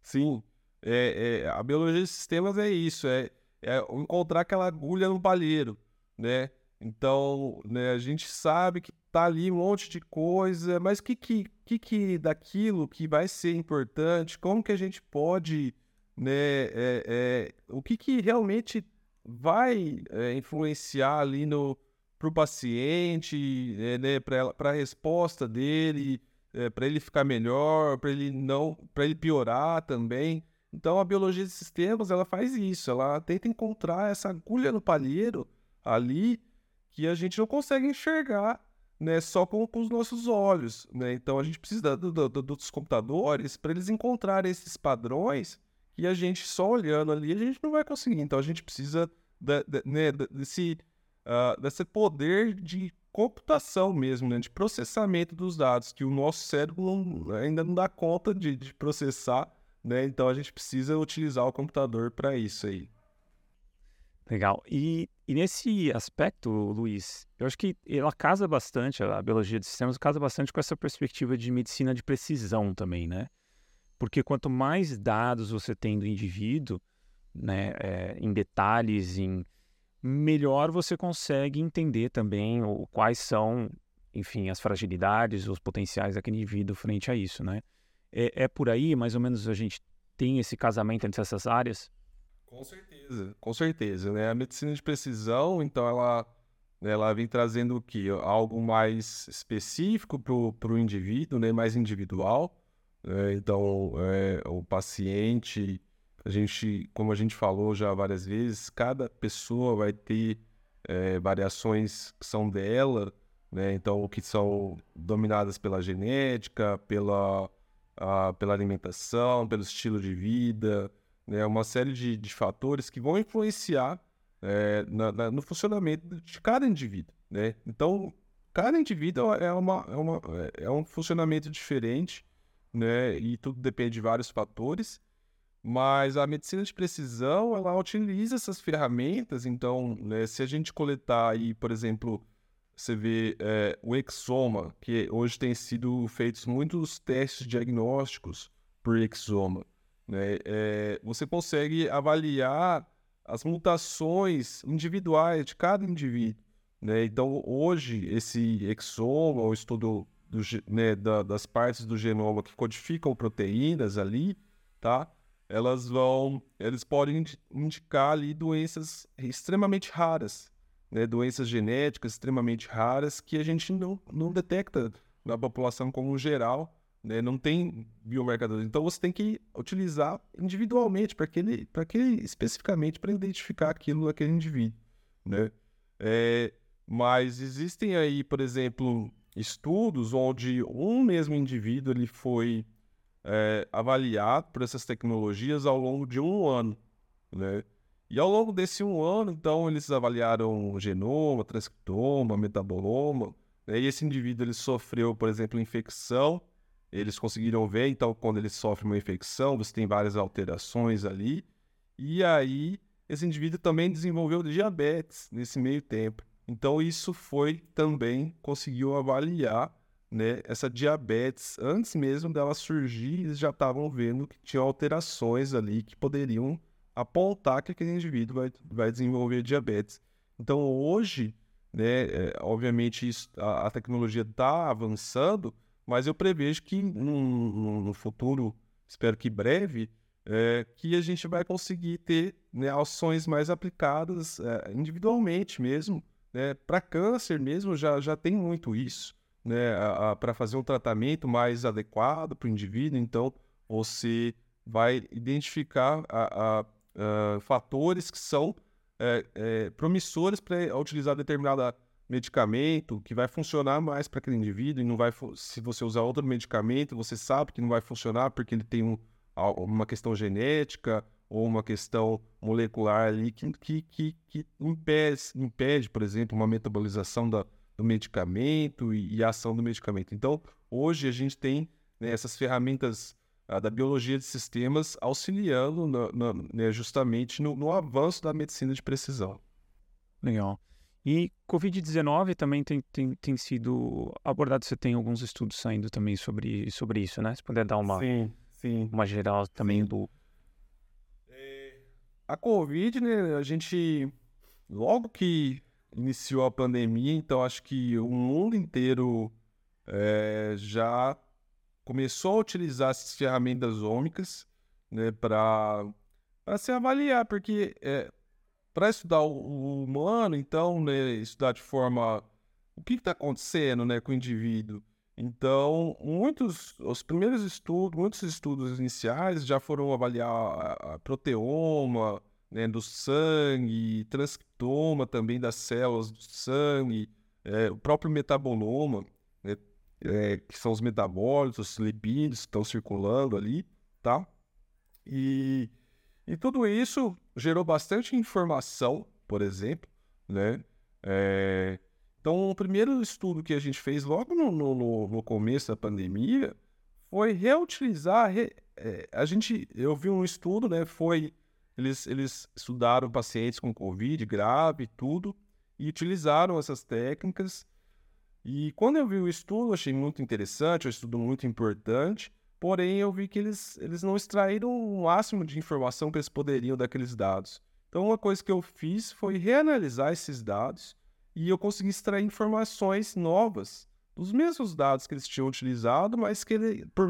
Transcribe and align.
Sim, 0.00 0.42
é, 0.80 1.42
é, 1.44 1.48
a 1.48 1.62
biologia 1.62 2.00
de 2.00 2.06
sistemas 2.06 2.56
é 2.56 2.70
isso, 2.70 3.06
é, 3.06 3.30
é, 3.62 3.78
encontrar 3.90 4.40
aquela 4.40 4.66
agulha 4.66 5.08
no 5.08 5.20
palheiro, 5.20 5.78
né? 6.18 6.50
Então, 6.80 7.60
né, 7.64 7.92
a 7.92 7.98
gente 7.98 8.26
sabe 8.26 8.80
que 8.80 8.90
tá 9.12 9.24
ali 9.24 9.50
um 9.50 9.56
monte 9.56 9.88
de 9.88 10.00
coisa, 10.00 10.80
mas 10.80 10.98
o 10.98 11.04
que, 11.04 11.14
que, 11.14 11.46
que, 11.64 11.78
que 11.78 12.18
daquilo 12.18 12.88
que 12.88 13.06
vai 13.06 13.28
ser 13.28 13.54
importante, 13.54 14.38
como 14.38 14.62
que 14.62 14.72
a 14.72 14.76
gente 14.76 15.00
pode, 15.00 15.72
né, 16.16 16.32
é, 16.32 17.04
é, 17.06 17.54
o 17.68 17.80
que, 17.80 17.96
que 17.96 18.20
realmente 18.20 18.84
vai 19.24 20.02
é, 20.10 20.34
influenciar 20.34 21.20
ali 21.20 21.46
no, 21.46 21.78
para 22.18 22.28
o 22.28 22.32
paciente, 22.32 23.76
é, 23.78 23.98
né, 23.98 24.20
para 24.20 24.70
a 24.70 24.72
resposta 24.72 25.46
dele, 25.46 26.20
é, 26.52 26.68
para 26.68 26.86
ele 26.86 27.00
ficar 27.00 27.24
melhor, 27.24 27.98
para 27.98 28.10
ele 28.10 28.30
não, 28.30 28.76
para 28.92 29.04
ele 29.04 29.14
piorar 29.14 29.82
também. 29.82 30.44
Então 30.72 30.98
a 30.98 31.04
biologia 31.04 31.44
de 31.44 31.50
sistemas 31.50 32.10
ela 32.10 32.24
faz 32.24 32.56
isso, 32.56 32.90
ela 32.90 33.20
tenta 33.20 33.46
encontrar 33.48 34.10
essa 34.10 34.30
agulha 34.30 34.72
no 34.72 34.80
palheiro 34.80 35.46
ali 35.84 36.40
que 36.90 37.06
a 37.06 37.14
gente 37.14 37.38
não 37.38 37.46
consegue 37.46 37.86
enxergar, 37.86 38.64
né, 38.98 39.20
só 39.20 39.44
com, 39.44 39.66
com 39.66 39.80
os 39.80 39.88
nossos 39.88 40.28
olhos, 40.28 40.86
né? 40.92 41.12
Então 41.12 41.38
a 41.38 41.42
gente 41.42 41.58
precisa 41.58 41.96
do, 41.96 42.12
do, 42.12 42.28
do, 42.28 42.42
dos 42.42 42.70
computadores 42.70 43.56
para 43.56 43.72
eles 43.72 43.88
encontrarem 43.88 44.50
esses 44.50 44.76
padrões 44.76 45.58
que 45.94 46.06
a 46.06 46.14
gente 46.14 46.46
só 46.46 46.70
olhando 46.70 47.12
ali 47.12 47.32
a 47.32 47.36
gente 47.36 47.58
não 47.62 47.72
vai 47.72 47.84
conseguir. 47.84 48.20
Então 48.20 48.38
a 48.38 48.42
gente 48.42 48.62
precisa 48.62 49.10
né, 49.84 50.12
desse 50.30 50.78
uh, 51.26 51.60
desse 51.60 51.84
poder 51.84 52.54
de 52.54 52.92
computação 53.12 53.92
mesmo, 53.92 54.28
né, 54.28 54.38
de 54.38 54.48
processamento 54.48 55.34
dos 55.34 55.56
dados, 55.56 55.92
que 55.92 56.04
o 56.04 56.10
nosso 56.10 56.46
cérebro 56.46 57.30
ainda 57.34 57.62
não 57.62 57.74
dá 57.74 57.88
conta 57.88 58.34
de, 58.34 58.56
de 58.56 58.72
processar, 58.72 59.52
né? 59.84 60.04
Então 60.04 60.28
a 60.28 60.34
gente 60.34 60.52
precisa 60.52 60.96
utilizar 60.96 61.46
o 61.46 61.52
computador 61.52 62.10
para 62.10 62.36
isso 62.36 62.66
aí. 62.66 62.88
Legal. 64.30 64.62
E, 64.70 65.10
e, 65.26 65.34
nesse 65.34 65.92
aspecto, 65.92 66.48
Luiz, 66.50 67.26
eu 67.38 67.46
acho 67.46 67.58
que 67.58 67.76
ela 67.86 68.12
casa 68.12 68.46
bastante, 68.46 69.02
a 69.02 69.20
biologia 69.20 69.58
de 69.58 69.66
sistemas 69.66 69.98
casa 69.98 70.18
bastante 70.18 70.52
com 70.52 70.60
essa 70.60 70.76
perspectiva 70.76 71.36
de 71.36 71.50
medicina 71.50 71.92
de 71.92 72.02
precisão 72.02 72.72
também, 72.72 73.08
né? 73.08 73.28
Porque 73.98 74.22
quanto 74.22 74.48
mais 74.48 74.96
dados 74.96 75.50
você 75.50 75.74
tem 75.74 75.98
do 75.98 76.06
indivíduo, 76.06 76.80
né, 77.34 77.72
é, 77.78 78.16
em 78.18 78.32
detalhes, 78.32 79.18
em 79.18 79.44
melhor 80.02 80.70
você 80.70 80.96
consegue 80.96 81.60
entender 81.60 82.10
também 82.10 82.62
o, 82.62 82.86
quais 82.88 83.18
são, 83.18 83.70
enfim, 84.14 84.50
as 84.50 84.60
fragilidades, 84.60 85.46
os 85.46 85.58
potenciais 85.58 86.14
daquele 86.14 86.36
indivíduo 86.36 86.74
frente 86.74 87.10
a 87.10 87.14
isso, 87.14 87.44
né? 87.44 87.62
É, 88.12 88.44
é 88.44 88.48
por 88.48 88.68
aí, 88.68 88.94
mais 88.94 89.14
ou 89.14 89.20
menos, 89.20 89.48
a 89.48 89.54
gente 89.54 89.80
tem 90.16 90.38
esse 90.38 90.56
casamento 90.56 91.06
entre 91.06 91.20
essas 91.20 91.46
áreas? 91.46 91.90
Com 92.46 92.62
certeza, 92.62 93.34
com 93.40 93.54
certeza, 93.54 94.12
né? 94.12 94.30
A 94.30 94.34
medicina 94.34 94.74
de 94.74 94.82
precisão, 94.82 95.62
então, 95.62 95.88
ela, 95.88 96.26
ela 96.82 97.12
vem 97.14 97.26
trazendo 97.26 97.76
o 97.76 97.80
quê? 97.80 98.08
Algo 98.22 98.60
mais 98.60 99.26
específico 99.28 100.18
para 100.18 100.72
o 100.72 100.78
indivíduo, 100.78 101.38
né? 101.38 101.50
Mais 101.50 101.74
individual. 101.74 102.54
Né? 103.02 103.34
Então, 103.34 103.94
é, 103.98 104.42
o 104.46 104.62
paciente 104.62 105.80
a 106.24 106.30
gente, 106.30 106.88
como 106.94 107.10
a 107.10 107.14
gente 107.14 107.34
falou 107.34 107.74
já 107.74 107.92
várias 107.92 108.24
vezes, 108.24 108.70
cada 108.70 109.08
pessoa 109.08 109.74
vai 109.74 109.92
ter 109.92 110.38
é, 110.84 111.18
variações 111.18 112.12
que 112.12 112.26
são 112.26 112.48
dela, 112.48 113.12
né? 113.50 113.74
Então, 113.74 114.06
que 114.08 114.20
são 114.22 114.76
dominadas 114.94 115.58
pela 115.58 115.82
genética, 115.82 116.78
pela, 116.86 117.50
a, 117.96 118.32
pela 118.32 118.54
alimentação, 118.54 119.46
pelo 119.46 119.62
estilo 119.62 120.00
de 120.00 120.14
vida, 120.14 120.90
né? 121.26 121.44
Uma 121.46 121.64
série 121.64 121.92
de, 121.92 122.16
de 122.16 122.34
fatores 122.34 122.90
que 122.90 123.00
vão 123.00 123.18
influenciar 123.18 124.00
é, 124.40 124.84
na, 124.88 125.12
na, 125.12 125.30
no 125.30 125.42
funcionamento 125.42 126.20
de 126.20 126.40
cada 126.40 126.66
indivíduo, 126.66 127.14
né? 127.30 127.54
Então, 127.66 128.12
cada 128.52 128.78
indivíduo 128.78 129.34
é, 129.34 129.52
uma, 129.52 129.86
é, 129.88 129.96
uma, 129.96 130.20
é 130.54 130.70
um 130.70 130.84
funcionamento 130.84 131.50
diferente, 131.50 132.24
né? 132.72 133.16
E 133.18 133.36
tudo 133.36 133.60
depende 133.60 133.90
de 133.90 134.00
vários 134.00 134.30
fatores. 134.30 135.00
Mas 135.64 136.16
a 136.16 136.26
medicina 136.26 136.64
de 136.64 136.74
precisão, 136.74 137.56
ela 137.56 137.78
utiliza 137.78 138.34
essas 138.34 138.60
ferramentas. 138.60 139.46
Então, 139.46 139.94
né, 140.00 140.26
se 140.26 140.42
a 140.42 140.46
gente 140.46 140.72
coletar 140.72 141.30
aí, 141.30 141.54
por 141.54 141.70
exemplo, 141.70 142.20
você 142.76 142.96
vê 142.96 143.36
é, 143.38 143.78
o 143.82 143.94
exoma, 143.96 144.74
que 144.80 145.08
hoje 145.10 145.38
tem 145.38 145.54
sido 145.54 146.06
feitos 146.08 146.46
muitos 146.46 146.98
testes 146.98 147.46
diagnósticos 147.46 148.50
por 148.82 148.98
exoma. 148.98 149.64
né, 150.06 150.38
é, 150.44 151.00
você 151.02 151.26
consegue 151.26 151.88
avaliar 151.88 152.86
as 153.24 153.44
mutações 153.44 154.62
individuais 154.64 155.44
de 155.44 155.54
cada 155.54 155.84
indivíduo. 155.84 156.42
Né? 156.80 157.04
Então, 157.04 157.42
hoje, 157.46 158.06
esse 158.06 158.64
exoma, 158.64 159.42
o 159.42 159.52
estudo 159.52 160.06
do, 160.28 160.40
né, 160.68 160.96
da, 160.96 161.22
das 161.22 161.46
partes 161.46 161.86
do 161.86 161.96
genoma 161.96 162.42
que 162.42 162.54
codificam 162.54 163.14
proteínas 163.14 163.98
ali, 163.98 164.36
tá? 164.80 165.08
Elas 165.48 165.88
vão, 165.88 166.42
eles 166.58 166.82
podem 166.82 167.24
indicar 167.50 168.12
ali 168.12 168.32
doenças 168.34 169.06
extremamente 169.18 169.90
raras, 169.90 170.50
né? 170.92 171.06
Doenças 171.06 171.48
genéticas 171.48 172.12
extremamente 172.12 172.68
raras 172.68 173.18
que 173.18 173.38
a 173.38 173.42
gente 173.42 173.72
não, 173.72 173.98
não 174.12 174.30
detecta 174.30 174.92
na 175.24 175.38
população 175.38 175.90
como 175.90 176.18
geral, 176.18 176.76
né? 177.02 177.22
Não 177.22 177.38
tem 177.38 177.88
biomarcadores. 178.04 178.66
Então 178.66 178.82
você 178.82 179.00
tem 179.00 179.10
que 179.10 179.40
utilizar 179.56 180.20
individualmente 180.38 181.16
para 181.16 181.24
aquele, 181.24 181.66
aquele 181.72 182.22
especificamente 182.22 183.00
para 183.00 183.10
identificar 183.10 183.70
aquilo 183.70 184.06
naquele 184.06 184.32
indivíduo, 184.32 184.78
né? 185.24 185.50
É, 185.98 186.52
mas 186.86 187.40
existem 187.40 187.96
aí, 187.96 188.22
por 188.22 188.40
exemplo, 188.40 189.10
estudos 189.34 190.12
onde 190.12 190.62
um 190.64 191.02
mesmo 191.02 191.34
indivíduo 191.34 191.94
ele 191.94 192.06
foi 192.06 192.66
é, 193.24 193.66
avaliado 193.72 194.48
por 194.52 194.62
essas 194.62 194.84
tecnologias 194.84 195.64
ao 195.64 195.78
longo 195.78 196.04
de 196.06 196.20
um 196.20 196.46
ano, 196.46 196.76
né? 197.34 197.64
E 198.12 198.20
ao 198.20 198.28
longo 198.28 198.52
desse 198.52 198.84
um 198.84 199.02
ano, 199.02 199.32
então, 199.32 199.70
eles 199.70 199.90
avaliaram 199.90 200.78
genoma, 200.78 201.42
transcriptoma, 201.46 202.36
metaboloma, 202.36 203.34
né? 203.66 203.80
e 203.80 203.86
esse 203.86 204.04
indivíduo 204.04 204.44
ele 204.44 204.52
sofreu, 204.52 205.16
por 205.16 205.30
exemplo, 205.30 205.58
infecção, 205.58 206.38
eles 206.92 207.18
conseguiram 207.18 207.66
ver, 207.66 207.88
então, 207.88 208.12
quando 208.12 208.36
ele 208.36 208.50
sofre 208.50 208.84
uma 208.84 208.98
infecção, 208.98 209.56
você 209.56 209.72
tem 209.72 209.86
várias 209.86 210.14
alterações 210.14 211.06
ali, 211.06 211.42
e 211.98 212.22
aí 212.22 212.78
esse 213.08 213.24
indivíduo 213.24 213.58
também 213.58 213.90
desenvolveu 213.90 214.42
diabetes 214.42 215.30
nesse 215.32 215.58
meio 215.58 215.80
tempo. 215.80 216.22
Então, 216.46 216.82
isso 216.82 217.14
foi 217.14 217.62
também, 217.74 218.36
conseguiu 218.42 218.94
avaliar 218.94 219.74
né, 220.10 220.42
essa 220.44 220.68
diabetes 220.68 221.58
antes 221.58 221.94
mesmo 221.94 222.30
dela 222.30 222.52
surgir, 222.52 223.20
eles 223.20 223.38
já 223.38 223.48
estavam 223.48 223.88
vendo 223.88 224.26
que 224.26 224.36
tinha 224.42 224.60
alterações 224.60 225.54
ali 225.54 225.82
que 225.82 225.96
poderiam 225.96 226.60
apontar 226.94 227.62
que 227.62 227.72
aquele 227.72 227.94
indivíduo 227.94 228.36
vai, 228.36 228.52
vai 228.70 228.92
desenvolver 228.92 229.42
diabetes. 229.42 230.00
Então, 230.38 230.60
hoje, 230.60 231.34
né, 231.72 232.02
é, 232.04 232.32
obviamente, 232.40 233.08
isso, 233.08 233.28
a, 233.36 233.66
a 233.66 233.70
tecnologia 233.70 234.22
está 234.22 234.68
avançando, 234.68 235.54
mas 235.86 236.06
eu 236.06 236.14
prevejo 236.14 236.62
que 236.62 236.82
no, 236.82 237.92
futuro, 237.92 238.54
espero 238.86 239.16
que 239.16 239.30
breve, 239.30 239.90
é, 240.24 240.66
que 240.76 240.94
a 240.94 241.00
gente 241.00 241.26
vai 241.26 241.44
conseguir 241.44 241.98
ter 241.98 242.34
né, 242.52 242.68
ações 242.70 243.26
mais 243.26 243.50
aplicadas 243.50 244.38
é, 244.38 244.72
individualmente 244.72 245.60
mesmo, 245.60 246.02
né? 246.32 246.54
Para 246.54 246.80
câncer 246.80 247.38
mesmo 247.38 247.76
já, 247.76 248.00
já 248.00 248.16
tem 248.16 248.34
muito 248.34 248.74
isso, 248.74 249.14
né? 249.44 249.74
Para 250.20 250.32
fazer 250.32 250.56
um 250.56 250.62
tratamento 250.62 251.26
mais 251.28 251.64
adequado 251.64 252.36
para 252.36 252.46
o 252.46 252.50
indivíduo, 252.50 252.98
então 252.98 253.34
você 253.68 254.34
vai 254.64 255.06
identificar 255.10 256.04
a, 256.08 256.60
a, 256.60 256.64
fatores 257.40 258.10
que 258.10 258.18
são 258.18 258.54
é, 258.98 259.26
é, 259.34 259.70
promissores 259.70 260.40
para 260.40 260.76
utilizar 260.76 261.16
determinado 261.16 261.74
medicamento 262.08 263.00
que 263.00 263.14
vai 263.14 263.26
funcionar 263.26 263.80
mais 263.80 264.06
para 264.06 264.18
aquele 264.18 264.36
indivíduo 264.36 264.82
e 264.82 264.86
não 264.86 264.96
vai 264.96 265.12
se 265.34 265.60
você 265.60 265.84
usar 265.84 266.02
outro 266.02 266.24
medicamento 266.24 266.94
você 266.94 267.16
sabe 267.16 267.52
que 267.52 267.60
não 267.60 267.70
vai 267.70 267.80
funcionar 267.80 268.30
porque 268.30 268.54
ele 268.54 268.64
tem 268.64 268.82
um, 268.82 268.98
uma 269.56 269.86
questão 269.86 270.14
genética 270.14 271.02
ou 271.32 271.46
uma 271.46 271.62
questão 271.62 272.20
molecular 272.40 273.08
ali 273.08 273.32
que, 273.32 273.50
que, 273.52 273.82
que, 273.82 274.16
que 274.28 274.46
impede, 274.60 275.22
impede, 275.34 275.88
por 275.88 276.02
exemplo, 276.02 276.36
uma 276.36 276.46
metabolização 276.46 277.28
da, 277.28 277.46
do 277.74 277.82
medicamento 277.82 278.92
e, 278.92 279.16
e, 279.16 279.24
a 279.24 279.30
ação 279.30 279.56
do 279.56 279.62
medicamento. 279.62 280.14
Então, 280.14 280.42
hoje 280.70 281.08
a 281.08 281.10
gente 281.10 281.34
tem 281.38 281.70
né, 281.98 282.10
essas 282.10 282.36
ferramentas 282.36 283.16
ah, 283.48 283.60
da 283.60 283.70
biologia 283.70 284.18
de 284.18 284.24
sistemas 284.24 284.96
auxiliando 285.00 285.86
na, 285.86 286.12
na, 286.12 286.42
né, 286.52 286.72
justamente 286.72 287.42
no, 287.42 287.56
no, 287.56 287.72
avanço 287.72 288.22
da 288.22 288.32
medicina 288.32 288.72
de 288.74 288.82
precisão. 288.82 289.40
Legal. 290.22 290.60
E 291.04 291.32
Covid-19 291.48 292.34
também 292.34 292.62
tem, 292.62 292.80
tem, 292.92 293.14
tem 293.14 293.36
sido 293.36 294.12
abordado, 294.24 294.64
você 294.64 294.76
tem 294.76 294.94
alguns 294.94 295.20
estudos 295.20 295.56
saindo 295.56 295.90
também 295.90 296.16
sobre, 296.16 296.70
sobre 296.70 297.00
isso, 297.00 297.20
né? 297.20 297.34
Se 297.34 297.42
puder 297.42 297.64
dar 297.64 297.78
uma, 297.78 297.98
sim, 297.98 298.32
sim. 298.52 298.88
uma 298.92 299.04
geral 299.04 299.48
também 299.48 299.80
sim. 299.80 299.84
do, 299.84 300.08
a 302.32 302.36
Covid, 302.36 302.98
né, 302.98 303.36
a 303.36 303.42
gente, 303.42 304.10
logo 304.70 305.06
que 305.08 305.62
iniciou 305.94 306.46
a 306.46 306.50
pandemia, 306.50 307.12
então 307.12 307.42
acho 307.42 307.62
que 307.62 307.98
o 307.98 308.08
mundo 308.08 308.56
inteiro 308.56 309.30
é, 309.86 310.54
já 310.56 311.14
começou 311.84 312.36
a 312.36 312.40
utilizar 312.40 312.90
essas 312.90 313.14
ferramentas 313.14 313.82
ômicas 313.82 314.46
né, 314.90 315.10
para 315.10 315.86
se 316.58 316.72
avaliar, 316.72 317.24
porque 317.24 317.74
é, 317.80 318.10
para 318.74 318.88
estudar 318.90 319.20
o, 319.20 319.32
o, 319.32 319.84
humano, 319.84 320.36
então, 320.36 320.82
né, 320.82 321.12
estudar 321.14 321.52
de 321.52 321.62
forma 321.62 322.22
o 322.76 322.82
que 322.82 322.94
está 322.94 323.12
acontecendo 323.12 323.84
né, 323.84 324.00
com 324.00 324.12
o 324.12 324.14
indivíduo. 324.14 324.82
Então, 325.16 325.96
muitos, 326.00 326.78
os 326.80 327.02
primeiros 327.02 327.42
estudos, 327.42 327.98
muitos 327.98 328.22
estudos 328.22 328.78
iniciais 328.78 329.46
já 329.46 329.60
foram 329.60 329.92
avaliar 329.92 330.28
a, 330.28 330.94
a 330.94 330.98
proteoma 330.98 332.22
né, 332.50 332.66
do 332.66 332.80
sangue, 332.80 334.04
transcriptoma 334.04 335.06
também 335.06 335.38
das 335.38 335.54
células 335.54 336.10
do 336.10 336.22
sangue, 336.22 337.10
é, 337.44 337.70
o 337.70 337.76
próprio 337.76 338.10
metaboloma, 338.10 339.04
é, 340.04 340.38
que 340.38 340.58
são 340.58 340.72
os 340.72 340.80
metabólitos, 340.80 341.70
os 341.70 341.78
lipídios 341.78 342.40
que 342.40 342.46
estão 342.46 342.64
circulando 342.64 343.36
ali, 343.36 343.66
tá? 344.02 344.26
E, 345.06 345.70
e 346.26 346.36
tudo 346.36 346.66
isso 346.66 347.16
gerou 347.36 347.64
bastante 347.64 348.16
informação, 348.16 349.06
por 349.26 349.42
exemplo, 349.42 349.90
né? 350.28 350.62
É, 351.02 351.78
então, 352.20 352.50
o 352.50 352.54
primeiro 352.54 353.02
estudo 353.02 353.42
que 353.42 353.52
a 353.52 353.58
gente 353.58 353.80
fez 353.80 354.04
logo 354.04 354.34
no, 354.34 354.52
no, 354.52 355.08
no 355.08 355.22
começo 355.22 355.68
da 355.68 355.76
pandemia 355.76 356.56
foi 357.10 357.32
reutilizar. 357.32 358.30
Re, 358.30 358.52
é, 358.76 359.08
a 359.12 359.24
gente, 359.24 359.68
eu 359.74 359.96
vi 359.96 360.08
um 360.08 360.22
estudo, 360.22 360.68
né? 360.68 360.86
Foi 360.86 361.34
eles, 361.76 362.06
eles 362.06 362.48
estudaram 362.54 363.10
pacientes 363.10 363.58
com 363.58 363.74
Covid 363.74 364.24
grave, 364.26 364.86
tudo, 364.86 365.34
e 365.78 365.88
utilizaram 365.88 366.58
essas 366.58 366.84
técnicas. 366.84 367.66
E 368.44 368.72
quando 368.72 368.96
eu 368.96 369.06
vi 369.06 369.16
o 369.16 369.28
estudo, 369.28 369.72
achei 369.72 369.92
muito 369.92 370.20
interessante, 370.20 370.86
um 370.86 370.90
estudo 370.90 371.18
muito 371.18 371.46
importante. 371.46 372.32
Porém, 372.58 372.98
eu 372.98 373.12
vi 373.12 373.26
que 373.26 373.38
eles, 373.38 373.78
eles 373.78 374.02
não 374.02 374.16
extraíram 374.16 374.70
o 374.70 375.04
máximo 375.04 375.44
de 375.44 375.58
informação 375.58 376.10
que 376.10 376.18
eles 376.18 376.28
poderiam 376.28 376.76
daqueles 376.76 377.14
dados. 377.14 377.60
Então, 377.88 378.06
uma 378.06 378.18
coisa 378.18 378.42
que 378.42 378.50
eu 378.50 378.62
fiz 378.62 379.12
foi 379.12 379.36
reanalisar 379.36 380.12
esses 380.12 380.42
dados 380.42 380.96
e 381.34 381.48
eu 381.48 381.58
consegui 381.58 381.90
extrair 381.90 382.24
informações 382.24 383.16
novas 383.16 383.88
dos 384.16 384.32
mesmos 384.32 384.74
dados 384.74 385.06
que 385.06 385.14
eles 385.14 385.26
tinham 385.26 385.48
utilizado, 385.48 386.16
mas 386.18 386.44
que 386.44 386.54
ele, 386.54 386.86
por, 386.94 387.08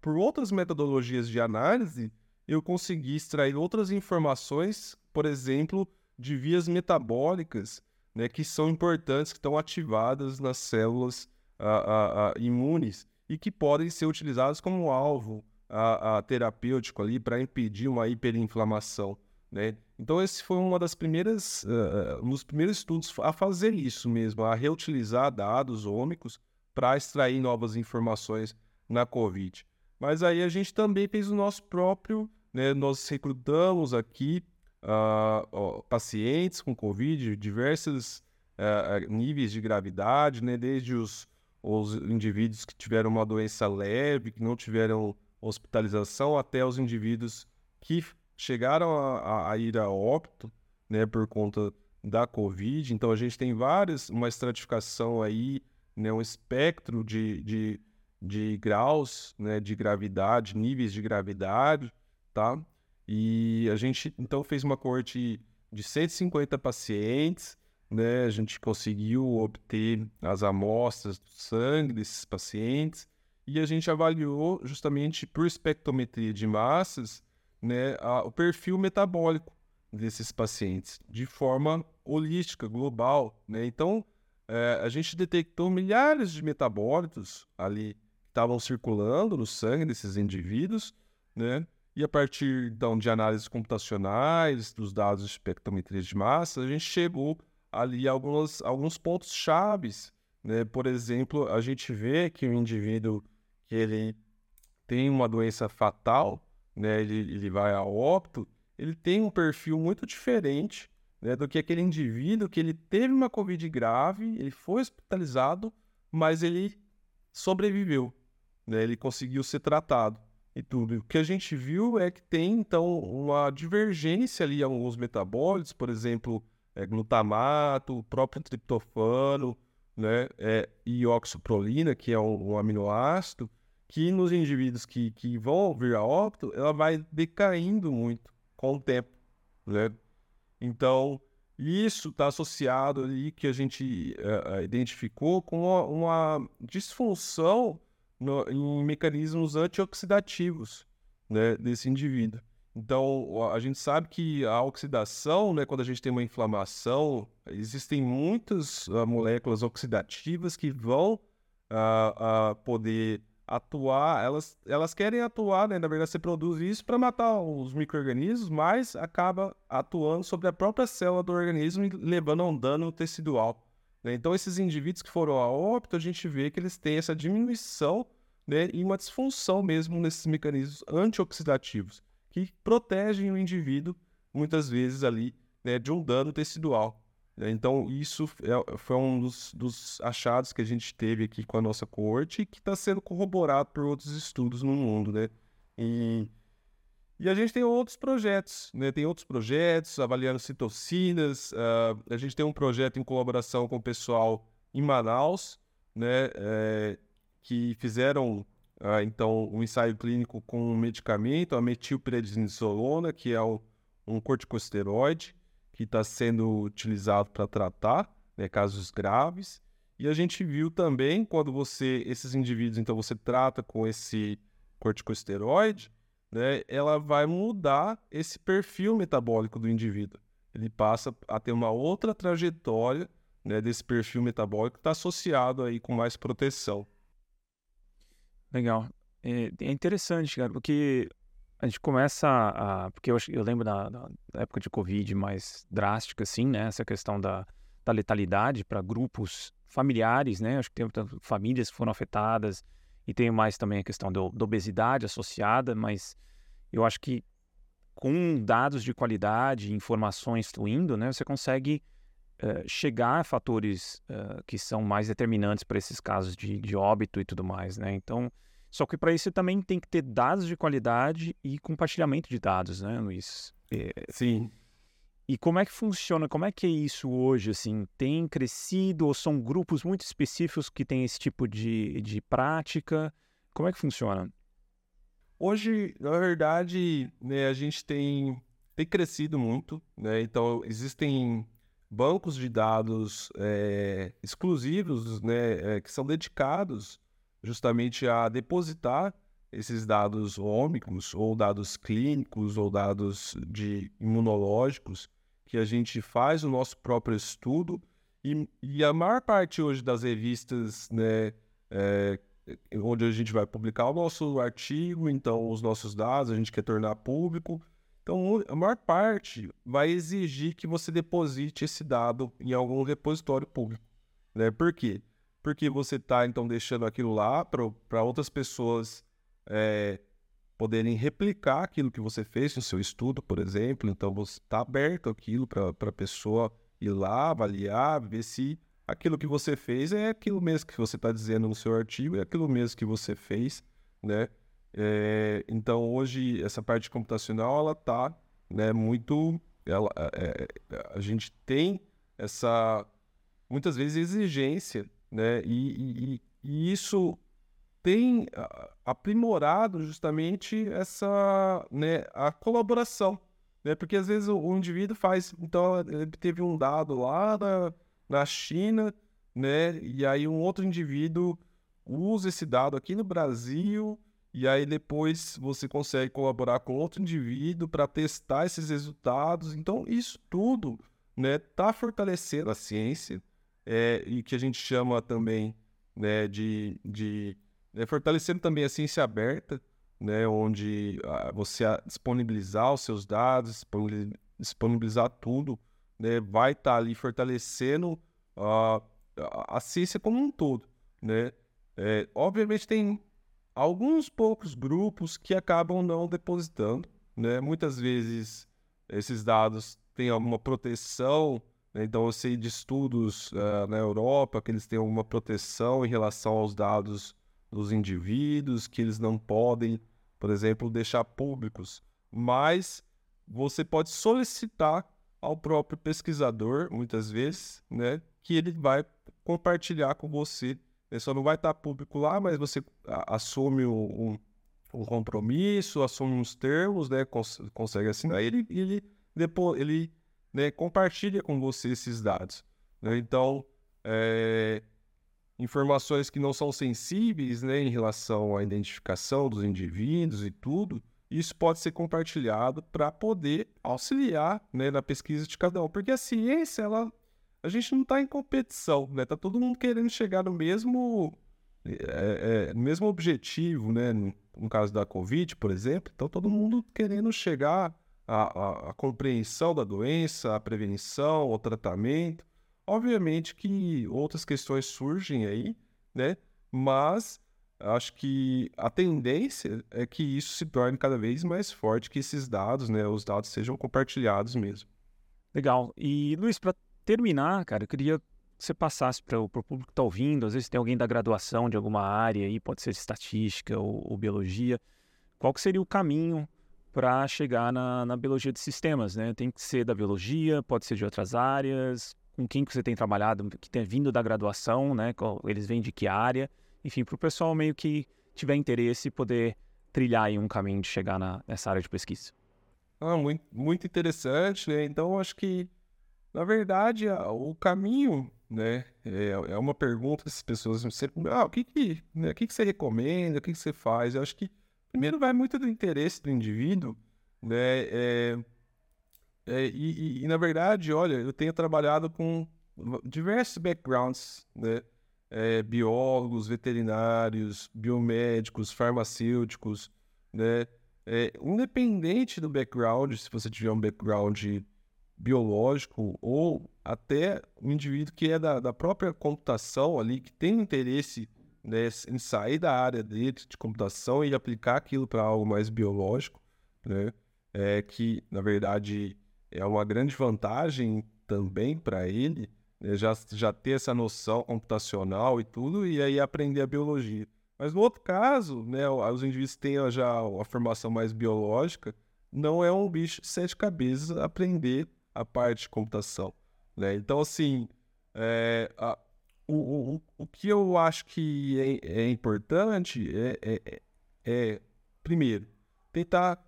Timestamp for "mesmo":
24.08-24.44, 179.62-180.00, 340.38-340.66, 342.46-342.76, 460.32-461.18, 462.60-462.86, 484.36-484.68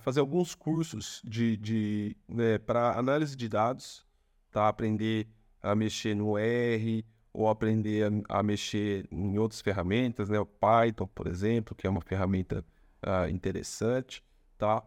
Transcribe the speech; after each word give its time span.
fazer 0.00 0.20
alguns 0.20 0.54
cursos 0.54 1.20
de, 1.24 1.56
de 1.56 2.16
né, 2.28 2.58
para 2.58 2.98
análise 2.98 3.36
de 3.36 3.48
dados, 3.48 4.06
tá? 4.50 4.68
Aprender 4.68 5.28
a 5.60 5.74
mexer 5.74 6.14
no 6.14 6.38
R 6.38 7.04
ou 7.32 7.48
aprender 7.48 8.04
a, 8.28 8.38
a, 8.38 8.42
mexer 8.42 9.06
em 9.10 9.38
outras 9.38 9.60
ferramentas, 9.60 10.28
né? 10.28 10.38
O 10.38 10.46
Python, 10.46 11.06
por 11.06 11.26
exemplo, 11.26 11.74
que 11.74 11.86
é 11.86 11.90
uma 11.90 12.00
ferramenta 12.00 12.64
uh, 13.02 13.28
interessante, 13.28 14.22
tá? 14.56 14.82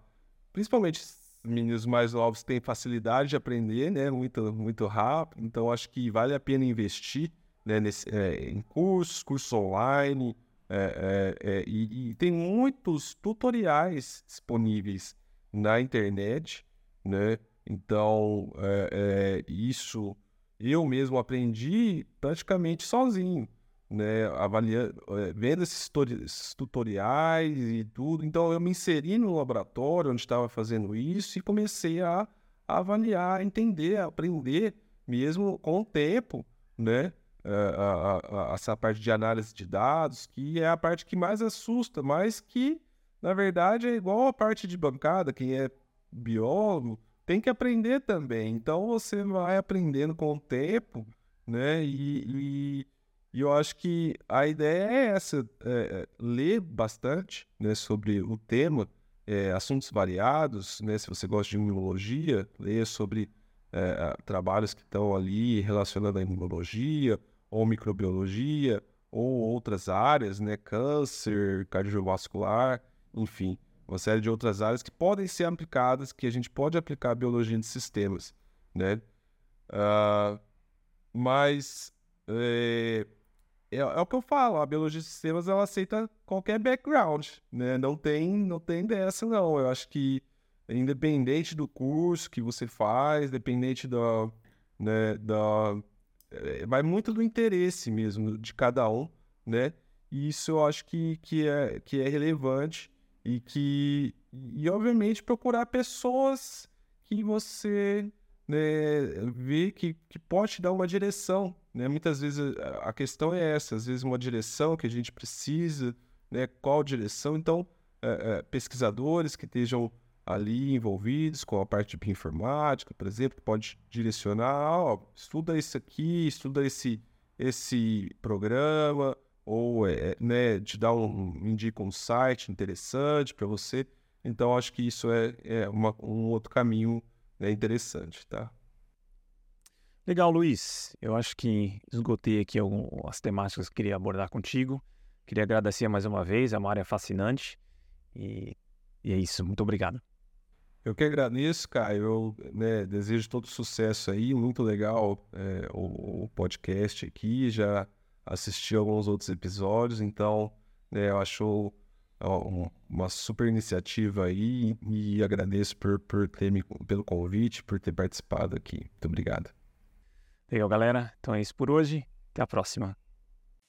Principalmente 0.54 1.02
meninos 1.44 1.86
mais 1.86 2.14
novos 2.14 2.44
têm 2.44 2.60
facilidade 2.60 3.30
de 3.30 3.36
aprender, 3.36 3.92
né? 3.92 4.10
Muito, 4.10 4.54
muito 4.54 4.88
rápido. 4.88 5.44
Então, 5.44 5.72
acho 5.72 5.90
que 5.90 6.10
vale 6.10 6.34
a 6.34 6.40
pena 6.40 6.64
investir 6.66 7.32
né? 7.66 7.80
Nesse, 7.80 8.08
é, 8.16 8.50
em 8.50 8.62
cursos, 8.62 9.24
cursos 9.24 9.52
online, 9.52 10.36
é, 10.70 11.36
é, 11.42 11.58
é, 11.58 11.64
e, 11.68 12.10
e, 12.10 12.16
tem 12.16 12.32
muitos 12.32 13.14
tutoriais 13.16 14.24
disponíveis 14.28 15.16
na 15.54 15.80
internet, 15.80 16.66
né? 17.04 17.38
Então, 17.68 18.52
é, 18.58 18.90
é, 18.92 19.52
isso 19.52 20.16
eu 20.60 20.86
mesmo 20.86 21.18
aprendi 21.18 22.06
praticamente 22.20 22.84
sozinho, 22.84 23.48
né? 23.90 24.26
Avaliando, 24.38 25.02
é, 25.10 25.34
vendo 25.34 25.64
esses, 25.64 25.90
esses 26.24 26.56
tutoriais 26.56 27.58
e 27.58 27.84
tudo. 27.86 28.26
Então, 28.26 28.52
eu 28.52 28.60
me 28.60 28.72
inseri 28.72 29.18
no 29.18 29.36
laboratório 29.36 30.12
onde 30.12 30.22
estava 30.22 30.50
fazendo 30.50 30.96
isso 30.96 31.38
e 31.38 31.42
comecei 31.42 32.02
a, 32.02 32.28
avaliar, 32.68 33.42
entender, 33.42 34.00
aprender 34.00 34.74
mesmo 35.08 35.60
com 35.60 35.82
o 35.82 35.86
tempo, 35.86 36.46
né? 36.78 37.14
A, 37.48 38.50
a, 38.52 38.54
essa 38.56 38.76
parte 38.76 39.00
de 39.00 39.12
análise 39.12 39.54
de 39.54 39.66
dados, 39.66 40.26
que 40.26 40.60
é 40.60 40.68
a 40.68 40.76
parte 40.76 41.06
que 41.06 41.16
mais 41.16 41.42
assusta, 41.42 42.02
mas 42.02 42.40
que, 42.40 42.82
na 43.22 43.34
verdade, 43.34 43.88
é 43.88 43.96
igual 43.96 44.28
a 44.28 44.34
parte 44.34 44.68
de 44.68 44.76
bancada, 44.78 45.32
quem 45.32 45.56
é 45.60 45.70
biólogo 46.12 47.00
tem 47.26 47.40
que 47.40 47.50
aprender 47.50 48.02
também. 48.02 48.54
Então 48.56 48.88
você 48.88 49.24
vai 49.24 49.58
aprendendo 49.58 50.16
com 50.16 50.34
o 50.34 50.40
tempo, 50.40 51.06
né? 51.46 51.84
E, 51.84 52.24
e, 52.28 52.88
E 53.36 53.42
eu 53.42 53.52
acho 53.52 53.76
que 53.76 54.16
a 54.30 54.48
ideia 54.48 54.90
é 54.90 55.06
essa, 55.08 55.46
é, 55.66 55.70
é, 55.70 56.08
ler 56.18 56.62
bastante 56.62 57.46
né, 57.60 57.76
sobre 57.76 58.22
o 58.22 58.38
tema, 58.38 58.88
é, 59.28 59.52
assuntos 59.52 59.92
variados, 59.92 60.80
né, 60.80 60.98
se 60.98 61.10
você 61.10 61.28
gosta 61.28 61.50
de 61.50 61.58
imunologia, 61.58 62.48
ler 62.58 62.88
sobre 62.88 63.30
é, 63.74 64.16
trabalhos 64.26 64.74
que 64.74 64.84
estão 64.84 65.14
ali 65.14 65.60
relacionados 65.60 66.18
à 66.22 66.24
imunologia, 66.24 67.20
ou 67.56 67.66
microbiologia, 67.66 68.84
ou 69.10 69.40
outras 69.40 69.88
áreas, 69.88 70.42
né, 70.42 70.58
câncer, 70.58 71.66
cardiovascular, 71.68 72.84
enfim, 73.14 73.58
uma 73.88 73.98
série 73.98 74.20
de 74.20 74.30
outras 74.30 74.62
áreas 74.62 74.84
que 74.84 74.92
podem 74.92 75.26
ser 75.26 75.46
aplicadas, 75.46 76.12
que 76.12 76.28
a 76.28 76.30
gente 76.30 76.50
pode 76.50 76.78
aplicar 76.78 77.12
a 77.12 77.16
biologia 77.16 77.58
de 77.58 77.66
sistemas, 77.66 78.36
né? 78.74 79.02
Uh, 79.70 80.38
mas 81.14 81.94
é, 82.28 83.08
é, 83.72 83.78
é, 83.78 84.02
o 84.02 84.06
que 84.06 84.18
eu 84.18 84.22
falo, 84.22 84.58
a 84.58 84.66
biologia 84.66 85.00
de 85.00 85.06
sistemas 85.06 85.48
ela 85.48 85.64
aceita 85.64 86.10
qualquer 86.26 86.60
background, 86.60 87.26
né? 87.50 87.78
Não 87.78 87.96
tem, 87.96 88.36
não 88.36 88.60
tem 88.60 88.86
dessa 88.86 89.26
não. 89.26 89.58
Eu 89.58 89.70
acho 89.70 89.88
que 89.88 90.22
independente 90.68 91.56
do 91.56 91.70
curso 91.70 92.30
que 92.30 92.42
você 92.42 92.68
faz, 92.68 93.32
dependente 93.32 93.88
da, 93.88 94.30
né, 94.78 95.18
da 95.20 95.82
vai 96.68 96.84
muito 96.84 97.14
do 97.14 97.22
interesse 97.22 97.92
mesmo 97.92 98.38
de 98.38 98.54
cada 98.54 98.90
um, 98.90 99.08
né? 99.46 99.74
E 100.12 100.30
isso 100.30 100.52
eu 100.52 100.66
acho 100.66 100.86
que, 100.86 101.18
que, 101.18 101.48
é, 101.48 101.80
que 101.80 102.02
é 102.02 102.08
relevante 102.08 102.92
e 103.24 103.40
que 103.40 104.14
e 104.54 104.70
obviamente 104.70 105.24
procurar 105.24 105.66
pessoas 105.66 106.70
que 107.04 107.24
você 107.24 108.12
né, 108.48 108.58
vê 109.34 109.72
que, 109.72 109.96
que 110.10 110.20
pode 110.20 110.54
te 110.54 110.62
dar 110.62 110.72
uma 110.72 110.86
direção, 110.86 111.56
né? 111.74 111.88
Muitas 111.88 112.22
vezes 112.22 112.40
a 112.82 112.94
questão 112.94 113.34
é 113.34 113.56
essa, 113.56 113.76
às 113.76 113.86
vezes 113.86 114.04
uma 114.04 114.18
direção 114.18 114.78
que 114.78 114.86
a 114.86 114.90
gente 114.90 115.12
precisa, 115.12 115.96
né? 116.30 116.48
Qual 116.62 116.84
direção? 116.84 117.36
Então, 117.36 117.66
é, 118.02 118.38
é, 118.38 118.42
pesquisadores 118.44 119.36
que 119.36 119.46
estejam 119.46 119.92
ali 120.26 120.74
envolvidos 120.74 121.44
com 121.44 121.62
a 121.62 121.66
parte 121.66 121.92
de 121.92 121.98
bioinformática, 121.98 122.94
por 122.94 123.08
exemplo, 123.08 123.42
pode 123.42 123.80
direcionar, 123.90 124.80
ó, 124.80 125.00
estuda 125.16 125.58
isso 125.58 125.78
aqui, 125.78 126.28
estuda 126.28 126.66
esse, 126.66 127.02
esse 127.38 128.10
programa, 128.22 129.16
ou 129.46 129.88
é, 129.88 130.16
né, 130.20 130.60
te 130.60 130.78
dá 130.78 130.92
um, 130.92 131.36
indica 131.46 131.84
um 131.84 131.92
site 131.92 132.52
interessante 132.52 133.34
para 133.34 133.46
você. 133.46 133.86
Então, 134.24 134.58
acho 134.58 134.74
que 134.74 134.82
isso 134.82 135.12
é, 135.12 135.36
é 135.44 135.70
uma, 135.70 135.96
um 136.02 136.30
outro 136.30 136.50
caminho 136.50 137.04
né, 137.40 137.52
interessante, 137.52 138.26
tá? 138.26 138.52
Legal, 140.08 140.32
Luiz. 140.32 140.96
Eu 141.00 141.16
acho 141.16 141.36
que 141.36 141.80
esgotei 141.92 142.40
aqui 142.40 142.58
algumas 142.58 143.22
temáticas 143.22 143.70
que 143.70 143.76
queria 143.76 143.96
abordar 143.96 144.30
contigo. 144.30 144.84
Queria 145.28 145.44
agradecer 145.44 145.88
mais 145.88 146.06
uma 146.06 146.24
vez, 146.24 146.54
é 146.54 146.58
uma 146.58 146.70
área 146.70 146.86
fascinante. 146.86 147.58
E, 148.16 148.58
e 149.04 149.14
é 149.14 149.18
isso, 149.18 149.46
muito 149.46 149.62
obrigado. 149.62 150.02
Eu 150.86 150.94
que 150.94 151.04
agradeço, 151.04 151.68
Caio. 151.68 152.04
Eu 152.04 152.36
né, 152.54 152.86
desejo 152.86 153.28
todo 153.28 153.48
sucesso 153.48 154.12
aí. 154.12 154.36
Muito 154.36 154.62
legal 154.62 155.28
é, 155.34 155.68
o, 155.74 156.26
o, 156.26 156.30
podcast 156.30 157.08
aqui. 157.08 157.50
Já 157.50 157.88
assisti 158.24 158.76
alguns 158.76 159.08
outros 159.08 159.28
episódios, 159.30 160.00
então 160.00 160.54
né, 160.92 161.10
eu 161.10 161.18
acho 161.18 161.74
uma 162.88 163.10
super 163.10 163.48
iniciativa 163.48 164.26
aí 164.26 164.78
e 164.88 165.24
agradeço 165.24 165.76
por, 165.76 166.00
por 166.00 166.30
ter 166.30 166.52
me, 166.52 166.64
pelo 166.88 167.04
convite, 167.04 167.64
por 167.64 167.80
ter 167.80 167.92
participado 167.92 168.56
aqui. 168.56 168.78
Muito 168.78 169.06
obrigado. 169.06 169.50
Legal, 170.52 170.70
galera. 170.70 171.12
Então 171.20 171.34
é 171.34 171.42
isso 171.42 171.56
por 171.56 171.72
hoje. 171.72 172.06
Até 172.32 172.44
a 172.44 172.48
próxima. 172.48 172.96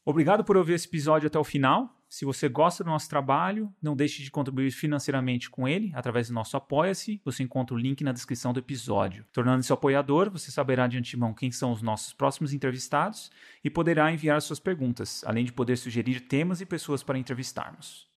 Obrigado 0.05 0.45
por 0.45 0.57
ouvir 0.57 0.75
esse 0.75 0.87
episódio 0.87 1.29
até 1.29 1.39
o 1.39 1.45
final. 1.45 1.95
Se 2.09 2.24
você 2.24 2.49
gosta 2.49 2.85
do 2.85 2.91
nosso 2.91 3.09
trabalho, 3.09 3.73
não 3.83 3.97
deixe 3.97 4.23
de 4.23 4.31
contribuir 4.31 4.70
financeiramente 4.70 5.51
com 5.51 5.66
ele 5.66 5.91
através 5.95 6.28
do 6.28 6.35
nosso 6.35 6.57
Apoia-se. 6.57 7.20
Você 7.24 7.43
encontra 7.43 7.74
o 7.74 7.78
link 7.78 8.03
na 8.03 8.12
descrição 8.12 8.53
do 8.53 8.61
episódio. 8.61 9.24
Tornando-se 9.33 9.73
apoiador, 9.73 10.31
você 10.31 10.51
saberá 10.51 10.87
de 10.87 10.99
antemão 10.99 11.35
quem 11.35 11.51
são 11.51 11.73
os 11.73 11.83
nossos 11.83 12.12
próximos 12.12 12.53
entrevistados 12.53 13.31
e 13.62 13.69
poderá 13.69 14.11
enviar 14.12 14.41
suas 14.41 14.61
perguntas, 14.61 15.23
além 15.27 15.45
de 15.45 15.53
poder 15.53 15.77
sugerir 15.77 16.20
temas 16.20 16.61
e 16.61 16.66
pessoas 16.66 17.03
para 17.03 17.19
entrevistarmos. 17.19 18.16